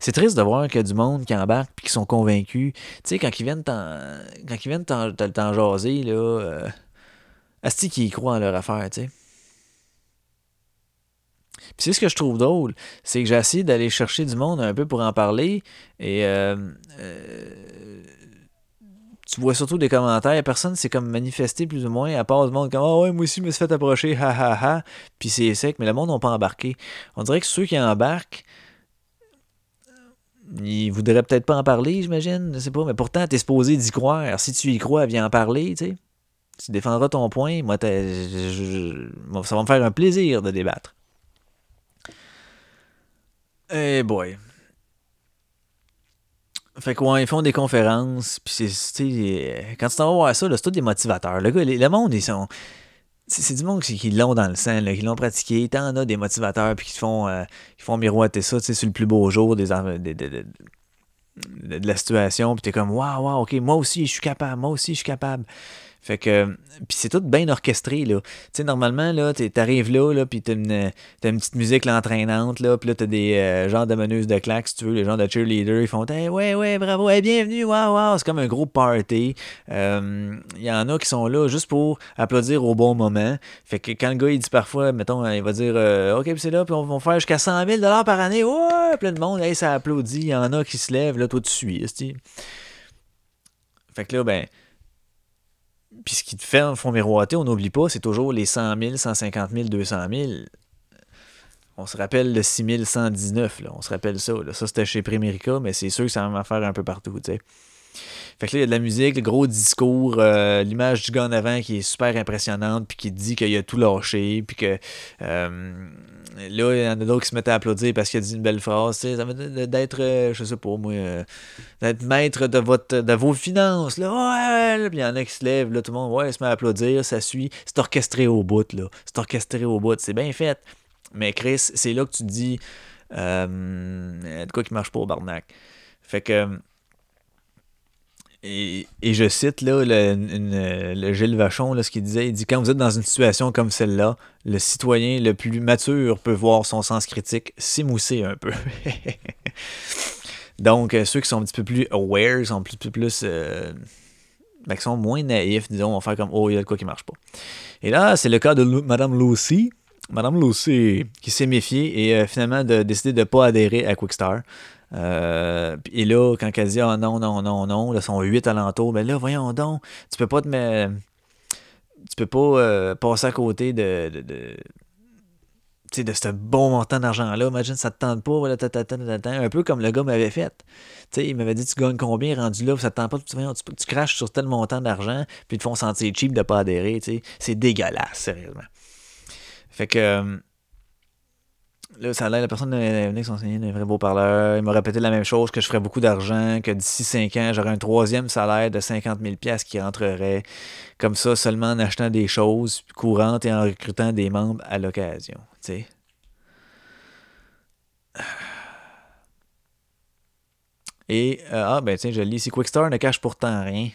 C'est 0.00 0.12
triste 0.12 0.34
de 0.38 0.40
voir 0.40 0.68
qu'il 0.68 0.76
y 0.76 0.78
a 0.78 0.82
du 0.82 0.94
monde 0.94 1.26
qui 1.26 1.34
embarque 1.34 1.70
et 1.82 1.86
qui 1.86 1.92
sont 1.92 2.06
convaincus. 2.06 2.72
Tu 2.72 2.80
sais, 3.04 3.18
quand 3.18 3.38
ils 3.38 3.42
viennent 3.42 3.62
t'en 3.62 5.52
jaser, 5.52 6.02
là, 6.02 6.14
euh, 6.14 6.68
Asti 7.62 7.90
qui 7.90 8.06
y 8.06 8.10
croient 8.10 8.36
en 8.36 8.38
leur 8.38 8.54
affaire, 8.54 8.88
tu 8.88 9.02
sais. 9.02 9.10
Puis 11.58 11.74
c'est 11.76 11.92
ce 11.92 12.00
que 12.00 12.08
je 12.08 12.16
trouve 12.16 12.38
drôle, 12.38 12.74
c'est 13.02 13.22
que 13.22 13.28
j'ai 13.28 13.34
essayé 13.34 13.62
d'aller 13.62 13.90
chercher 13.90 14.24
du 14.24 14.34
monde 14.34 14.62
un 14.62 14.72
peu 14.72 14.86
pour 14.86 15.00
en 15.00 15.12
parler 15.12 15.62
et 15.98 16.24
euh, 16.24 16.56
euh, 17.00 18.02
tu 19.26 19.40
vois 19.40 19.54
surtout 19.54 19.78
des 19.78 19.88
commentaires, 19.88 20.42
personne 20.42 20.76
s'est 20.76 20.88
comme 20.90 21.08
manifesté 21.08 21.66
plus 21.66 21.86
ou 21.86 21.90
moins, 21.90 22.14
à 22.14 22.24
part 22.24 22.46
du 22.46 22.52
monde 22.52 22.70
comme 22.70 22.82
Ah 22.82 22.98
ouais, 22.98 23.12
moi 23.12 23.24
aussi 23.24 23.40
je 23.40 23.46
me 23.46 23.50
suis 23.50 23.58
fait 23.58 23.72
approcher, 23.72 24.16
ha 24.16 24.30
ha 24.30 24.52
ha, 24.60 24.82
puis 25.18 25.28
c'est 25.28 25.54
sec, 25.54 25.76
mais 25.78 25.86
le 25.86 25.92
monde 25.92 26.10
n'a 26.10 26.18
pas 26.18 26.30
embarqué. 26.30 26.76
On 27.16 27.22
dirait 27.22 27.40
que 27.40 27.46
ceux 27.46 27.64
qui 27.64 27.78
embarquent, 27.78 28.44
ils 30.62 30.90
voudraient 30.90 31.22
peut-être 31.22 31.46
pas 31.46 31.56
en 31.56 31.64
parler, 31.64 32.02
j'imagine, 32.02 32.52
je 32.54 32.58
sais 32.58 32.70
pas, 32.70 32.84
mais 32.84 32.94
pourtant 32.94 33.26
t'es 33.26 33.38
supposé 33.38 33.76
d'y 33.76 33.90
croire. 33.90 34.38
Si 34.38 34.52
tu 34.52 34.70
y 34.70 34.78
crois, 34.78 35.06
viens 35.06 35.26
en 35.26 35.30
parler, 35.30 35.74
tu 35.74 35.86
sais. 35.86 35.96
Tu 36.56 36.70
défendras 36.70 37.08
ton 37.08 37.28
point. 37.28 37.64
Moi, 37.64 37.78
ça 37.80 39.56
va 39.56 39.62
me 39.62 39.66
faire 39.66 39.82
un 39.82 39.90
plaisir 39.90 40.40
de 40.40 40.52
débattre. 40.52 40.94
Eh 43.70 44.04
boy. 44.04 44.38
Fait 46.80 46.94
quoi, 46.94 47.20
ils 47.20 47.26
font 47.26 47.40
des 47.40 47.52
conférences, 47.52 48.40
puis 48.40 48.68
c'est, 48.68 49.76
quand 49.78 49.88
tu 49.88 49.96
t'en 49.96 50.10
vas 50.10 50.14
voir 50.14 50.36
ça, 50.36 50.48
c'est 50.50 50.62
tout 50.62 50.70
des 50.72 50.80
motivateurs. 50.80 51.40
Le, 51.40 51.50
gars, 51.50 51.64
le 51.64 51.88
monde, 51.88 52.12
ils 52.12 52.20
sont, 52.20 52.48
c'est, 53.28 53.54
du 53.54 53.64
monde 53.64 53.80
qui, 53.80 54.10
l'ont 54.10 54.34
dans 54.34 54.48
le 54.48 54.56
sang, 54.56 54.82
qui 54.84 55.02
l'ont 55.02 55.14
pratiqué. 55.14 55.68
T'en 55.68 55.94
as 55.96 56.04
des 56.04 56.16
motivateurs, 56.16 56.74
puis 56.74 56.86
qui 56.86 56.98
font, 56.98 57.28
euh, 57.28 57.44
font 57.78 57.96
miroiter 57.96 58.42
ça, 58.42 58.58
tu 58.58 58.66
sais, 58.66 58.74
sur 58.74 58.86
le 58.86 58.92
plus 58.92 59.06
beau 59.06 59.30
jour 59.30 59.54
des, 59.54 59.66
de, 59.66 60.44
la 61.86 61.96
situation, 61.96 62.54
puis 62.54 62.62
t'es 62.62 62.72
comme, 62.72 62.90
waouh, 62.90 63.22
waouh, 63.24 63.42
ok, 63.42 63.52
moi 63.54 63.76
aussi, 63.76 64.06
je 64.06 64.12
suis 64.12 64.20
capable, 64.20 64.60
moi 64.60 64.70
aussi, 64.70 64.92
je 64.92 64.98
suis 64.98 65.04
capable. 65.04 65.44
Fait 66.04 66.18
que, 66.18 66.44
puis 66.86 66.98
c'est 66.98 67.08
tout 67.08 67.22
bien 67.22 67.48
orchestré, 67.48 68.04
là. 68.04 68.20
Tu 68.20 68.28
sais, 68.52 68.64
normalement, 68.64 69.10
là, 69.10 69.32
t'arrives 69.32 69.90
là, 69.90 70.12
là, 70.12 70.26
puis 70.26 70.42
t'as 70.42 70.52
une, 70.52 70.90
une 71.24 71.38
petite 71.38 71.54
musique 71.54 71.86
là, 71.86 71.96
entraînante, 71.96 72.60
là, 72.60 72.76
puis 72.76 72.90
là, 72.90 72.94
t'as 72.94 73.06
des 73.06 73.36
euh, 73.36 73.70
genres 73.70 73.86
de 73.86 73.94
meneuses 73.94 74.26
de 74.26 74.38
claques, 74.38 74.68
si 74.68 74.76
tu 74.76 74.84
veux, 74.84 74.92
les 74.92 75.06
gens 75.06 75.16
de 75.16 75.26
cheerleaders, 75.26 75.80
ils 75.80 75.88
font 75.88 76.04
hey, 76.04 76.28
ouais, 76.28 76.54
ouais, 76.54 76.78
bravo, 76.78 77.08
hey, 77.08 77.22
bienvenue, 77.22 77.64
waouh, 77.64 77.94
waouh, 77.94 78.18
c'est 78.18 78.26
comme 78.26 78.38
un 78.38 78.46
gros 78.46 78.66
party. 78.66 79.34
Il 79.68 79.72
euh, 79.72 80.36
y 80.58 80.70
en 80.70 80.90
a 80.90 80.98
qui 80.98 81.06
sont 81.06 81.26
là 81.26 81.48
juste 81.48 81.68
pour 81.68 81.98
applaudir 82.18 82.64
au 82.64 82.74
bon 82.74 82.94
moment. 82.94 83.38
Fait 83.64 83.78
que 83.78 83.92
quand 83.92 84.10
le 84.10 84.16
gars, 84.16 84.28
il 84.28 84.38
dit 84.40 84.50
parfois, 84.50 84.92
mettons, 84.92 85.26
il 85.26 85.42
va 85.42 85.52
dire, 85.54 85.72
euh, 85.74 86.18
OK, 86.18 86.24
puis 86.24 86.38
c'est 86.38 86.50
là, 86.50 86.66
puis 86.66 86.74
on 86.74 86.84
va 86.84 87.00
faire 87.00 87.14
jusqu'à 87.14 87.38
100 87.38 87.66
000 87.66 87.80
par 88.04 88.20
année, 88.20 88.44
ouais, 88.44 88.98
plein 89.00 89.12
de 89.12 89.20
monde, 89.20 89.40
hey, 89.40 89.54
ça 89.54 89.72
applaudit, 89.72 90.18
il 90.18 90.26
y 90.26 90.34
en 90.34 90.52
a 90.52 90.64
qui 90.64 90.76
se 90.76 90.92
lèvent, 90.92 91.16
là, 91.16 91.28
toi, 91.28 91.40
tu 91.40 91.50
suis, 91.50 91.82
Fait 93.94 94.04
que 94.04 94.16
là, 94.16 94.22
ben, 94.22 94.44
puis 96.04 96.14
ce 96.14 96.24
qui 96.24 96.36
te 96.36 96.44
fait 96.44 96.64
font 96.76 96.92
miroiter, 96.92 97.36
on 97.36 97.44
n'oublie 97.44 97.70
pas, 97.70 97.88
c'est 97.88 98.00
toujours 98.00 98.32
les 98.32 98.46
100 98.46 98.78
000, 98.78 98.96
150 98.96 99.50
000, 99.50 99.68
200 99.68 100.06
000. 100.10 100.32
On 101.76 101.86
se 101.86 101.96
rappelle 101.96 102.32
le 102.32 102.42
6119, 102.42 103.60
là. 103.60 103.70
on 103.74 103.82
se 103.82 103.88
rappelle 103.88 104.20
ça. 104.20 104.32
Ça, 104.52 104.66
c'était 104.66 104.84
chez 104.84 105.02
Primerica, 105.02 105.58
mais 105.60 105.72
c'est 105.72 105.90
sûr 105.90 106.04
que 106.04 106.10
ça 106.10 106.28
va 106.28 106.44
faire 106.44 106.62
un 106.62 106.72
peu 106.72 106.84
partout. 106.84 107.18
sais. 107.24 107.40
Fait 108.38 108.48
que 108.48 108.56
là, 108.56 108.58
il 108.58 108.60
y 108.60 108.62
a 108.64 108.66
de 108.66 108.70
la 108.70 108.78
musique, 108.78 109.16
le 109.16 109.22
gros 109.22 109.46
discours, 109.46 110.16
euh, 110.18 110.62
l'image 110.62 111.04
du 111.04 111.12
gars 111.12 111.24
en 111.24 111.32
avant 111.32 111.60
qui 111.60 111.78
est 111.78 111.82
super 111.82 112.16
impressionnante, 112.16 112.86
puis 112.88 112.96
qui 112.96 113.10
dit 113.12 113.36
qu'il 113.36 113.56
a 113.56 113.62
tout 113.62 113.76
lâché, 113.76 114.42
puis 114.42 114.56
que 114.56 114.78
euh, 115.22 115.72
là, 116.50 116.74
il 116.74 116.84
y 116.84 116.88
en 116.88 117.00
a 117.00 117.04
d'autres 117.04 117.22
qui 117.22 117.28
se 117.28 117.34
mettent 117.34 117.48
à 117.48 117.54
applaudir 117.54 117.94
parce 117.94 118.10
qu'il 118.10 118.18
a 118.18 118.20
dit 118.22 118.34
une 118.34 118.42
belle 118.42 118.60
phrase. 118.60 118.98
Ça 118.98 119.24
d'être, 119.24 120.02
euh, 120.02 120.34
je 120.34 120.44
sais 120.44 120.56
pas 120.56 120.76
moi, 120.76 120.94
d'être 121.80 122.02
maître 122.02 122.46
de, 122.48 122.58
votre, 122.58 123.00
de 123.00 123.12
vos 123.12 123.34
finances. 123.34 123.98
Là, 123.98 124.12
ouais, 124.12 124.88
puis 124.88 124.98
il 124.98 125.02
y 125.02 125.04
en 125.04 125.14
a 125.14 125.24
qui 125.24 125.32
se 125.32 125.44
lèvent, 125.44 125.72
là, 125.72 125.82
tout 125.82 125.92
le 125.92 125.98
monde 125.98 126.12
ouais, 126.12 126.32
se 126.32 126.42
met 126.42 126.48
à 126.48 126.52
applaudir, 126.52 127.04
ça 127.04 127.20
suit. 127.20 127.50
C'est 127.66 127.78
orchestré 127.78 128.26
au 128.26 128.42
bout, 128.42 128.72
là. 128.72 128.88
C'est 129.04 129.18
orchestré 129.18 129.64
au 129.64 129.78
bout, 129.78 129.98
c'est 130.00 130.14
bien 130.14 130.32
fait. 130.32 130.58
Mais 131.12 131.32
Chris, 131.32 131.58
c'est 131.58 131.92
là 131.92 132.04
que 132.04 132.10
tu 132.10 132.24
te 132.24 132.28
dis 132.28 132.58
de 133.10 134.50
quoi 134.52 134.64
qui 134.64 134.74
marche 134.74 134.90
pas 134.90 134.98
au 134.98 135.06
barnac. 135.06 135.44
Fait 136.02 136.20
que 136.20 136.48
et, 138.46 138.86
je 139.02 139.26
cite 139.26 139.62
là, 139.62 139.82
le, 139.86 141.12
Gilles 141.14 141.36
Vachon, 141.36 141.72
là, 141.72 141.82
ce 141.82 141.90
qu'il 141.90 142.02
disait, 142.02 142.28
il 142.28 142.32
dit 142.34 142.44
quand 142.44 142.60
vous 142.60 142.70
êtes 142.70 142.76
dans 142.76 142.90
une 142.90 143.02
situation 143.02 143.52
comme 143.52 143.70
celle-là, 143.70 144.18
le 144.44 144.58
citoyen 144.58 145.18
le 145.18 145.32
plus 145.32 145.60
mature 145.60 146.18
peut 146.18 146.32
voir 146.32 146.66
son 146.66 146.82
sens 146.82 147.06
critique 147.06 147.54
s'émousser 147.56 148.22
un 148.22 148.36
peu. 148.36 148.52
Donc, 150.58 150.92
euh, 150.92 151.06
ceux 151.06 151.20
qui 151.20 151.28
sont 151.28 151.40
un 151.40 151.44
petit 151.44 151.54
peu 151.54 151.64
plus 151.64 151.86
aware, 151.90 152.46
sont 152.46 152.62
plus, 152.62 152.76
plus, 152.76 152.90
plus 152.90 153.22
euh, 153.24 153.72
ben, 154.66 154.76
qui 154.76 154.82
sont 154.82 154.98
moins 154.98 155.22
naïfs, 155.22 155.68
disons, 155.70 155.92
vont 155.92 156.00
faire 156.00 156.16
comme 156.16 156.30
oh, 156.30 156.50
il 156.50 156.54
y 156.54 156.56
a 156.56 156.60
de 156.60 156.66
quoi 156.66 156.76
qui 156.76 156.84
marche 156.84 157.04
pas. 157.04 157.14
Et 157.82 157.88
là, 157.88 158.14
c'est 158.16 158.28
le 158.28 158.38
cas 158.38 158.54
de 158.54 158.62
Madame 158.62 159.18
Lucy, 159.18 159.70
Madame 160.10 160.38
Lucy, 160.38 161.06
qui 161.22 161.30
s'est 161.30 161.46
méfiée 161.46 162.10
et 162.10 162.26
finalement 162.26 162.62
de 162.62 162.82
décider 162.82 163.14
de 163.14 163.20
ne 163.20 163.24
pas 163.24 163.46
adhérer 163.46 163.86
à 163.86 163.94
Quickstar. 163.94 164.42
Et 164.92 166.04
là, 166.04 166.36
quand 166.38 166.50
elle 166.56 166.68
dit 166.68 166.82
oh, 166.82 166.96
non, 166.96 167.18
non, 167.18 167.42
non, 167.42 167.66
non, 167.66 167.92
là, 167.92 168.00
sont 168.00 168.20
huit 168.20 168.46
alentours, 168.46 168.92
ben 168.92 169.06
là, 169.06 169.16
voyons 169.16 169.52
donc, 169.52 169.82
tu 170.10 170.18
peux 170.18 170.26
pas 170.26 170.42
te 170.42 170.48
mettre. 170.48 170.92
Tu 172.10 172.16
peux 172.16 172.26
pas 172.26 172.94
passer 172.96 173.26
à 173.26 173.32
côté 173.32 173.72
de, 173.72 174.10
de 174.10 174.56
de 176.02 176.12
ce 176.12 176.28
bon 176.28 176.70
montant 176.70 176.98
d'argent-là. 176.98 177.46
Imagine, 177.46 177.76
ça 177.76 177.90
te 177.90 177.98
tente 177.98 178.24
pas, 178.24 178.38
voilà, 178.38 178.56
un 179.24 179.48
peu 179.48 179.62
comme 179.62 179.80
le 179.80 179.90
gars 179.90 180.02
m'avait 180.02 180.30
fait. 180.30 180.64
sais 181.10 181.26
il 181.26 181.36
m'avait 181.36 181.54
dit 181.54 181.64
Tu 181.64 181.80
gagnes 181.80 181.96
combien 181.96 182.34
rendu 182.34 182.64
là, 182.64 182.76
ça 182.76 182.90
te 182.90 182.96
tente 182.96 183.10
pas, 183.10 183.18
tu, 183.18 183.36
tu, 183.36 183.74
tu 183.76 183.86
craches 183.86 184.16
sur 184.16 184.30
tel 184.30 184.46
montant 184.46 184.80
d'argent, 184.80 185.24
puis 185.46 185.56
ils 185.56 185.58
te 185.58 185.62
font 185.62 185.74
sentir 185.74 186.12
cheap 186.16 186.32
de 186.32 186.42
pas 186.42 186.60
adhérer. 186.60 187.00
C'est 187.38 187.54
dégueulasse, 187.54 188.18
sérieusement. 188.18 188.62
Fait 189.70 189.86
que. 189.86 190.40
Euh, 191.94 192.02
là, 192.02 192.14
ça 192.14 192.26
a 192.26 192.28
l'air, 192.28 192.40
la 192.40 192.48
personne 192.48 192.70
venue 192.70 193.24
s'enseigner 193.24 193.56
un 193.68 193.72
vrai 193.72 193.84
beau 193.84 193.98
parleur. 193.98 194.56
Il 194.56 194.62
m'a 194.62 194.72
répété 194.72 195.00
la 195.00 195.10
même 195.10 195.24
chose, 195.24 195.50
que 195.50 195.60
je 195.60 195.66
ferais 195.66 195.80
beaucoup 195.80 196.00
d'argent, 196.00 196.60
que 196.62 196.70
d'ici 196.70 197.04
5 197.04 197.36
ans, 197.36 197.52
j'aurais 197.52 197.70
un 197.70 197.76
troisième 197.76 198.28
salaire 198.28 198.70
de 198.70 198.80
50 198.80 199.20
000 199.20 199.36
qui 199.64 199.80
rentrerait 199.80 200.42
comme 200.98 201.14
ça, 201.14 201.36
seulement 201.36 201.72
en 201.72 201.78
achetant 201.78 202.10
des 202.10 202.28
choses 202.28 202.84
courantes 202.94 203.44
et 203.44 203.52
en 203.52 203.62
recrutant 203.62 204.12
des 204.12 204.30
membres 204.30 204.62
à 204.66 204.78
l'occasion. 204.78 205.38
Et, 211.08 211.40
euh, 211.52 211.64
ah, 211.66 211.80
ben 211.80 211.96
tiens, 211.98 212.10
je 212.10 212.22
lis 212.22 212.36
ici. 212.36 212.50
Quickstar 212.50 212.88
ne 212.90 212.96
cache 212.96 213.20
pourtant 213.20 213.64
rien. 213.64 213.90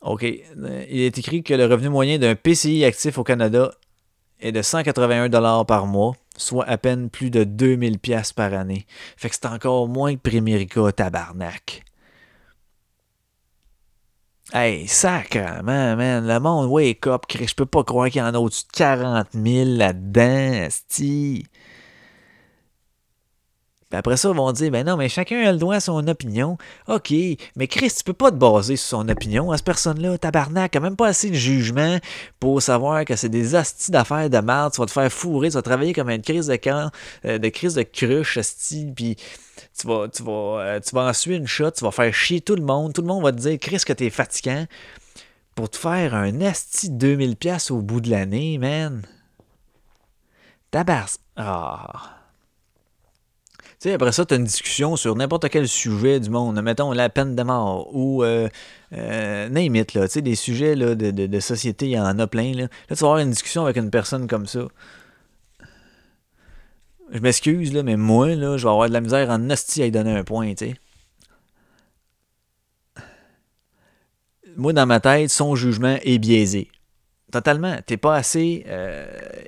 OK. 0.00 0.22
Il 0.22 1.00
est 1.00 1.18
écrit 1.18 1.42
que 1.42 1.54
le 1.54 1.66
revenu 1.66 1.88
moyen 1.88 2.18
d'un 2.18 2.34
PCI 2.34 2.84
actif 2.84 3.18
au 3.18 3.24
Canada 3.24 3.70
est 4.40 4.52
de 4.52 4.62
181 4.62 5.64
par 5.64 5.86
mois, 5.86 6.14
soit 6.36 6.68
à 6.68 6.78
peine 6.78 7.10
plus 7.10 7.30
de 7.30 7.44
2000 7.44 7.98
pièces 7.98 8.32
par 8.32 8.52
année. 8.54 8.86
Fait 9.16 9.28
que 9.28 9.34
c'est 9.34 9.46
encore 9.46 9.88
moins 9.88 10.14
que 10.14 10.20
Primerica, 10.20 10.92
tabarnak. 10.92 11.84
Hey, 14.52 14.88
sacrement, 14.88 15.94
man. 15.96 16.26
Le 16.26 16.40
monde, 16.40 16.70
wake 16.70 17.06
up. 17.06 17.24
Je 17.30 17.54
peux 17.54 17.66
pas 17.66 17.84
croire 17.84 18.08
qu'il 18.08 18.20
y 18.20 18.24
en 18.24 18.32
a 18.32 18.38
au-dessus 18.38 18.64
de 18.72 18.78
40 18.78 19.26
000 19.34 19.76
là-dedans, 19.76 20.68
sti. 23.88 23.96
après 23.96 24.16
ça, 24.16 24.28
ils 24.30 24.36
vont 24.36 24.52
dire, 24.52 24.70
ben 24.70 24.86
non, 24.86 24.96
mais 24.96 25.08
chacun 25.08 25.46
a 25.46 25.52
le 25.52 25.58
droit 25.58 25.76
à 25.76 25.80
son 25.80 26.06
opinion. 26.08 26.58
OK, 26.86 27.12
mais 27.56 27.66
Chris, 27.66 27.92
tu 27.96 28.04
peux 28.04 28.12
pas 28.12 28.30
te 28.30 28.36
baser 28.36 28.76
sur 28.76 28.98
son 28.98 29.08
opinion. 29.08 29.50
À 29.50 29.56
cette 29.56 29.66
personne-là, 29.66 30.18
tabarnak, 30.18 30.76
a 30.76 30.80
même 30.80 30.96
pas 30.96 31.08
assez 31.08 31.30
de 31.30 31.34
jugement 31.34 31.98
pour 32.40 32.62
savoir 32.62 33.04
que 33.04 33.16
c'est 33.16 33.28
des 33.28 33.54
astis 33.54 33.90
d'affaires 33.90 34.30
de 34.30 34.38
merde. 34.38 34.72
Tu 34.72 34.80
vas 34.80 34.86
te 34.86 34.92
faire 34.92 35.12
fourrer, 35.12 35.48
tu 35.48 35.54
vas 35.54 35.62
travailler 35.62 35.92
comme 35.92 36.10
une 36.10 36.22
crise 36.22 36.46
de 36.46 36.56
camp, 36.56 36.90
euh, 37.24 37.38
de 37.38 37.48
crise 37.48 37.74
de 37.74 37.82
cruche, 37.82 38.36
asti, 38.36 38.92
puis 38.94 39.16
tu 39.78 39.86
vas, 39.86 40.08
tu, 40.08 40.22
vas, 40.22 40.60
euh, 40.60 40.80
tu 40.80 40.94
vas 40.94 41.02
en 41.02 41.12
suivre 41.12 41.38
une 41.38 41.46
shot, 41.46 41.70
tu 41.70 41.84
vas 41.84 41.90
faire 41.90 42.12
chier 42.12 42.40
tout 42.40 42.56
le 42.56 42.64
monde. 42.64 42.92
Tout 42.92 43.02
le 43.02 43.08
monde 43.08 43.22
va 43.22 43.32
te 43.32 43.38
dire, 43.38 43.58
Chris, 43.60 43.82
que 43.86 43.92
t'es 43.92 44.10
fatigant. 44.10 44.66
Pour 45.54 45.70
te 45.70 45.76
faire 45.76 46.14
un 46.14 46.40
asti 46.40 46.90
de 46.90 47.16
2000$ 47.16 47.72
au 47.72 47.82
bout 47.82 48.00
de 48.00 48.10
l'année, 48.10 48.58
man. 48.58 49.02
Tabars. 50.70 51.16
Ah. 51.36 52.14
Tu 52.14 52.17
sais, 53.78 53.92
après 53.92 54.12
ça, 54.12 54.24
tu 54.24 54.34
as 54.34 54.36
une 54.36 54.44
discussion 54.44 54.96
sur 54.96 55.14
n'importe 55.14 55.48
quel 55.48 55.68
sujet 55.68 56.20
du 56.20 56.30
monde. 56.30 56.60
Mettons 56.62 56.92
la 56.92 57.08
peine 57.08 57.36
de 57.36 57.42
mort 57.42 57.94
ou 57.94 58.22
euh, 58.24 58.48
euh 58.92 59.48
name 59.48 59.84
sais, 60.08 60.22
des 60.22 60.34
sujets 60.34 60.74
là, 60.74 60.94
de, 60.94 61.10
de, 61.10 61.40
société, 61.40 61.86
il 61.86 61.92
y 61.92 62.00
en 62.00 62.18
a 62.18 62.26
plein. 62.26 62.52
Là. 62.54 62.68
tu 62.88 62.94
vas 62.94 63.06
avoir 63.06 63.18
une 63.18 63.30
discussion 63.30 63.64
avec 63.64 63.76
une 63.76 63.90
personne 63.90 64.26
comme 64.26 64.46
ça 64.46 64.66
je 67.10 67.20
m'excuse, 67.20 67.72
là, 67.72 67.82
mais 67.82 67.96
moi, 67.96 68.34
là, 68.34 68.56
je 68.56 68.64
vais 68.64 68.70
avoir 68.70 68.88
de 68.88 68.92
la 68.92 69.00
misère 69.00 69.30
en 69.30 69.50
hostie 69.50 69.82
à 69.82 69.86
y 69.86 69.90
donner 69.90 70.12
un 70.12 70.24
point, 70.24 70.54
tu 70.54 70.66
sais. 70.66 70.74
Moi, 74.56 74.72
dans 74.72 74.86
ma 74.86 75.00
tête, 75.00 75.30
son 75.30 75.54
jugement 75.54 75.98
est 76.02 76.18
biaisé. 76.18 76.68
Totalement. 77.30 77.76
T'es 77.84 77.98
pas 77.98 78.16
assez 78.16 78.64
euh, 78.68 79.06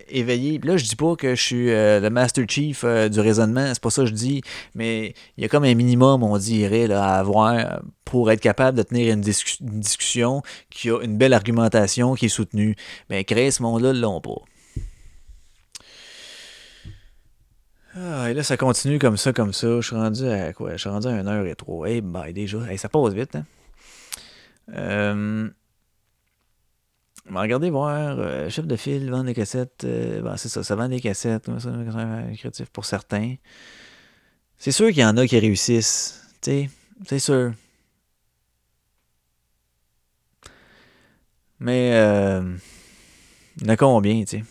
éveillé. 0.09 0.61
là, 0.63 0.77
je 0.77 0.85
dis 0.85 0.97
pas 0.97 1.17
que 1.17 1.35
je 1.35 1.43
suis 1.43 1.71
euh, 1.71 1.99
le 1.99 2.11
Master 2.11 2.45
Chief 2.47 2.85
euh, 2.85 3.09
du 3.09 3.21
raisonnement, 3.21 3.69
c'est 3.69 3.81
pas 3.81 3.89
ça 3.89 4.03
que 4.03 4.09
je 4.09 4.13
dis, 4.13 4.43
mais 4.75 5.15
il 5.39 5.43
y 5.43 5.47
a 5.47 5.49
comme 5.49 5.65
un 5.65 5.75
minimum, 5.75 6.23
on 6.23 6.37
dirait, 6.37 6.93
à 6.93 7.15
avoir 7.15 7.81
pour 8.05 8.31
être 8.31 8.41
capable 8.41 8.77
de 8.77 8.83
tenir 8.83 9.15
une, 9.15 9.23
discussion 9.23 10.43
qui 10.69 10.91
a 10.91 11.01
une 11.01 11.17
belle 11.17 11.33
argumentation, 11.33 12.15
qui 12.15 12.27
est 12.27 12.29
soutenue. 12.29 12.77
Mais 13.09 13.25
créer 13.25 13.51
ce 13.51 13.63
monde-là, 13.63 13.93
ils 13.95 14.01
l'ont 14.01 14.21
pas. 14.21 14.43
Ah, 17.97 18.31
et 18.31 18.35
là, 18.35 18.43
ça 18.43 18.59
continue 18.59 18.99
comme 18.99 19.17
ça, 19.17 19.33
comme 19.33 19.55
ça. 19.55 19.81
Je 19.81 19.87
suis 19.87 19.97
rendu 19.97 20.29
à 20.29 20.53
quoi? 20.53 20.73
Je 20.73 20.77
suis 20.77 20.91
rendu 20.91 21.09
à 21.09 21.13
1 21.13 21.27
heure 21.27 21.47
et 21.47 21.55
3. 21.55 21.89
Hey, 21.89 22.01
bye, 22.03 22.35
déjà. 22.35 22.59
Hey, 22.71 22.77
ça 22.77 22.91
passe 22.91 23.15
vite, 23.15 23.37
hein? 23.37 23.45
Euh... 24.75 25.51
Regardez 27.29 27.71
voir, 27.71 28.19
euh, 28.19 28.49
chef 28.49 28.67
de 28.67 28.77
file, 28.77 29.11
vend 29.11 29.25
des 29.25 29.35
cassettes. 29.35 29.85
Euh, 29.85 30.21
ben, 30.23 30.37
c'est 30.37 30.49
ça, 30.49 30.65
ça 30.65 30.75
vend 30.75 30.89
des 30.89 31.01
cassettes, 31.01 31.49
créatif 32.37 32.71
pour 32.71 32.85
certains. 32.85 33.37
C'est 34.59 34.73
sûr 34.73 34.89
qu'il 34.89 34.99
y 35.01 35.05
en 35.05 35.17
a 35.17 35.27
qui 35.27 35.39
réussissent. 35.39 36.23
Tu 36.43 36.71
c'est 37.07 37.19
sûr. 37.19 37.53
Mais, 41.59 41.93
euh, 41.95 42.57
il 43.57 43.67
y 43.67 43.71
en 43.71 43.73
a 43.73 43.77
combien, 43.77 44.21
tu 44.25 44.39
sais? 44.39 44.45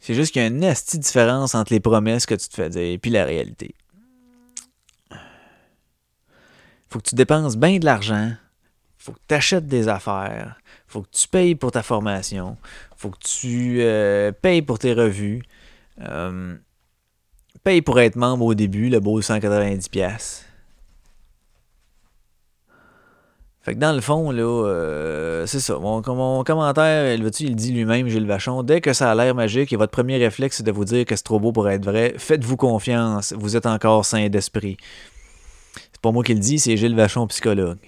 C'est 0.00 0.14
juste 0.14 0.32
qu'il 0.32 0.42
y 0.42 0.44
a 0.44 0.48
une 0.48 0.58
nasty 0.58 0.98
différence 0.98 1.54
entre 1.54 1.72
les 1.72 1.80
promesses 1.80 2.26
que 2.26 2.34
tu 2.34 2.48
te 2.48 2.54
fais 2.56 2.92
et 2.92 2.98
puis 2.98 3.10
la 3.10 3.24
réalité. 3.24 3.74
Faut 6.92 6.98
que 6.98 7.08
tu 7.08 7.14
dépenses 7.14 7.56
bien 7.56 7.78
de 7.78 7.86
l'argent. 7.86 8.32
Faut 8.98 9.12
que 9.12 9.18
tu 9.26 9.34
achètes 9.34 9.66
des 9.66 9.88
affaires. 9.88 10.56
Faut 10.86 11.00
que 11.00 11.08
tu 11.10 11.26
payes 11.26 11.54
pour 11.54 11.72
ta 11.72 11.82
formation. 11.82 12.58
Faut 12.98 13.08
que 13.08 13.18
tu 13.18 13.78
euh, 13.80 14.30
payes 14.30 14.60
pour 14.60 14.78
tes 14.78 14.92
revues. 14.92 15.42
Euh, 16.02 16.54
paye 17.64 17.80
pour 17.80 17.98
être 17.98 18.16
membre 18.16 18.44
au 18.44 18.52
début, 18.52 18.90
le 18.90 19.00
beau 19.00 19.22
190$. 19.22 20.44
Fait 23.62 23.74
que 23.74 23.78
dans 23.78 23.94
le 23.94 24.02
fond, 24.02 24.30
là, 24.30 24.42
euh, 24.42 25.46
c'est 25.46 25.60
ça. 25.60 25.78
Mon, 25.78 26.02
commentaire, 26.02 27.14
il, 27.14 27.24
il 27.40 27.56
dit 27.56 27.72
lui-même, 27.72 28.08
Gilles 28.08 28.26
Vachon, 28.26 28.62
dès 28.62 28.82
que 28.82 28.92
ça 28.92 29.12
a 29.12 29.14
l'air 29.14 29.34
magique 29.34 29.72
et 29.72 29.76
votre 29.76 29.92
premier 29.92 30.18
réflexe, 30.18 30.58
c'est 30.58 30.62
de 30.62 30.72
vous 30.72 30.84
dire 30.84 31.06
que 31.06 31.16
c'est 31.16 31.22
trop 31.22 31.40
beau 31.40 31.52
pour 31.52 31.70
être 31.70 31.86
vrai, 31.86 32.14
faites-vous 32.18 32.58
confiance, 32.58 33.32
vous 33.32 33.56
êtes 33.56 33.66
encore 33.66 34.04
sain 34.04 34.28
d'esprit. 34.28 34.76
Pas 36.02 36.10
moi 36.10 36.24
qui 36.24 36.34
le 36.34 36.40
dis, 36.40 36.58
c'est 36.58 36.76
Gilles 36.76 36.96
Vachon, 36.96 37.26
psychologue. 37.28 37.78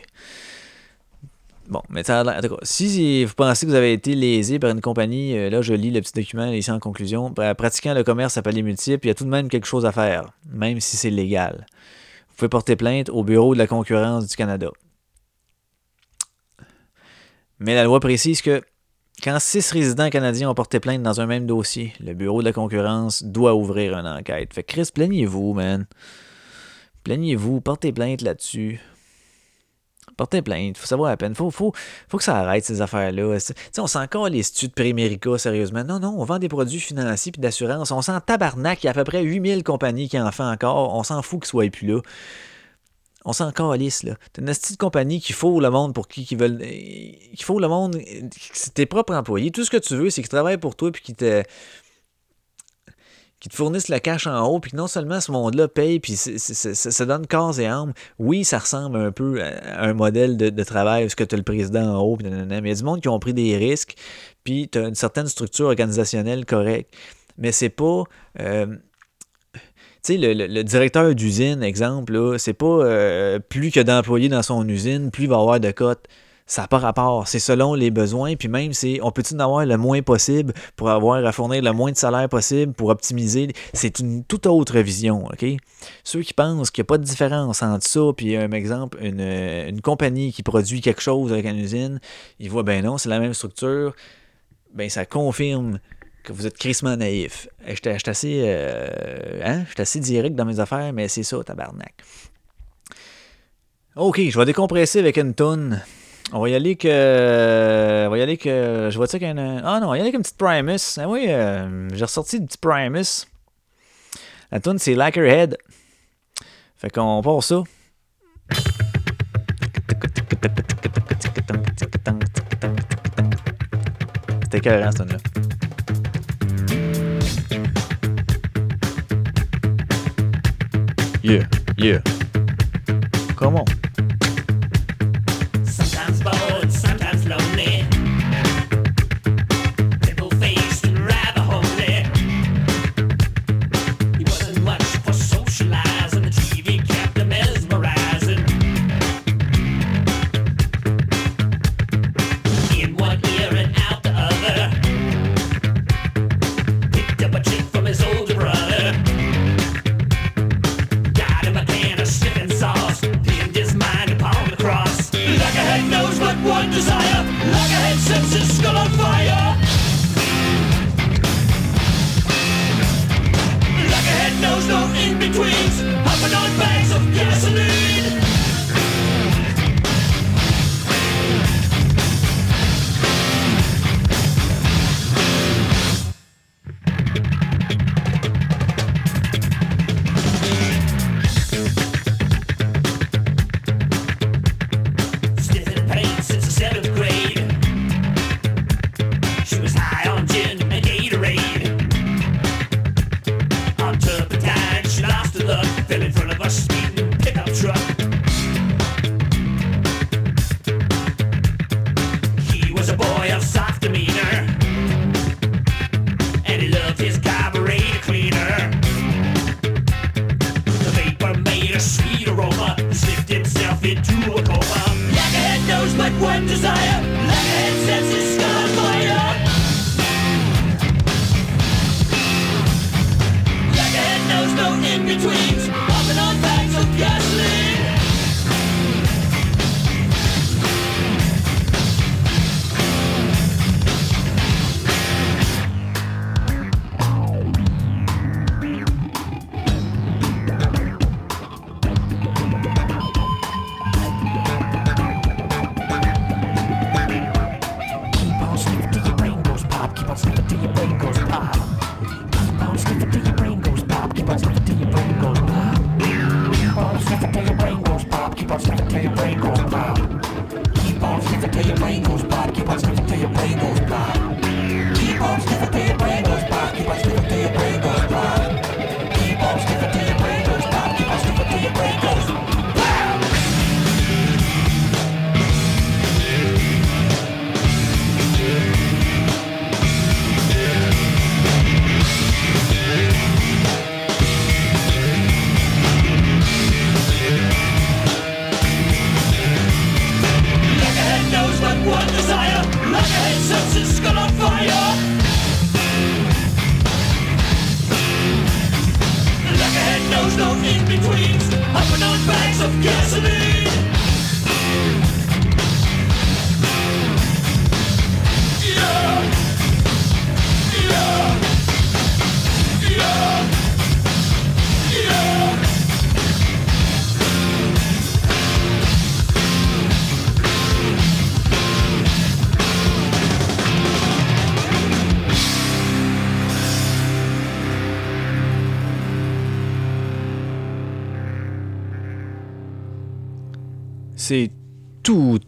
Bon, 1.69 1.83
mais 1.89 2.05
ça 2.05 2.21
a 2.21 2.41
si 2.63 3.25
vous 3.25 3.35
pensez 3.35 3.67
que 3.67 3.71
vous 3.71 3.77
avez 3.77 3.93
été 3.93 4.15
lésé 4.15 4.59
par 4.59 4.71
une 4.71 4.81
compagnie, 4.81 5.37
euh, 5.37 5.51
là, 5.51 5.63
je 5.63 5.73
lis 5.73 5.91
le 5.91 6.01
petit 6.01 6.13
document 6.13 6.51
ici 6.53 6.71
en 6.71 6.79
conclusion, 6.79 7.31
ben, 7.31 7.55
pratiquant 7.55 7.95
le 7.95 8.05
commerce 8.05 8.37
à 8.37 8.43
palier 8.43 8.63
multiple, 8.63 9.07
il 9.07 9.09
y 9.09 9.11
a 9.11 9.15
tout 9.15 9.25
de 9.25 9.31
même 9.31 9.49
quelque 9.49 9.67
chose 9.67 9.87
à 9.87 9.93
faire, 9.93 10.33
même 10.51 10.79
si 10.81 10.97
c'est 10.97 11.11
légal. 11.11 11.67
Vous 12.29 12.35
pouvez 12.37 12.49
porter 12.49 12.77
plainte 12.77 13.09
au 13.09 13.25
Bureau 13.25 13.55
de 13.55 13.59
la 13.59 13.67
concurrence 13.67 14.29
du 14.29 14.37
Canada. 14.37 14.71
Mais 17.59 17.75
la 17.75 17.85
loi 17.85 17.99
précise 17.99 18.43
que 18.43 18.63
quand 19.23 19.39
six 19.41 19.71
résidents 19.71 20.11
canadiens 20.11 20.51
ont 20.51 20.55
porté 20.55 20.81
plainte 20.81 21.03
dans 21.03 21.21
un 21.21 21.27
même 21.27 21.47
dossier, 21.47 21.95
le 21.99 22.13
bureau 22.13 22.41
de 22.41 22.45
la 22.45 22.53
concurrence 22.53 23.23
doit 23.23 23.55
ouvrir 23.55 23.95
une 23.97 24.07
enquête. 24.07 24.53
Fait 24.53 24.63
que 24.63 24.73
Chris, 24.73 24.91
plaignez-vous, 24.93 25.55
man. 25.55 25.87
Plaignez-vous, 27.05 27.61
portez 27.61 27.93
plainte 27.93 28.23
là-dessus. 28.23 28.81
Portez 30.17 30.43
plainte, 30.43 30.79
faut 30.79 30.87
savoir 30.87 31.11
à 31.11 31.17
peine. 31.17 31.35
Faut, 31.35 31.51
faut, 31.51 31.73
faut 32.09 32.19
que 32.19 32.25
ça 32.25 32.37
arrête 32.37 32.65
ces 32.65 32.81
affaires-là. 32.81 33.39
on 33.79 33.87
sent 33.87 33.99
encore 33.99 34.29
les 34.29 34.47
études 34.47 34.73
sérieusement? 35.39 35.85
Non, 35.85 35.99
non, 35.99 36.15
on 36.19 36.25
vend 36.25 36.39
des 36.39 36.49
produits 36.49 36.81
financiers 36.81 37.33
et 37.37 37.41
d'assurance. 37.41 37.91
On 37.91 38.03
sent 38.03 38.13
tabarnak, 38.27 38.83
il 38.83 38.87
y 38.87 38.89
a 38.89 38.93
à 38.93 38.95
peu 38.95 39.05
près 39.05 39.23
8000 39.23 39.65
compagnies 39.65 40.09
qui 40.09 40.19
en 40.19 40.31
font 40.31 40.45
encore. 40.45 40.95
On 40.95 41.03
s'en 41.03 41.23
fout 41.23 41.41
qu'ils 41.41 41.49
soient 41.49 41.71
plus 41.71 41.87
là 41.87 42.01
on 43.25 43.33
s'en 43.33 43.53
calisse, 43.53 44.03
là. 44.03 44.17
T'as 44.33 44.43
une 44.43 44.49
petite 44.49 44.77
compagnie 44.77 45.21
qui 45.21 45.33
faut 45.33 45.61
le 45.61 45.71
monde 45.71 45.95
pour 45.95 46.09
qui, 46.09 46.27
qui 46.27 46.37
veulent. 46.37 46.59
Qui 46.59 47.43
faut 47.43 47.59
le 47.59 47.69
monde. 47.69 47.99
C'est 48.53 48.75
tes 48.75 48.87
propres 48.87 49.15
employés. 49.15 49.51
Tout 49.51 49.65
ce 49.65 49.71
que 49.71 49.79
tu 49.79 49.97
veux, 49.97 50.11
c'est 50.11 50.21
qu'ils 50.21 50.29
travaillent 50.29 50.59
pour 50.59 50.77
toi 50.77 50.93
puis 50.93 51.03
qu'ils 51.03 51.17
te. 51.17 51.43
Qui 53.45 53.51
te 53.51 53.57
fournissent 53.57 53.91
le 53.91 53.99
cash 53.99 54.27
en 54.27 54.43
haut, 54.47 54.59
puis 54.59 54.71
que 54.71 54.77
non 54.79 54.87
seulement 54.87 55.21
ce 55.21 55.31
monde-là 55.31 55.69
paye, 55.69 56.01
puis 56.01 56.17
ça 56.17 57.05
donne 57.05 57.27
corps 57.27 57.61
et 57.61 57.67
âme. 57.67 57.93
Oui, 58.19 58.43
ça 58.43 58.59
ressemble 58.59 58.97
un 58.97 59.13
peu 59.13 59.43
à 59.43 59.83
un 59.85 59.93
modèle 59.93 60.39
de, 60.39 60.65
travail, 60.65 61.05
parce 61.05 61.15
que 61.15 61.25
tu 61.25 61.35
as 61.35 61.37
le 61.37 61.45
président 61.45 61.95
en 61.95 62.01
haut, 62.01 62.17
mais 62.23 62.31
il 62.31 62.67
y 62.67 62.71
a 62.71 62.75
du 62.75 62.83
monde 62.83 63.03
qui 63.03 63.09
ont 63.09 63.19
pris 63.19 63.35
des 63.35 63.55
risques, 63.59 63.97
puis 64.45 64.71
tu 64.73 64.79
as 64.79 64.89
une 64.89 64.95
certaine 64.95 65.27
structure 65.27 65.67
organisationnelle 65.67 66.47
correcte. 66.47 66.95
Mais 67.37 67.53
c'est 67.53 67.69
pas. 67.69 68.05
Euh, 68.41 68.65
tu 69.53 69.61
sais, 70.03 70.17
le, 70.17 70.63
directeur 70.63 71.15
d'usine, 71.15 71.63
exemple, 71.63 72.37
c'est 72.39 72.55
pas 72.55 72.65
euh, 72.65 73.39
plus 73.41 73.71
que 73.71 73.81
d'employés 73.81 74.31
dans 74.31 74.43
son 74.43 74.67
usine, 74.67 75.11
plus 75.11 75.25
il 75.25 75.29
va 75.29 75.37
avoir 75.37 75.61
de 75.61 75.71
cotes. 75.71 76.07
Ça 76.47 76.63
n'a 76.63 76.69
pas 76.69 76.79
rapport. 76.79 77.27
C'est 77.27 77.39
selon 77.39 77.75
les 77.75 77.91
besoins. 77.91 78.37
Puis 78.37 78.49
même, 78.49 78.75
c'est 78.75 79.01
on 79.03 79.11
peut-tu 79.11 79.35
en 79.35 79.39
avoir 79.39 79.65
le 79.65 79.77
moins 79.79 80.03
possible 80.03 80.53
pour 80.77 80.91
avoir 80.91 81.25
à 81.25 81.33
fournir 81.33 81.63
le 81.63 81.73
moins 81.73 81.91
de 81.91 81.97
salaire 81.97 82.29
possible 82.29 82.75
pour 82.75 82.91
optimiser? 82.91 83.49
C'est 83.73 83.99
une 83.99 84.25
toute 84.25 84.47
autre 84.47 84.79
vision. 84.81 85.25
OK? 85.27 85.45
Ceux 86.03 86.21
qui 86.21 86.35
pensent 86.35 86.71
qu'il 86.71 86.83
n'y 86.83 86.87
a 86.87 86.89
pas 86.89 86.99
de 86.99 87.05
différence 87.05 87.63
entre 87.63 87.87
ça 87.87 88.13
puis 88.15 88.37
un 88.37 88.51
exemple, 88.51 88.99
une, 89.01 89.21
une 89.21 89.81
compagnie 89.81 90.33
qui 90.33 90.43
produit 90.43 90.83
quelque 90.83 91.01
chose 91.01 91.33
avec 91.33 91.47
une 91.47 91.59
usine, 91.59 91.99
ils 92.39 92.51
voient 92.51 92.63
ben 92.63 92.85
non, 92.85 92.99
c'est 92.99 93.09
la 93.09 93.21
même 93.21 93.35
structure. 93.35 93.95
Ben 94.75 94.91
ça 94.91 95.07
confirme 95.07 95.79
que 96.25 96.33
vous 96.33 96.47
êtes 96.47 96.59
crissement 96.59 96.97
naïf. 96.97 97.49
J'étais 97.67 97.97
assez, 98.09 98.43
euh, 98.45 99.41
hein? 99.45 99.65
assez 99.79 100.01
direct 100.01 100.35
dans 100.35 100.45
mes 100.45 100.59
affaires, 100.59 100.93
mais 100.93 101.09
c'est 101.09 101.23
ça, 101.23 101.43
tabarnak. 101.45 101.95
Ok, 103.97 104.21
je 104.29 104.37
vais 104.37 104.45
décompresser 104.45 104.99
avec 104.99 105.17
une 105.19 105.35
tonne. 105.35 105.83
On 106.37 106.41
va 106.41 106.49
y 106.49 106.55
aller 106.57 106.75
que. 106.75 108.07
On 108.09 108.11
va 108.11 108.19
y 108.19 108.21
aller 108.21 108.37
que. 108.37 108.89
Je 108.91 108.97
vois 108.97 109.07
ça 109.07 109.21
qu'un. 109.21 109.39
Ah 109.65 109.79
non, 109.79 109.87
on 109.87 109.91
va 109.91 109.97
y 109.99 110.01
aller 110.01 110.09
avec 110.09 110.15
une 110.15 110.23
petite 110.23 110.37
Primus. 110.37 110.99
Ah 110.99 111.09
oui, 111.09 111.27
euh, 111.29 111.89
j'ai 111.93 112.05
ressorti 112.05 112.39
une 112.39 112.47
petite 112.47 112.61
Primus. 112.61 113.29
La 114.51 114.59
tune 114.59 114.81
c'est 114.81 114.97
Lacquerhead. 114.97 115.57
Fait 116.77 116.91
qu'on 116.91 117.23
part 117.23 117.41
ça. 117.45 117.63
C'était 124.43 124.59
écœurant, 124.59 124.91
cette 124.91 125.13
là 125.13 125.19
Yeah, 131.23 131.47
yeah. 131.79 132.01
Come 133.37 133.65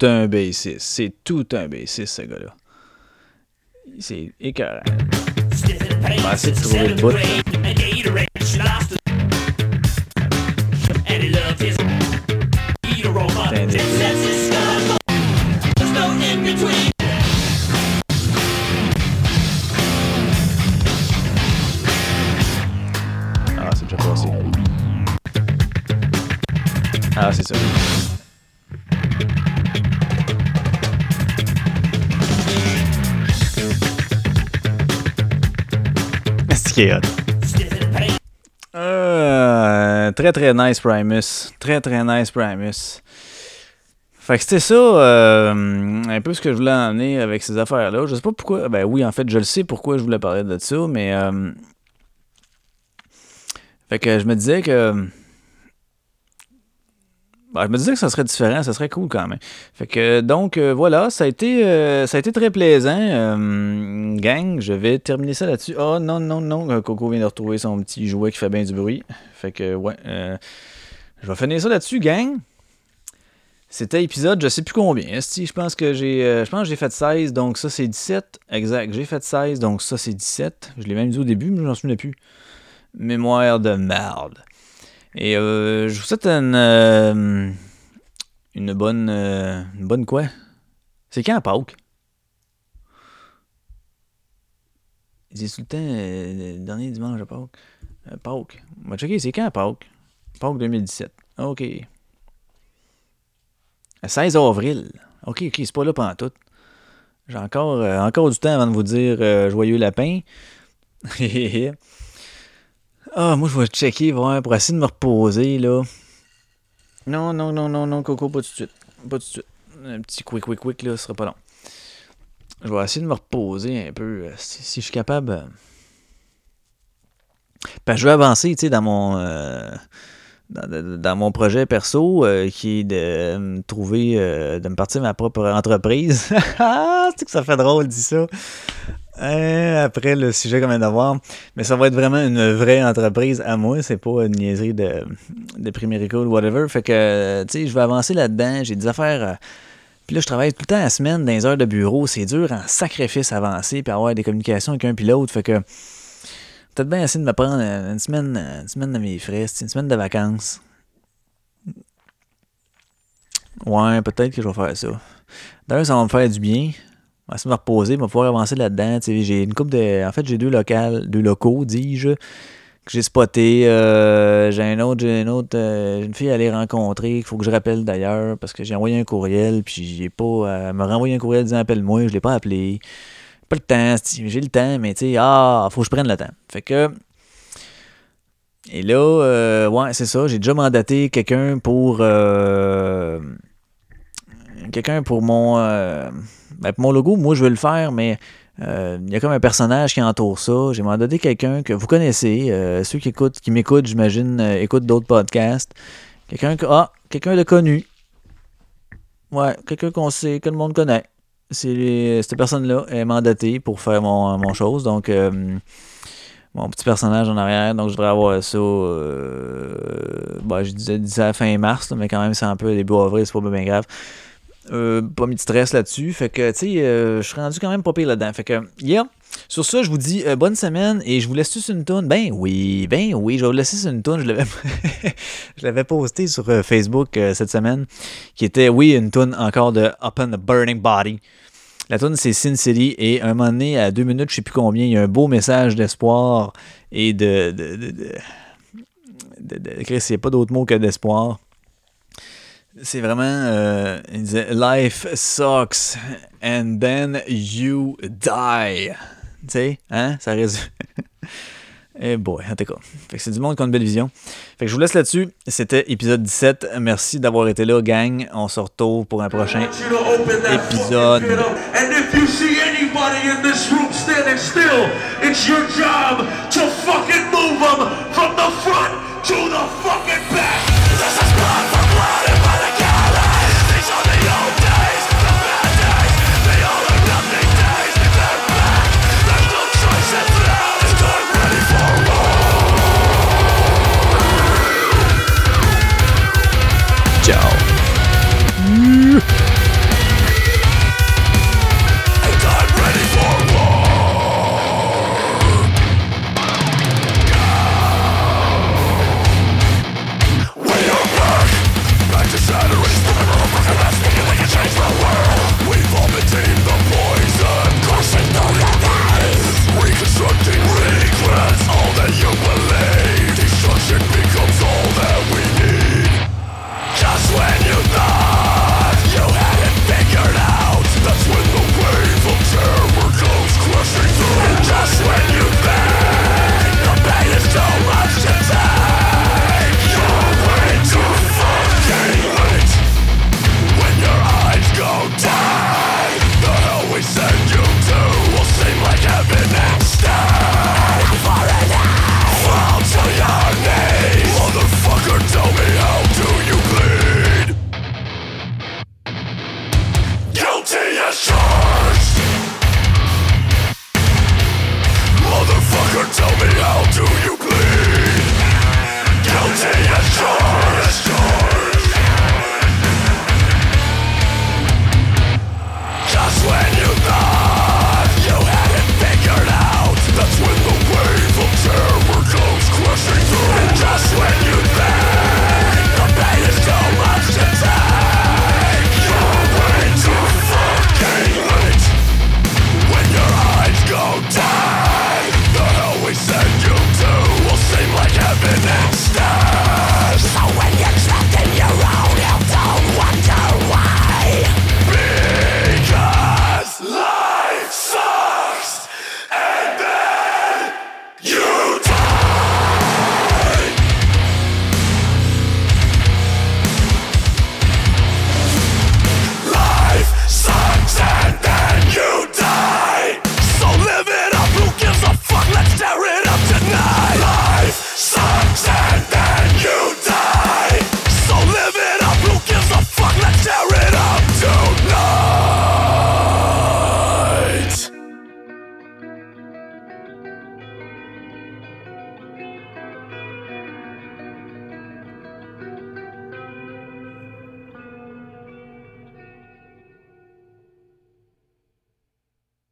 un 0.02 0.26
bassiste. 0.28 0.80
C'est 0.80 1.12
tout 1.24 1.46
un 1.52 1.68
bassiste, 1.68 2.06
ce 2.14 2.22
gars-là. 2.22 2.54
C'est 3.98 4.32
écœurant. 4.40 4.80
On 6.18 6.20
va 6.22 6.34
essayer 6.34 6.52
de 6.52 6.60
trouver 6.60 6.88
le 6.88 6.94
bout, 6.94 7.10
là. 7.10 7.18
Putain, 13.50 13.66
des- 13.66 13.78
Ah, 23.58 23.70
c'est 23.74 23.84
déjà 23.84 23.96
passé. 23.96 24.28
Ah, 27.16 27.32
c'est 27.32 27.46
ça. 27.46 27.54
Euh, 38.74 40.12
très 40.12 40.32
très 40.32 40.52
nice 40.52 40.80
Primus. 40.80 41.52
Très 41.58 41.80
très 41.80 42.04
nice 42.04 42.30
Primus. 42.30 43.00
Fait 44.12 44.36
que 44.36 44.42
c'était 44.42 44.60
ça, 44.60 44.74
euh, 44.74 46.02
un 46.08 46.20
peu 46.20 46.34
ce 46.34 46.40
que 46.40 46.50
je 46.50 46.56
voulais 46.56 46.72
emmener 46.72 47.20
avec 47.20 47.42
ces 47.42 47.56
affaires-là. 47.58 48.06
Je 48.06 48.14
sais 48.16 48.20
pas 48.20 48.32
pourquoi. 48.32 48.68
Ben 48.68 48.84
oui, 48.84 49.04
en 49.04 49.12
fait, 49.12 49.28
je 49.30 49.38
le 49.38 49.44
sais 49.44 49.64
pourquoi 49.64 49.98
je 49.98 50.02
voulais 50.02 50.18
parler 50.18 50.42
de 50.44 50.58
ça, 50.58 50.76
mais. 50.88 51.14
euh, 51.14 51.52
fait 53.88 53.98
que 54.00 54.18
je 54.18 54.24
me 54.26 54.34
disais 54.34 54.62
que. 54.62 55.06
Ben, 57.56 57.64
je 57.64 57.68
me 57.68 57.78
disais 57.78 57.92
que 57.92 57.98
ça 57.98 58.10
serait 58.10 58.24
différent, 58.24 58.62
ça 58.62 58.74
serait 58.74 58.90
cool 58.90 59.08
quand 59.08 59.26
même. 59.26 59.38
Fait 59.72 59.86
que 59.86 60.20
donc 60.20 60.58
euh, 60.58 60.74
voilà, 60.74 61.08
ça 61.08 61.24
a 61.24 61.26
été 61.26 61.64
euh, 61.64 62.06
ça 62.06 62.18
a 62.18 62.20
été 62.20 62.30
très 62.30 62.50
plaisant. 62.50 62.98
Euh, 63.00 64.14
gang, 64.16 64.60
je 64.60 64.74
vais 64.74 64.98
terminer 64.98 65.32
ça 65.32 65.46
là-dessus. 65.46 65.74
Oh 65.78 65.98
non, 65.98 66.20
non, 66.20 66.42
non, 66.42 66.82
Coco 66.82 67.08
vient 67.08 67.20
de 67.20 67.24
retrouver 67.24 67.56
son 67.56 67.78
petit 67.80 68.08
jouet 68.08 68.30
qui 68.30 68.36
fait 68.36 68.50
bien 68.50 68.62
du 68.62 68.74
bruit. 68.74 69.02
Fait 69.32 69.52
que 69.52 69.74
ouais. 69.74 69.96
je 70.04 71.26
vais 71.26 71.34
finir 71.34 71.60
ça 71.62 71.70
là-dessus, 71.70 71.98
gang. 71.98 72.36
C'était 73.70 74.04
épisode, 74.04 74.40
je 74.42 74.48
sais 74.48 74.62
plus 74.62 74.74
combien. 74.74 75.18
Je 75.20 75.52
pense 75.52 75.74
que 75.74 75.94
j'ai 75.94 76.44
je 76.44 76.50
pense 76.50 76.68
j'ai 76.68 76.76
fait 76.76 76.92
16, 76.92 77.32
donc 77.32 77.56
ça 77.56 77.70
c'est 77.70 77.88
17. 77.88 78.38
Exact, 78.50 78.92
j'ai 78.92 79.06
fait 79.06 79.24
16, 79.24 79.60
donc 79.60 79.80
ça 79.80 79.96
c'est 79.96 80.12
17. 80.12 80.74
Je 80.76 80.84
l'ai 80.84 80.94
même 80.94 81.08
dit 81.08 81.18
au 81.18 81.24
début, 81.24 81.50
mais 81.50 81.64
j'en 81.64 81.74
souviens 81.74 81.96
plus. 81.96 82.14
Mémoire 82.94 83.60
de 83.60 83.74
merde. 83.74 84.38
Et 85.18 85.34
euh, 85.36 85.88
je 85.88 85.98
vous 85.98 86.04
souhaite 86.04 86.26
une, 86.26 86.54
euh, 86.54 87.50
bonne. 88.54 89.08
euh, 89.08 89.62
une 89.78 89.86
bonne 89.86 90.04
quoi? 90.04 90.24
C'est 91.10 91.22
quand 91.22 91.40
Pâques? 91.40 91.74
Il 95.30 95.38
dit 95.38 95.50
tout 95.50 95.62
le 95.62 95.66
temps 95.66 95.78
euh, 95.78 96.56
le 96.58 96.64
dernier 96.64 96.90
dimanche 96.90 97.18
à 97.18 97.24
Pâques. 97.24 97.48
Euh, 98.12 98.16
Pâques. 98.22 98.62
On 98.84 98.90
va 98.90 98.98
checker, 98.98 99.18
c'est 99.18 99.32
quand 99.32 99.50
Pâques? 99.50 99.88
Pâques 100.38 100.58
2017. 100.58 101.10
Ok. 101.38 101.60
Le 104.02 104.08
16 104.08 104.36
avril. 104.36 104.92
Ok, 105.26 105.44
ok, 105.46 105.54
c'est 105.56 105.72
pas 105.72 105.84
là 105.84 105.94
pendant 105.94 106.14
tout. 106.14 106.32
J'ai 107.28 107.38
encore, 107.38 107.80
euh, 107.80 107.98
encore 108.00 108.30
du 108.30 108.38
temps 108.38 108.52
avant 108.52 108.66
de 108.66 108.72
vous 108.72 108.82
dire 108.82 109.16
euh, 109.20 109.48
joyeux 109.48 109.78
lapin. 109.78 110.20
Ah, 113.18 113.34
moi, 113.34 113.48
je 113.48 113.58
vais 113.58 113.66
checker, 113.66 114.12
pour 114.12 114.54
essayer 114.54 114.74
de 114.74 114.78
me 114.80 114.84
reposer, 114.84 115.58
là. 115.58 115.82
Non, 117.06 117.32
non, 117.32 117.50
non, 117.50 117.66
non, 117.66 117.86
non, 117.86 118.02
Coco, 118.02 118.28
pas 118.28 118.40
tout 118.40 118.50
de 118.50 118.54
suite. 118.54 118.70
Pas 119.08 119.16
tout 119.18 119.18
de 119.18 119.22
suite. 119.22 119.46
Un 119.86 120.02
petit 120.02 120.22
quick, 120.22 120.44
quick, 120.44 120.60
quick, 120.60 120.82
là, 120.82 120.98
ce 120.98 121.04
sera 121.04 121.14
pas 121.14 121.24
long. 121.24 121.34
Je 122.62 122.70
vais 122.70 122.84
essayer 122.84 123.00
de 123.00 123.06
me 123.06 123.14
reposer 123.14 123.88
un 123.88 123.92
peu, 123.94 124.24
euh, 124.26 124.32
si, 124.36 124.62
si 124.62 124.80
je 124.82 124.84
suis 124.86 124.92
capable. 124.92 125.46
que 127.86 127.96
je 127.96 128.04
veux 128.06 128.12
avancer, 128.12 128.54
tu 128.54 128.66
sais, 128.66 128.70
dans 128.70 128.82
mon... 128.82 129.16
euh, 129.16 129.70
dans, 130.50 131.00
dans- 131.00 131.16
mon 131.16 131.32
projet 131.32 131.64
perso, 131.64 132.26
qui 132.52 132.80
est 132.80 132.84
de 132.84 133.38
me 133.38 133.62
trouver, 133.62 134.16
de 134.60 134.68
me 134.68 134.74
partir 134.76 135.00
ma 135.00 135.14
propre 135.14 135.42
entreprise. 135.46 136.34
Ah, 136.58 137.08
c'est 137.16 137.24
que 137.24 137.30
ça 137.30 137.42
fait 137.42 137.56
drôle, 137.56 137.88
dit 137.88 138.02
ça. 138.02 138.26
Hein, 139.18 139.82
après 139.84 140.14
le 140.14 140.30
sujet 140.32 140.60
qu'on 140.60 140.68
vient 140.68 140.78
d'avoir. 140.78 141.18
Mais 141.56 141.64
ça 141.64 141.76
va 141.76 141.86
être 141.86 141.94
vraiment 141.94 142.20
une 142.20 142.52
vraie 142.52 142.82
entreprise 142.82 143.42
à 143.44 143.56
moi. 143.56 143.82
C'est 143.82 143.96
pas 143.96 144.26
une 144.26 144.36
niaiserie 144.36 144.74
de, 144.74 145.06
de 145.56 146.16
ou 146.16 146.30
whatever. 146.30 146.68
Fait 146.68 146.82
que, 146.82 147.44
tu 147.44 147.52
sais, 147.52 147.66
je 147.66 147.74
vais 147.74 147.80
avancer 147.80 148.14
là-dedans. 148.14 148.62
J'ai 148.62 148.76
des 148.76 148.86
affaires. 148.86 149.22
euh, 149.22 149.34
puis 150.06 150.14
là, 150.14 150.20
je 150.20 150.26
travaille 150.26 150.52
tout 150.52 150.62
le 150.62 150.66
temps 150.66 150.78
la 150.78 150.90
semaine 150.90 151.24
dans 151.24 151.32
les 151.32 151.46
heures 151.46 151.56
de 151.56 151.64
bureau. 151.64 152.06
C'est 152.06 152.26
dur 152.26 152.52
en 152.52 152.60
sacrifice 152.66 153.32
avancer 153.32 153.82
puis 153.82 153.92
avoir 153.92 154.14
des 154.14 154.22
communications 154.22 154.72
avec 154.72 154.84
un 154.84 154.94
puis 154.94 155.06
l'autre. 155.06 155.32
Fait 155.32 155.42
que 155.42 155.58
peut-être 156.74 156.88
bien 156.88 157.02
essayer 157.02 157.20
de 157.20 157.26
me 157.26 157.32
prendre 157.32 157.60
une 157.60 157.98
semaine, 157.98 158.36
une 158.36 158.68
semaine 158.68 158.92
de 158.92 158.98
mes 158.98 159.18
frais, 159.18 159.46
une 159.60 159.68
semaine 159.68 159.88
de 159.88 159.96
vacances. 159.96 160.60
Ouais, 163.64 164.02
peut-être 164.02 164.34
que 164.34 164.42
je 164.42 164.46
vais 164.46 164.54
faire 164.54 164.76
ça. 164.76 165.00
D'ailleurs, 165.66 165.86
ça 165.86 165.94
va 165.94 166.04
me 166.04 166.08
faire 166.08 166.28
du 166.28 166.38
bien. 166.38 166.70
Va 167.28 167.38
se 167.38 167.48
me 167.48 167.54
reposer, 167.54 167.96
on 167.96 168.02
va 168.02 168.06
pouvoir 168.06 168.28
avancer 168.28 168.54
là-dedans. 168.54 169.00
J'ai 169.04 169.42
une 169.42 169.54
coupe 169.54 169.70
de. 169.70 170.06
En 170.06 170.12
fait, 170.12 170.24
j'ai 170.26 170.38
deux 170.38 170.48
locales, 170.48 171.08
deux 171.08 171.20
locaux, 171.20 171.64
dis-je, 171.64 172.10
que 172.10 172.92
j'ai 172.92 173.02
spoté. 173.02 173.68
Euh, 173.68 174.52
j'ai 174.52 174.62
un 174.62 174.78
autre, 174.78 175.00
j'ai 175.00 175.22
une 175.22 175.28
autre, 175.28 175.56
euh, 175.58 176.04
une 176.04 176.14
fille 176.14 176.30
à 176.30 176.34
aller 176.34 176.50
rencontrer, 176.52 177.14
qu'il 177.14 177.24
faut 177.24 177.36
que 177.36 177.44
je 177.44 177.50
rappelle 177.50 177.84
d'ailleurs, 177.84 178.38
parce 178.38 178.52
que 178.52 178.62
j'ai 178.62 178.76
envoyé 178.76 179.00
un 179.00 179.04
courriel, 179.04 179.64
puis 179.64 179.84
j'ai 179.84 180.08
pas. 180.08 180.68
Elle 180.68 180.74
m'a 180.74 180.86
renvoyé 180.86 181.16
un 181.16 181.18
courriel 181.18 181.44
disant 181.44 181.58
appelle-moi, 181.58 182.06
je 182.06 182.12
l'ai 182.12 182.20
pas 182.20 182.34
appelé. 182.34 182.78
Pas 183.48 183.56
le 183.56 183.60
temps, 183.60 183.96
j'ai 184.04 184.40
le 184.40 184.48
temps, 184.48 184.78
mais 184.78 184.94
tu 184.94 185.06
sais, 185.12 185.16
ah, 185.18 185.68
faut 185.70 185.80
que 185.80 185.86
je 185.86 185.90
prenne 185.90 186.08
le 186.08 186.16
temps. 186.16 186.30
Fait 186.50 186.62
que. 186.62 186.90
Et 188.72 188.82
là, 188.82 188.96
euh, 188.96 189.68
ouais, 189.68 189.92
c'est 189.92 190.06
ça, 190.06 190.26
j'ai 190.28 190.38
déjà 190.38 190.54
mandaté 190.54 191.10
quelqu'un 191.10 191.58
pour. 191.58 192.00
Quelqu'un 194.72 195.02
pour 195.02 195.22
mon. 195.22 195.58
euh, 195.58 196.10
ben, 196.58 196.72
pour 196.72 196.82
mon 196.82 196.92
logo, 196.92 197.16
moi 197.16 197.34
je 197.34 197.44
veux 197.44 197.50
le 197.50 197.56
faire, 197.56 197.92
mais 197.92 198.18
euh, 198.62 198.98
il 199.06 199.12
y 199.12 199.16
a 199.16 199.20
comme 199.20 199.32
un 199.32 199.40
personnage 199.40 199.94
qui 199.94 200.02
entoure 200.02 200.38
ça. 200.38 200.72
J'ai 200.72 200.82
mandaté 200.82 201.18
quelqu'un 201.18 201.62
que 201.62 201.72
vous 201.72 201.86
connaissez. 201.86 202.50
euh, 202.50 202.84
ceux 202.84 202.98
qui 202.98 203.10
écoutent, 203.10 203.40
qui 203.40 203.50
m'écoutent, 203.50 203.86
j'imagine, 203.86 204.40
écoutent 204.40 204.86
d'autres 204.86 205.06
podcasts. 205.06 205.72
Quelqu'un 206.28 206.56
que. 206.56 206.66
Ah, 206.68 206.92
quelqu'un 207.10 207.36
de 207.36 207.42
connu. 207.42 207.86
Ouais, 209.32 209.56
quelqu'un 209.66 209.90
qu'on 209.90 210.10
sait, 210.10 210.40
que 210.40 210.48
le 210.48 210.56
monde 210.56 210.72
connaît. 210.72 211.04
C'est 211.50 212.22
cette 212.22 212.36
personne-là 212.36 212.86
est 212.88 213.04
mandatée 213.04 213.60
pour 213.60 213.80
faire 213.80 214.02
mon, 214.02 214.36
mon 214.38 214.52
chose. 214.52 214.82
Donc 214.84 215.10
mon 216.54 216.68
petit 216.70 216.84
personnage 216.84 217.28
en 217.28 217.36
arrière. 217.36 217.74
Donc 217.74 217.90
je 217.90 217.94
devrais 217.94 218.08
avoir 218.08 218.42
ça. 218.42 218.58
Ben, 220.42 220.62
je 220.62 220.72
disais, 220.72 221.32
fin 221.32 221.58
mars, 221.58 221.92
mais 221.96 222.08
quand 222.08 222.20
même 222.20 222.34
c'est 222.34 222.46
un 222.46 222.56
peu 222.56 222.74
début 222.74 222.94
avril, 222.94 223.26
c'est 223.26 223.32
pas 223.32 223.40
bien 223.50 223.64
grave. 223.64 223.84
Euh, 224.72 225.00
pas 225.02 225.26
mis 225.26 225.36
de 225.36 225.40
stress 225.40 225.72
là-dessus. 225.72 226.12
Fait 226.12 226.28
que, 226.28 226.50
tu 226.50 226.58
sais, 226.58 226.78
euh, 226.82 227.22
je 227.22 227.28
suis 227.28 227.36
rendu 227.40 227.58
quand 227.60 227.70
même 227.70 227.82
pas 227.82 227.92
pire 227.92 228.08
là-dedans. 228.08 228.32
Fait 228.32 228.42
que, 228.44 228.60
yeah. 228.80 229.04
Sur 229.48 229.64
ça, 229.64 229.82
je 229.82 229.90
vous 229.90 229.98
dis 229.98 230.24
euh, 230.26 230.34
bonne 230.34 230.56
semaine 230.56 231.02
et 231.04 231.20
je 231.20 231.28
vous 231.28 231.34
laisse 231.34 231.50
tous 231.50 231.68
une 231.68 231.84
toune. 231.84 232.08
Ben 232.08 232.30
oui, 232.32 232.86
ben 232.88 233.14
oui, 233.14 233.36
je 233.38 233.42
vais 233.42 233.46
vous 233.46 233.52
laisser 233.52 233.76
sur 233.76 233.90
une 233.90 234.02
toune. 234.02 234.22
Je 235.56 235.64
l'avais, 235.64 235.84
posté 235.84 236.26
sur 236.26 236.48
euh, 236.48 236.62
Facebook 236.62 237.10
cette 237.34 237.50
semaine, 237.50 237.86
qui 238.34 238.44
était, 238.44 238.68
oui, 238.68 238.92
une 238.94 239.10
toune 239.10 239.34
encore 239.38 239.72
de 239.72 239.84
Up 240.02 240.18
on 240.18 240.28
the 240.28 240.36
Burning 240.36 240.80
Body. 240.80 241.20
La 241.88 241.98
toune, 241.98 242.16
c'est 242.16 242.32
Sin 242.32 242.56
City 242.56 242.94
et 242.98 243.22
un 243.22 243.34
moment 243.34 243.50
donné, 243.52 243.78
à 243.78 243.90
deux 243.92 244.02
minutes, 244.04 244.30
je 244.30 244.36
sais 244.36 244.42
plus 244.42 244.52
combien, 244.52 244.84
il 244.84 244.90
y 244.92 244.96
a 244.96 245.02
un 245.02 245.08
beau 245.08 245.28
message 245.28 245.76
d'espoir 245.76 246.52
et 246.90 247.12
de. 247.12 247.52
de, 247.52 247.76
de, 247.76 247.90
de, 247.90 247.90
de- 249.38 249.58
de- 249.58 249.70
il 249.88 249.96
n'y 250.10 250.14
a 250.14 250.18
pas 250.18 250.30
d'autre 250.30 250.52
mot 250.52 250.64
que 250.64 250.74
d'espoir. 250.74 251.38
C'est 252.82 253.00
vraiment. 253.00 253.22
euh, 253.22 253.98
il 254.12 254.22
disait 254.22 254.48
Life 254.52 255.06
sucks 255.14 255.96
and 256.42 256.78
then 256.80 257.22
you 257.28 257.96
die. 258.02 258.90
Tu 259.42 259.48
sais, 259.48 259.78
hein? 259.90 260.16
Ça 260.20 260.32
résume. 260.32 260.62
Eh 261.98 262.18
boy, 262.18 262.44
en 262.52 262.54
tout 262.54 262.66
cas. 262.66 262.74
Fait 263.08 263.16
que 263.16 263.22
c'est 263.22 263.30
du 263.30 263.40
monde 263.40 263.56
qui 263.56 263.62
a 263.62 263.64
une 263.64 263.70
belle 263.70 263.82
vision. 263.82 264.10
Fait 264.58 264.66
que 264.66 264.68
je 264.68 264.74
vous 264.74 264.80
laisse 264.80 264.92
là-dessus. 264.92 265.28
C'était 265.46 265.90
épisode 265.90 266.22
17. 266.22 266.72
Merci 266.78 267.20
d'avoir 267.20 267.48
été 267.48 267.64
là, 267.64 267.80
gang. 267.80 268.28
On 268.34 268.48
se 268.48 268.60
retrouve 268.60 269.06
pour 269.06 269.22
un 269.22 269.30
prochain 269.30 269.62
épisode. 269.62 271.22
And 271.24 271.90
if 271.90 272.12
you 272.14 272.26
see 272.26 272.60
anybody 272.60 273.30
in 273.30 273.40
this 273.42 273.70
room 273.72 273.90
standing 273.92 274.36
still, 274.36 274.90
it's 275.22 275.48
your 275.48 275.66
job 275.74 276.18
to 276.50 276.60
fucking 276.84 277.30
move 277.32 277.58
them 277.60 277.88
from 278.12 278.36
the 278.36 278.50
front 278.60 278.92
to 279.24 279.48
the 279.48 279.64